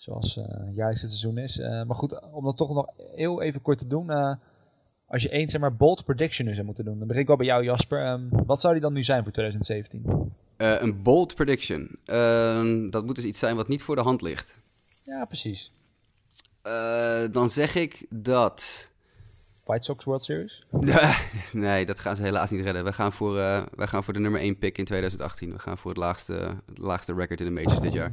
Zoals 0.00 0.36
uh, 0.36 0.44
jaarlijks 0.74 1.02
het 1.02 1.10
seizoen 1.10 1.38
is. 1.38 1.58
maar 1.58 1.96
goed, 1.96 2.20
om 2.32 2.44
dat 2.44 2.56
toch 2.56 2.74
nog 2.74 2.86
heel 2.96 3.42
even 3.42 3.62
kort 3.62 3.78
te 3.78 3.86
doen. 3.86 4.10
als 5.06 5.22
je 5.22 5.28
één 5.28 5.48
zeg 5.48 5.60
maar, 5.60 5.76
bold 5.76 6.04
prediction 6.04 6.46
nu 6.46 6.54
zou 6.54 6.66
moeten 6.66 6.84
doen, 6.84 6.98
dan 6.98 7.06
begin 7.06 7.22
ik 7.22 7.28
wel 7.28 7.36
bij 7.36 7.46
jou, 7.46 7.64
Jasper. 7.64 8.06
Um, 8.06 8.28
wat 8.46 8.60
zou 8.60 8.72
die 8.72 8.82
dan 8.82 8.92
nu 8.92 9.04
zijn 9.04 9.22
voor 9.22 9.32
2017? 9.32 10.32
een 10.56 11.02
bold 11.02 11.34
prediction. 11.34 11.98
Ehm, 12.04 12.90
dat 12.90 13.06
moet 13.06 13.16
dus 13.16 13.24
iets 13.24 13.38
zijn 13.38 13.56
wat 13.56 13.68
niet 13.68 13.82
voor 13.82 13.96
de 13.96 14.02
hand 14.02 14.22
ligt. 14.22 14.54
Ja, 15.02 15.24
precies. 15.24 15.72
Dan 17.32 17.50
zeg 17.50 17.74
ik 17.74 18.06
dat. 18.10 18.89
White 19.70 19.84
Sox 19.84 20.04
World 20.04 20.22
Series? 20.22 20.62
nee, 21.52 21.86
dat 21.86 21.98
gaan 21.98 22.16
ze 22.16 22.22
helaas 22.22 22.50
niet 22.50 22.60
redden. 22.60 22.84
We 22.84 22.92
gaan 22.92 23.12
voor, 23.12 23.36
uh, 23.36 23.62
gaan 23.76 24.04
voor 24.04 24.12
de 24.12 24.18
nummer 24.18 24.40
1 24.40 24.58
pick 24.58 24.78
in 24.78 24.84
2018. 24.84 25.52
We 25.52 25.58
gaan 25.58 25.78
voor 25.78 25.90
het 25.90 26.00
laagste, 26.00 26.32
het 26.66 26.78
laagste 26.78 27.14
record 27.14 27.40
in 27.40 27.46
de 27.46 27.62
majors 27.62 27.80
dit 27.80 27.92
jaar. 27.92 28.12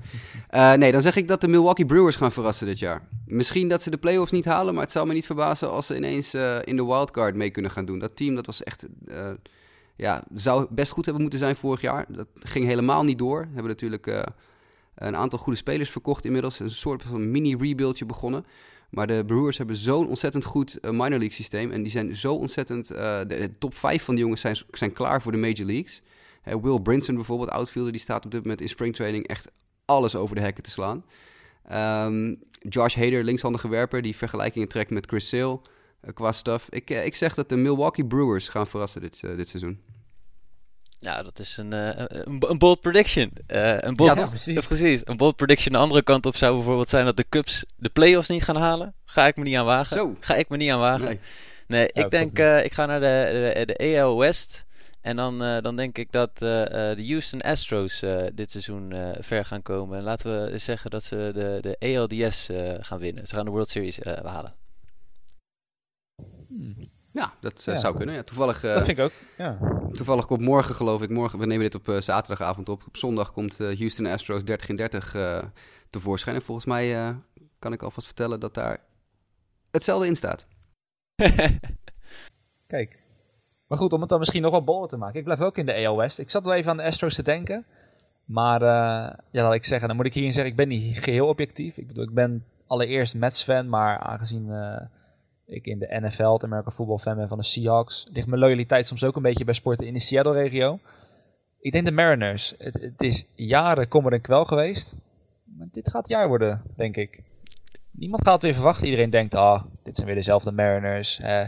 Uh, 0.51 0.73
nee, 0.73 0.91
dan 0.91 1.01
zeg 1.01 1.15
ik 1.15 1.27
dat 1.27 1.41
de 1.41 1.47
Milwaukee 1.47 1.85
Brewers 1.85 2.15
gaan 2.15 2.31
verrassen 2.31 2.67
dit 2.67 2.79
jaar. 2.79 3.07
Misschien 3.25 3.67
dat 3.67 3.81
ze 3.81 3.89
de 3.89 3.97
playoffs 3.97 4.31
niet 4.31 4.45
halen, 4.45 4.73
maar 4.73 4.83
het 4.83 4.91
zou 4.91 5.07
me 5.07 5.13
niet 5.13 5.25
verbazen 5.25 5.71
als 5.71 5.85
ze 5.85 5.95
ineens 5.95 6.33
in 6.63 6.75
de 6.75 6.85
wildcard 6.85 7.35
mee 7.35 7.49
kunnen 7.49 7.71
gaan 7.71 7.85
doen. 7.85 7.99
Dat 7.99 8.15
team, 8.15 8.35
dat 8.35 8.45
was 8.45 8.63
echt... 8.63 8.87
ja, 9.95 10.23
zou 10.35 10.67
best 10.69 10.91
goed 10.91 11.03
hebben 11.03 11.21
moeten 11.21 11.39
zijn 11.39 11.55
vorig 11.55 11.81
jaar. 11.81 12.05
Dat 12.07 12.27
ging 12.33 12.65
helemaal 12.65 13.03
niet 13.03 13.17
door. 13.17 13.39
Hebben 13.39 13.67
natuurlijk 13.67 14.07
een 14.95 15.15
aantal 15.15 15.39
goede 15.39 15.57
spelers 15.57 15.89
verkocht 15.89 16.25
inmiddels. 16.25 16.59
Een 16.59 16.71
soort 16.71 17.03
van 17.03 17.31
mini-rebuildje 17.31 18.05
begonnen. 18.05 18.45
Maar 18.89 19.07
de 19.07 19.23
Brewers 19.25 19.57
hebben 19.57 19.75
zo'n 19.75 20.07
ontzettend 20.07 20.45
goed 20.45 20.77
uh, 20.81 20.91
minor 20.91 21.09
league 21.09 21.31
systeem. 21.31 21.71
En 21.71 21.83
die 21.83 21.91
zijn 21.91 22.15
zo 22.15 22.33
ontzettend. 22.33 22.91
Uh, 22.91 22.97
de, 22.97 23.51
top 23.59 23.75
5 23.75 24.03
van 24.03 24.15
de 24.15 24.21
jongens 24.21 24.41
zijn, 24.41 24.57
zijn 24.71 24.93
klaar 24.93 25.21
voor 25.21 25.31
de 25.31 25.37
major 25.37 25.65
leagues. 25.65 26.01
Uh, 26.47 26.55
Will 26.61 26.79
Brinson 26.79 27.15
bijvoorbeeld, 27.15 27.49
outfielder, 27.49 27.91
die 27.91 28.01
staat 28.01 28.25
op 28.25 28.31
dit 28.31 28.41
moment 28.41 28.61
in 28.61 28.69
springtraining 28.69 29.27
echt 29.27 29.51
alles 29.85 30.15
over 30.15 30.35
de 30.35 30.41
hekken 30.41 30.63
te 30.63 30.69
slaan. 30.69 31.05
Um, 32.05 32.39
Josh 32.59 32.95
Hader, 32.95 33.23
linkshandige 33.23 33.67
werper, 33.67 34.01
die 34.01 34.15
vergelijkingen 34.15 34.67
trekt 34.67 34.89
met 34.89 35.05
Chris 35.07 35.27
Sale 35.27 35.59
qua 36.13 36.31
stuff. 36.31 36.69
Ik, 36.69 36.89
ik 36.89 37.15
zeg 37.15 37.33
dat 37.33 37.49
de 37.49 37.55
Milwaukee 37.55 38.05
Brewers 38.05 38.49
gaan 38.49 38.67
verrassen 38.67 39.01
dit, 39.01 39.19
dit 39.21 39.47
seizoen. 39.47 39.79
Ja, 40.99 41.23
dat 41.23 41.39
is 41.39 41.57
een, 41.57 41.73
uh, 41.73 41.89
een, 41.95 42.43
een, 42.47 42.57
bold 42.57 42.81
prediction. 42.81 43.31
Uh, 43.47 43.77
een 43.79 43.95
bold, 43.95 44.15
ja, 44.15 44.25
precies. 44.25 44.67
precies. 44.67 45.01
Een 45.03 45.17
bold 45.17 45.35
prediction. 45.35 45.73
De 45.73 45.79
andere 45.79 46.03
kant 46.03 46.25
op 46.25 46.35
zou 46.35 46.55
bijvoorbeeld 46.55 46.89
zijn 46.89 47.05
dat 47.05 47.17
de 47.17 47.25
Cubs 47.29 47.65
de 47.75 47.89
playoffs 47.89 48.29
niet 48.29 48.43
gaan 48.43 48.55
halen. 48.55 48.93
Ga 49.05 49.27
ik 49.27 49.35
me 49.35 49.43
niet 49.43 49.55
aan 49.55 49.65
wagen. 49.65 49.97
Zo. 49.97 50.15
Ga 50.19 50.35
ik 50.35 50.49
me 50.49 50.57
niet 50.57 50.71
aan 50.71 50.79
wagen. 50.79 51.05
Nee, 51.05 51.19
nee 51.67 51.89
ik 51.91 52.11
denk, 52.11 52.39
uh, 52.39 52.63
ik 52.63 52.73
ga 52.73 52.85
naar 52.85 52.99
de, 52.99 53.53
de, 53.55 53.73
de 53.73 53.99
AL 53.99 54.17
West. 54.17 54.65
En 55.01 55.15
dan, 55.15 55.37
dan 55.37 55.75
denk 55.75 55.97
ik 55.97 56.11
dat 56.11 56.37
de 56.37 57.03
Houston 57.07 57.41
Astros 57.41 58.03
dit 58.33 58.51
seizoen 58.51 58.93
ver 59.19 59.45
gaan 59.45 59.61
komen. 59.61 59.97
En 59.97 60.03
laten 60.03 60.51
we 60.51 60.57
zeggen 60.57 60.89
dat 60.89 61.03
ze 61.03 61.31
de, 61.33 61.57
de 61.61 61.97
ALDS 61.97 62.49
gaan 62.79 62.99
winnen. 62.99 63.27
Ze 63.27 63.35
gaan 63.35 63.45
de 63.45 63.51
World 63.51 63.69
Series 63.69 63.99
halen. 64.23 64.53
Hmm. 66.47 66.86
Ja, 67.17 67.33
dat 67.39 67.65
uh, 67.69 67.75
zou 67.75 67.95
kunnen. 67.95 68.15
Ja, 68.15 68.23
toevallig, 68.23 68.63
uh, 68.63 68.73
dat 68.73 68.85
vind 68.85 68.97
ik 68.97 69.03
ook. 69.03 69.11
Ja. 69.37 69.57
Toevallig 69.91 70.25
komt 70.25 70.41
morgen, 70.41 70.75
geloof 70.75 71.01
ik, 71.01 71.09
morgen, 71.09 71.39
we 71.39 71.45
nemen 71.45 71.63
dit 71.63 71.75
op 71.75 71.87
uh, 71.87 71.99
zaterdagavond 71.99 72.69
op. 72.69 72.83
Op 72.87 72.97
zondag 72.97 73.31
komt 73.31 73.57
Houston 73.57 74.05
Astros 74.05 74.43
30 74.43 74.69
in 74.69 74.75
30 74.75 75.15
tevoorschijn. 75.89 76.35
En 76.35 76.41
volgens 76.41 76.65
mij 76.65 77.15
kan 77.59 77.73
ik 77.73 77.81
alvast 77.81 78.07
vertellen 78.07 78.39
dat 78.39 78.53
daar 78.53 78.77
hetzelfde 79.71 80.07
in 80.07 80.15
staat. 80.15 80.45
Kijk. 82.67 82.99
Maar 83.67 83.77
goed, 83.77 83.93
om 83.93 83.99
het 83.99 84.09
dan 84.09 84.19
misschien 84.19 84.41
nog 84.41 84.51
wat 84.51 84.65
bollen 84.65 84.89
te 84.89 84.97
maken. 84.97 85.19
Ik 85.19 85.23
blijf 85.23 85.41
ook 85.41 85.57
in 85.57 85.65
de 85.65 85.85
AL 85.85 85.97
West. 85.97 86.19
Ik 86.19 86.29
zat 86.29 86.43
wel 86.43 86.53
even 86.53 86.71
aan 86.71 86.77
de 86.77 86.83
Astros 86.83 87.15
te 87.15 87.23
denken. 87.23 87.65
Maar 88.25 88.61
ja, 89.31 89.43
laat 89.43 89.53
ik 89.53 89.65
zeggen, 89.65 89.87
dan 89.87 89.97
moet 89.97 90.05
ik 90.05 90.13
hierin 90.13 90.33
zeggen, 90.33 90.51
ik 90.51 90.57
ben 90.57 90.67
niet 90.67 90.97
geheel 90.97 91.27
objectief. 91.27 91.77
Ik 91.77 91.87
bedoel, 91.87 92.03
ik 92.03 92.13
ben 92.13 92.45
allereerst 92.67 93.15
Mets-fan, 93.15 93.69
maar 93.69 93.99
aangezien 93.99 94.51
ik 95.47 95.65
in 95.65 95.79
de 95.79 95.99
NFL, 95.99 96.31
het 96.31 96.43
American 96.43 96.73
Football 96.73 96.97
fan 96.97 97.15
ben 97.15 97.27
van 97.27 97.37
de 97.37 97.43
Seahawks, 97.43 98.07
ligt 98.11 98.27
mijn 98.27 98.41
loyaliteit 98.41 98.87
soms 98.87 99.03
ook 99.03 99.15
een 99.15 99.21
beetje 99.21 99.45
bij 99.45 99.53
sporten 99.53 99.87
in 99.87 99.93
de 99.93 99.99
Seattle-regio. 99.99 100.79
Ik 101.59 101.71
denk 101.71 101.85
de 101.85 101.91
Mariners. 101.91 102.53
Het, 102.57 103.01
is 103.01 103.27
jaren 103.35 103.87
kommer 103.87 104.13
en 104.13 104.21
kwel 104.21 104.45
geweest. 104.45 104.95
Maar 105.57 105.67
dit 105.71 105.89
gaat 105.89 106.07
jaar 106.07 106.27
worden, 106.27 106.61
denk 106.75 106.95
ik. 106.95 107.23
Niemand 107.91 108.23
gaat 108.23 108.33
het 108.33 108.41
weer 108.41 108.53
verwachten. 108.53 108.85
Iedereen 108.85 109.09
denkt, 109.09 109.35
ah, 109.35 109.63
dit 109.83 109.95
zijn 109.95 110.07
weer 110.07 110.15
dezelfde 110.15 110.51
Mariners. 110.51 111.19
Eh, 111.19 111.39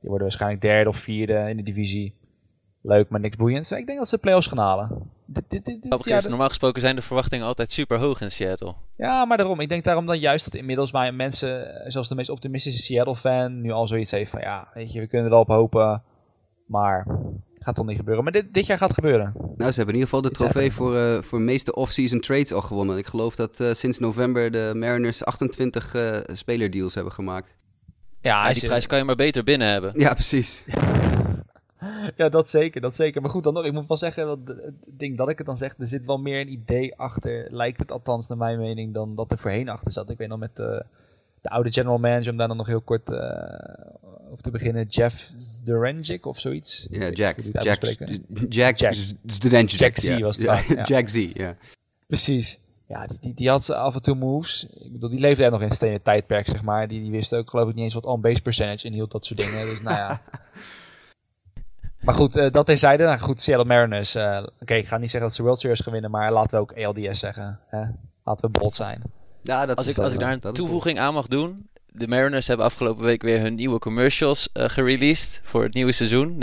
die 0.00 0.08
worden 0.08 0.26
waarschijnlijk 0.26 0.62
derde 0.62 0.88
of 0.88 0.96
vierde 0.96 1.48
in 1.48 1.56
de 1.56 1.62
divisie 1.62 2.14
leuk, 2.82 3.08
maar 3.08 3.20
niks 3.20 3.36
boeiends. 3.36 3.72
Ik 3.72 3.86
denk 3.86 3.98
dat 3.98 4.08
ze 4.08 4.14
de 4.14 4.20
playoffs 4.20 4.46
gaan 4.46 4.58
halen. 4.58 5.10
Dit, 5.26 5.44
dit, 5.48 5.64
dit, 5.64 6.04
dit 6.04 6.28
Normaal 6.28 6.48
gesproken 6.48 6.80
zijn 6.80 6.96
de 6.96 7.02
verwachtingen 7.02 7.46
altijd 7.46 7.70
super 7.70 7.98
hoog 7.98 8.20
in 8.20 8.30
Seattle. 8.30 8.74
Ja, 8.96 9.24
maar 9.24 9.36
daarom. 9.36 9.60
Ik 9.60 9.68
denk 9.68 9.84
daarom 9.84 10.06
dan 10.06 10.18
juist 10.18 10.44
dat 10.44 10.54
inmiddels 10.54 10.90
bij 10.90 11.12
mensen, 11.12 11.82
zoals 11.86 12.08
de 12.08 12.14
meest 12.14 12.30
optimistische 12.30 12.82
Seattle-fan, 12.82 13.60
nu 13.60 13.70
al 13.70 13.86
zoiets 13.86 14.10
heeft 14.10 14.30
van 14.30 14.40
ja, 14.40 14.68
weet 14.74 14.92
je, 14.92 15.00
we 15.00 15.06
kunnen 15.06 15.26
er 15.26 15.32
wel 15.32 15.42
op 15.42 15.48
hopen, 15.48 16.02
maar 16.66 17.06
gaat 17.66 17.74
toch 17.74 17.86
niet 17.86 17.96
gebeuren. 17.96 18.24
Maar 18.24 18.32
dit, 18.32 18.54
dit 18.54 18.66
jaar 18.66 18.78
gaat 18.78 18.88
het 18.88 18.98
gebeuren. 18.98 19.32
Nou, 19.34 19.70
ze 19.70 19.76
hebben 19.76 19.94
in 19.94 20.00
ieder 20.00 20.08
geval 20.08 20.22
de 20.22 20.30
trofee 20.30 20.72
voor, 20.72 20.96
uh, 20.96 21.22
voor 21.22 21.40
meeste 21.40 21.74
off-season 21.74 22.20
trades 22.20 22.52
al 22.52 22.62
gewonnen. 22.62 22.98
Ik 22.98 23.06
geloof 23.06 23.36
dat 23.36 23.60
uh, 23.60 23.72
sinds 23.72 23.98
november 23.98 24.50
de 24.50 24.72
Mariners 24.74 25.24
28 25.24 25.94
uh, 25.94 26.16
spelerdeals 26.32 26.94
hebben 26.94 27.12
gemaakt. 27.12 27.56
Ja, 28.20 28.46
ja 28.46 28.52
die 28.52 28.66
prijs 28.66 28.86
kan 28.86 28.98
je 28.98 29.04
maar 29.04 29.16
beter 29.16 29.44
binnen 29.44 29.68
hebben. 29.68 29.92
Ja, 29.94 30.14
precies. 30.14 30.64
ja, 32.16 32.28
dat 32.28 32.50
zeker, 32.50 32.80
dat 32.80 32.94
zeker. 32.94 33.20
Maar 33.20 33.30
goed, 33.30 33.44
dan 33.44 33.54
nog, 33.54 33.64
ik 33.64 33.72
moet 33.72 33.88
wel 33.88 33.96
zeggen, 33.96 34.26
dat 34.26 34.38
het 34.46 34.74
ding 34.86 35.16
dat 35.16 35.28
ik 35.28 35.38
het 35.38 35.46
dan 35.46 35.56
zeg, 35.56 35.74
er 35.78 35.86
zit 35.86 36.04
wel 36.04 36.18
meer 36.18 36.40
een 36.40 36.52
idee 36.52 36.96
achter, 36.96 37.46
lijkt 37.50 37.78
het 37.78 37.92
althans 37.92 38.28
naar 38.28 38.38
mijn 38.38 38.58
mening, 38.58 38.94
dan 38.94 39.14
dat 39.14 39.32
er 39.32 39.38
voorheen 39.38 39.68
achter 39.68 39.92
zat. 39.92 40.10
Ik 40.10 40.18
weet 40.18 40.28
nog 40.28 40.38
met 40.38 40.58
uh, 40.58 40.80
de 41.40 41.48
oude 41.48 41.72
general 41.72 41.98
manager, 41.98 42.30
om 42.30 42.36
daar 42.36 42.48
dan 42.48 42.56
nog 42.56 42.66
heel 42.66 42.80
kort 42.80 43.10
uh, 43.10 43.18
over 44.30 44.42
te 44.42 44.50
beginnen, 44.50 44.86
Jeff 44.86 45.32
Zderenjik 45.38 46.26
of 46.26 46.40
zoiets. 46.40 46.86
Ja, 46.90 47.10
Jack. 47.10 47.36
Jack, 47.52 47.62
Jack, 48.52 48.78
Jack 48.78 48.94
Zderenjik. 49.26 49.78
Jack 49.78 49.96
Z 49.96 50.20
was 50.20 50.36
het 50.36 50.46
ja, 50.46 50.62
ja. 50.74 50.82
Jack 50.94 51.08
Z, 51.08 51.30
ja. 51.34 51.56
Precies. 52.06 52.60
Ja, 52.88 53.06
die, 53.06 53.18
die, 53.20 53.34
die, 53.34 53.48
had 53.48 53.70
af 53.70 53.94
en 53.94 54.02
toe 54.02 54.14
moves. 54.14 54.66
Ik 54.78 54.92
bedoel, 54.92 55.10
die 55.10 55.20
leefde 55.20 55.44
er 55.44 55.50
nog 55.50 55.60
in 55.60 55.66
het 55.66 55.76
stenen 55.76 56.02
tijdperk, 56.02 56.48
zeg 56.48 56.62
maar. 56.62 56.88
Die, 56.88 57.00
die 57.00 57.10
wist 57.10 57.34
ook 57.34 57.50
geloof 57.50 57.68
ik 57.68 57.74
niet 57.74 57.84
eens 57.84 57.94
wat 57.94 58.04
on-base 58.04 58.42
percentage 58.42 58.86
inhield, 58.86 59.10
dat 59.10 59.24
soort 59.24 59.40
dingen. 59.40 59.66
Dus 59.66 59.82
nou 59.82 59.96
ja... 59.96 60.22
Maar 62.06 62.14
goed, 62.14 62.36
uh, 62.36 62.50
dat 62.50 62.66
terzijde. 62.66 63.04
Nou 63.04 63.18
goed, 63.18 63.40
Seattle 63.42 63.66
Mariners. 63.66 64.16
Uh, 64.16 64.38
Oké, 64.42 64.52
okay, 64.60 64.78
ik 64.78 64.86
ga 64.86 64.96
niet 64.96 65.10
zeggen 65.10 65.28
dat 65.28 65.34
ze 65.34 65.42
World 65.42 65.60
Series 65.60 65.80
gaan 65.80 65.92
winnen, 65.92 66.10
maar 66.10 66.32
laten 66.32 66.56
we 66.56 66.62
ook 66.62 66.84
ALDS 66.84 67.18
zeggen. 67.18 67.60
Hè? 67.68 67.84
Laten 68.24 68.50
we 68.50 68.58
bold 68.58 68.74
zijn. 68.74 69.02
Ja, 69.42 69.66
dat 69.66 69.76
als, 69.76 69.86
ik, 69.86 69.98
als 69.98 70.12
ik 70.12 70.18
daar 70.18 70.32
een 70.32 70.52
toevoeging 70.52 70.98
aan 70.98 71.14
mag 71.14 71.26
doen. 71.26 71.68
De 71.86 72.08
Mariners 72.08 72.46
hebben 72.46 72.66
afgelopen 72.66 73.04
week 73.04 73.22
weer 73.22 73.40
hun 73.40 73.54
nieuwe 73.54 73.78
commercials 73.78 74.48
uh, 74.54 74.64
gereleased 74.68 75.40
voor 75.44 75.62
het 75.62 75.74
nieuwe 75.74 75.92
seizoen. 75.92 76.36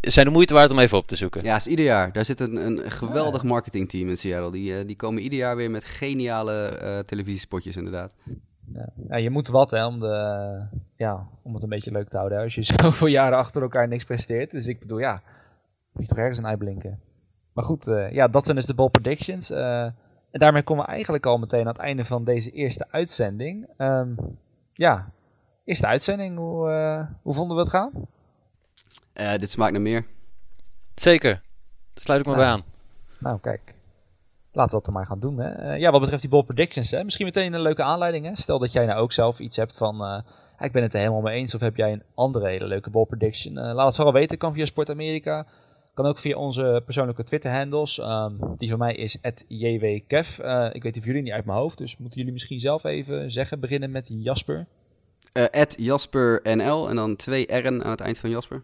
Het 0.00 0.12
zijn 0.12 0.26
de 0.26 0.32
moeite 0.32 0.54
waard 0.54 0.70
om 0.70 0.78
even 0.78 0.98
op 0.98 1.06
te 1.06 1.16
zoeken. 1.16 1.44
Ja, 1.44 1.56
is 1.56 1.66
ieder 1.66 1.84
jaar. 1.84 2.12
Daar 2.12 2.24
zit 2.24 2.40
een, 2.40 2.56
een 2.56 2.90
geweldig 2.90 3.42
marketingteam 3.42 4.08
in 4.08 4.18
Seattle. 4.18 4.50
Die, 4.50 4.84
die 4.84 4.96
komen 4.96 5.22
ieder 5.22 5.38
jaar 5.38 5.56
weer 5.56 5.70
met 5.70 5.84
geniale 5.84 7.02
televisiespotjes 7.06 7.76
inderdaad. 7.76 8.14
Ja. 9.08 9.16
je 9.16 9.30
moet 9.30 9.48
wat 9.48 9.70
hè, 9.70 9.86
om, 9.86 10.00
de, 10.00 10.66
ja, 10.96 11.26
om 11.42 11.54
het 11.54 11.62
een 11.62 11.68
beetje 11.68 11.92
leuk 11.92 12.08
te 12.08 12.16
houden. 12.16 12.38
Als 12.38 12.54
je 12.54 12.62
zoveel 12.76 13.06
jaren 13.06 13.38
achter 13.38 13.62
elkaar 13.62 13.88
niks 13.88 14.04
presteert. 14.04 14.50
Dus 14.50 14.66
ik 14.66 14.80
bedoel, 14.80 14.98
ja, 14.98 15.22
moet 15.92 16.02
je 16.02 16.08
toch 16.08 16.18
ergens 16.18 16.38
een 16.38 16.46
uitblinken. 16.46 17.00
Maar 17.52 17.64
goed, 17.64 17.86
uh, 17.86 18.12
ja, 18.12 18.28
dat 18.28 18.44
zijn 18.44 18.56
dus 18.56 18.66
de 18.66 18.74
ball 18.74 18.88
predictions. 18.88 19.50
Uh, 19.50 19.82
en 20.30 20.38
daarmee 20.38 20.62
komen 20.62 20.84
we 20.84 20.90
eigenlijk 20.90 21.26
al 21.26 21.38
meteen 21.38 21.60
aan 21.60 21.66
het 21.66 21.78
einde 21.78 22.04
van 22.04 22.24
deze 22.24 22.50
eerste 22.50 22.86
uitzending. 22.90 23.68
Um, 23.78 24.16
ja, 24.72 25.12
eerste 25.64 25.86
uitzending, 25.86 26.38
hoe, 26.38 26.70
uh, 26.70 27.06
hoe 27.22 27.34
vonden 27.34 27.56
we 27.56 27.62
het 27.62 27.70
gaan? 27.70 27.90
dit 29.38 29.50
smaakt 29.50 29.72
naar 29.72 29.80
meer. 29.80 30.06
Zeker, 30.94 31.32
Daar 31.32 31.42
sluit 31.94 32.20
ik 32.20 32.26
me 32.26 32.32
nou, 32.32 32.44
bij 32.44 32.52
aan. 32.54 32.62
Nou, 33.18 33.40
kijk. 33.40 33.74
Laten 34.52 34.76
we 34.76 34.78
dat 34.78 34.86
er 34.86 34.92
maar 34.92 35.06
gaan 35.06 35.20
doen. 35.20 35.38
Hè. 35.38 35.72
Uh, 35.72 35.80
ja, 35.80 35.90
wat 35.90 36.00
betreft 36.00 36.22
die 36.22 36.30
ball 36.30 36.42
predictions. 36.42 36.90
Hè. 36.90 37.04
Misschien 37.04 37.26
meteen 37.26 37.52
een 37.52 37.60
leuke 37.60 37.82
aanleiding. 37.82 38.24
Hè. 38.24 38.36
Stel 38.36 38.58
dat 38.58 38.72
jij 38.72 38.86
nou 38.86 39.00
ook 39.00 39.12
zelf 39.12 39.38
iets 39.38 39.56
hebt 39.56 39.76
van... 39.76 40.02
Uh, 40.02 40.20
ik 40.60 40.72
ben 40.72 40.82
het 40.82 40.92
er 40.92 40.98
helemaal 40.98 41.20
mee 41.20 41.36
eens. 41.36 41.54
Of 41.54 41.60
heb 41.60 41.76
jij 41.76 41.92
een 41.92 42.02
andere 42.14 42.48
hele 42.48 42.66
leuke 42.66 42.90
ball 42.90 43.04
prediction? 43.04 43.58
Eh, 43.58 43.74
laat 43.74 43.86
het 43.86 43.94
vooral 43.94 44.12
weten. 44.12 44.38
Kan 44.38 44.54
via 44.54 44.64
Sport 44.64 44.90
Amerika. 44.90 45.46
Kan 45.94 46.06
ook 46.06 46.18
via 46.18 46.36
onze 46.36 46.82
persoonlijke 46.84 47.24
Twitter-handles. 47.24 47.98
Ehm, 47.98 48.34
die 48.58 48.68
van 48.68 48.78
mij 48.78 48.94
is 48.94 49.18
@jwkev. 49.48 50.38
Uh, 50.38 50.68
ik 50.72 50.82
weet 50.82 50.92
die 50.92 51.02
van 51.02 51.10
jullie 51.10 51.22
niet 51.22 51.32
uit 51.32 51.44
mijn 51.44 51.58
hoofd. 51.58 51.78
Dus 51.78 51.96
moeten 51.96 52.18
jullie 52.18 52.32
misschien 52.32 52.60
zelf 52.60 52.84
even 52.84 53.30
zeggen. 53.30 53.60
Beginnen 53.60 53.90
met 53.90 54.08
Jasper. 54.12 54.66
Uh, 55.32 55.64
JasperNL 55.76 56.88
en 56.88 56.96
dan 56.96 57.16
twee 57.16 57.46
R'en 57.46 57.84
aan 57.84 57.90
het 57.90 58.00
eind 58.00 58.18
van 58.18 58.30
Jasper. 58.30 58.62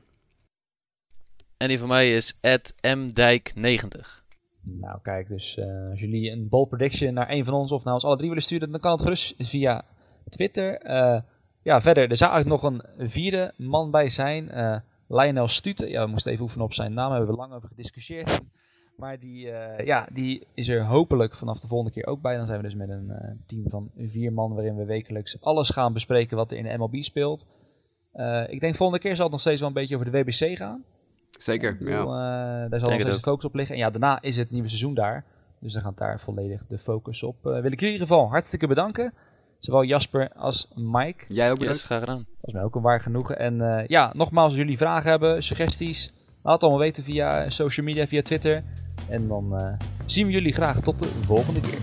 En 1.57 1.69
die 1.69 1.79
van 1.79 1.89
mij 1.89 2.15
is 2.15 2.35
mdijk90. 2.81 4.26
Nou, 4.69 4.99
kijk, 5.03 5.29
dus 5.29 5.57
uh, 5.57 5.91
als 5.91 6.01
jullie 6.01 6.31
een 6.31 6.49
ball 6.49 6.67
prediction 6.67 7.15
naar 7.15 7.31
een 7.31 7.45
van 7.45 7.55
ons 7.55 7.73
of 7.73 7.85
naar 7.85 7.95
ons 7.95 8.05
alle 8.05 8.17
drie 8.17 8.29
willen 8.29 8.45
sturen, 8.45 8.71
dan 8.71 8.81
kan 8.81 8.93
het 8.93 9.03
gerust 9.03 9.35
via 9.39 9.85
Twitter. 10.29 10.87
Uh, 10.87 11.21
ja, 11.63 11.81
verder, 11.81 12.11
er 12.11 12.17
zou 12.17 12.33
eigenlijk 12.33 12.63
nog 12.63 12.73
een 12.73 13.11
vierde 13.11 13.53
man 13.57 13.91
bij 13.91 14.09
zijn. 14.09 14.49
Uh, 14.55 14.77
Lionel 15.09 15.49
Stuten. 15.49 15.89
Ja, 15.89 16.05
we 16.05 16.11
moesten 16.11 16.33
even 16.33 16.45
oefenen 16.45 16.65
op 16.65 16.75
zijn 16.75 16.95
naam, 16.95 17.09
daar 17.09 17.19
hebben 17.19 17.35
we 17.35 17.41
lang 17.41 17.53
over 17.53 17.69
gediscussieerd. 17.69 18.41
Maar 18.97 19.19
die, 19.19 19.47
ja, 19.85 20.09
die 20.13 20.47
is 20.55 20.69
er 20.69 20.85
hopelijk 20.85 21.37
vanaf 21.37 21.61
de 21.61 21.67
volgende 21.67 21.93
keer 21.93 22.07
ook 22.07 22.21
bij. 22.21 22.37
Dan 22.37 22.47
zijn 22.47 22.61
we 22.61 22.65
dus 22.65 22.75
met 22.75 22.89
een 22.89 23.13
team 23.47 23.69
van 23.69 23.91
vier 23.97 24.33
man, 24.33 24.55
waarin 24.55 24.77
we 24.77 24.85
wekelijks 24.85 25.41
alles 25.41 25.71
gaan 25.71 25.93
bespreken 25.93 26.37
wat 26.37 26.51
er 26.51 26.57
in 26.57 26.65
de 26.65 26.77
MLB 26.77 27.03
speelt. 27.03 27.47
ik 28.49 28.61
denk 28.61 28.77
volgende 28.77 29.03
keer 29.03 29.15
zal 29.15 29.25
het 29.25 29.33
nog 29.33 29.41
steeds 29.41 29.61
wel 29.61 29.69
een 29.69 29.75
beetje 29.75 29.95
over 29.95 30.11
de 30.11 30.19
WBC 30.19 30.57
gaan. 30.57 30.85
Zeker, 31.39 31.77
ja. 31.81 32.01
Uh, 32.01 32.71
daar 32.71 32.81
zal 32.81 32.91
nog 32.91 33.01
steeds 33.01 33.19
focus 33.19 33.45
op 33.45 33.55
liggen. 33.55 33.75
En 33.75 33.81
ja, 33.81 33.91
daarna 33.91 34.23
is 34.23 34.37
het 34.37 34.51
nieuwe 34.51 34.69
seizoen 34.69 34.95
daar. 34.95 35.25
Dus 35.61 35.73
dan 35.73 35.83
gaat 35.83 35.99
daar 35.99 36.21
volledig 36.21 36.63
de 36.69 36.79
focus 36.79 37.23
op. 37.23 37.37
Uh, 37.37 37.43
wil 37.43 37.55
ik 37.55 37.81
jullie 37.81 37.87
in 37.87 37.93
ieder 37.93 38.07
geval 38.07 38.29
hartstikke 38.29 38.67
bedanken. 38.67 39.13
Zowel 39.59 39.85
Jasper 39.85 40.29
als 40.33 40.69
Mike. 40.75 41.25
Jij 41.29 41.51
ook 41.51 41.59
bedankt. 41.59 41.79
Yes, 41.79 41.87
graag 41.87 42.01
gedaan. 42.01 42.17
Dat 42.17 42.49
is 42.49 42.53
mij 42.53 42.63
ook 42.63 42.75
een 42.75 42.83
waar 42.83 43.01
genoegen. 43.01 43.39
En 43.39 43.55
uh, 43.55 43.87
ja, 43.87 44.13
nogmaals, 44.15 44.49
als 44.49 44.57
jullie 44.57 44.77
vragen 44.77 45.11
hebben, 45.11 45.43
suggesties, 45.43 46.13
laat 46.43 46.53
het 46.53 46.63
allemaal 46.63 46.81
weten 46.81 47.05
via 47.05 47.51
social 47.51 47.87
media, 47.87 48.07
via 48.07 48.23
Twitter. 48.23 48.65
En 49.09 49.29
dan 49.29 49.77
zien 50.07 50.27
we 50.27 50.33
jullie 50.33 50.53
graag 50.53 50.81
tot 50.81 50.99
de 50.99 51.07
volgende 51.07 51.61
keer. 51.61 51.79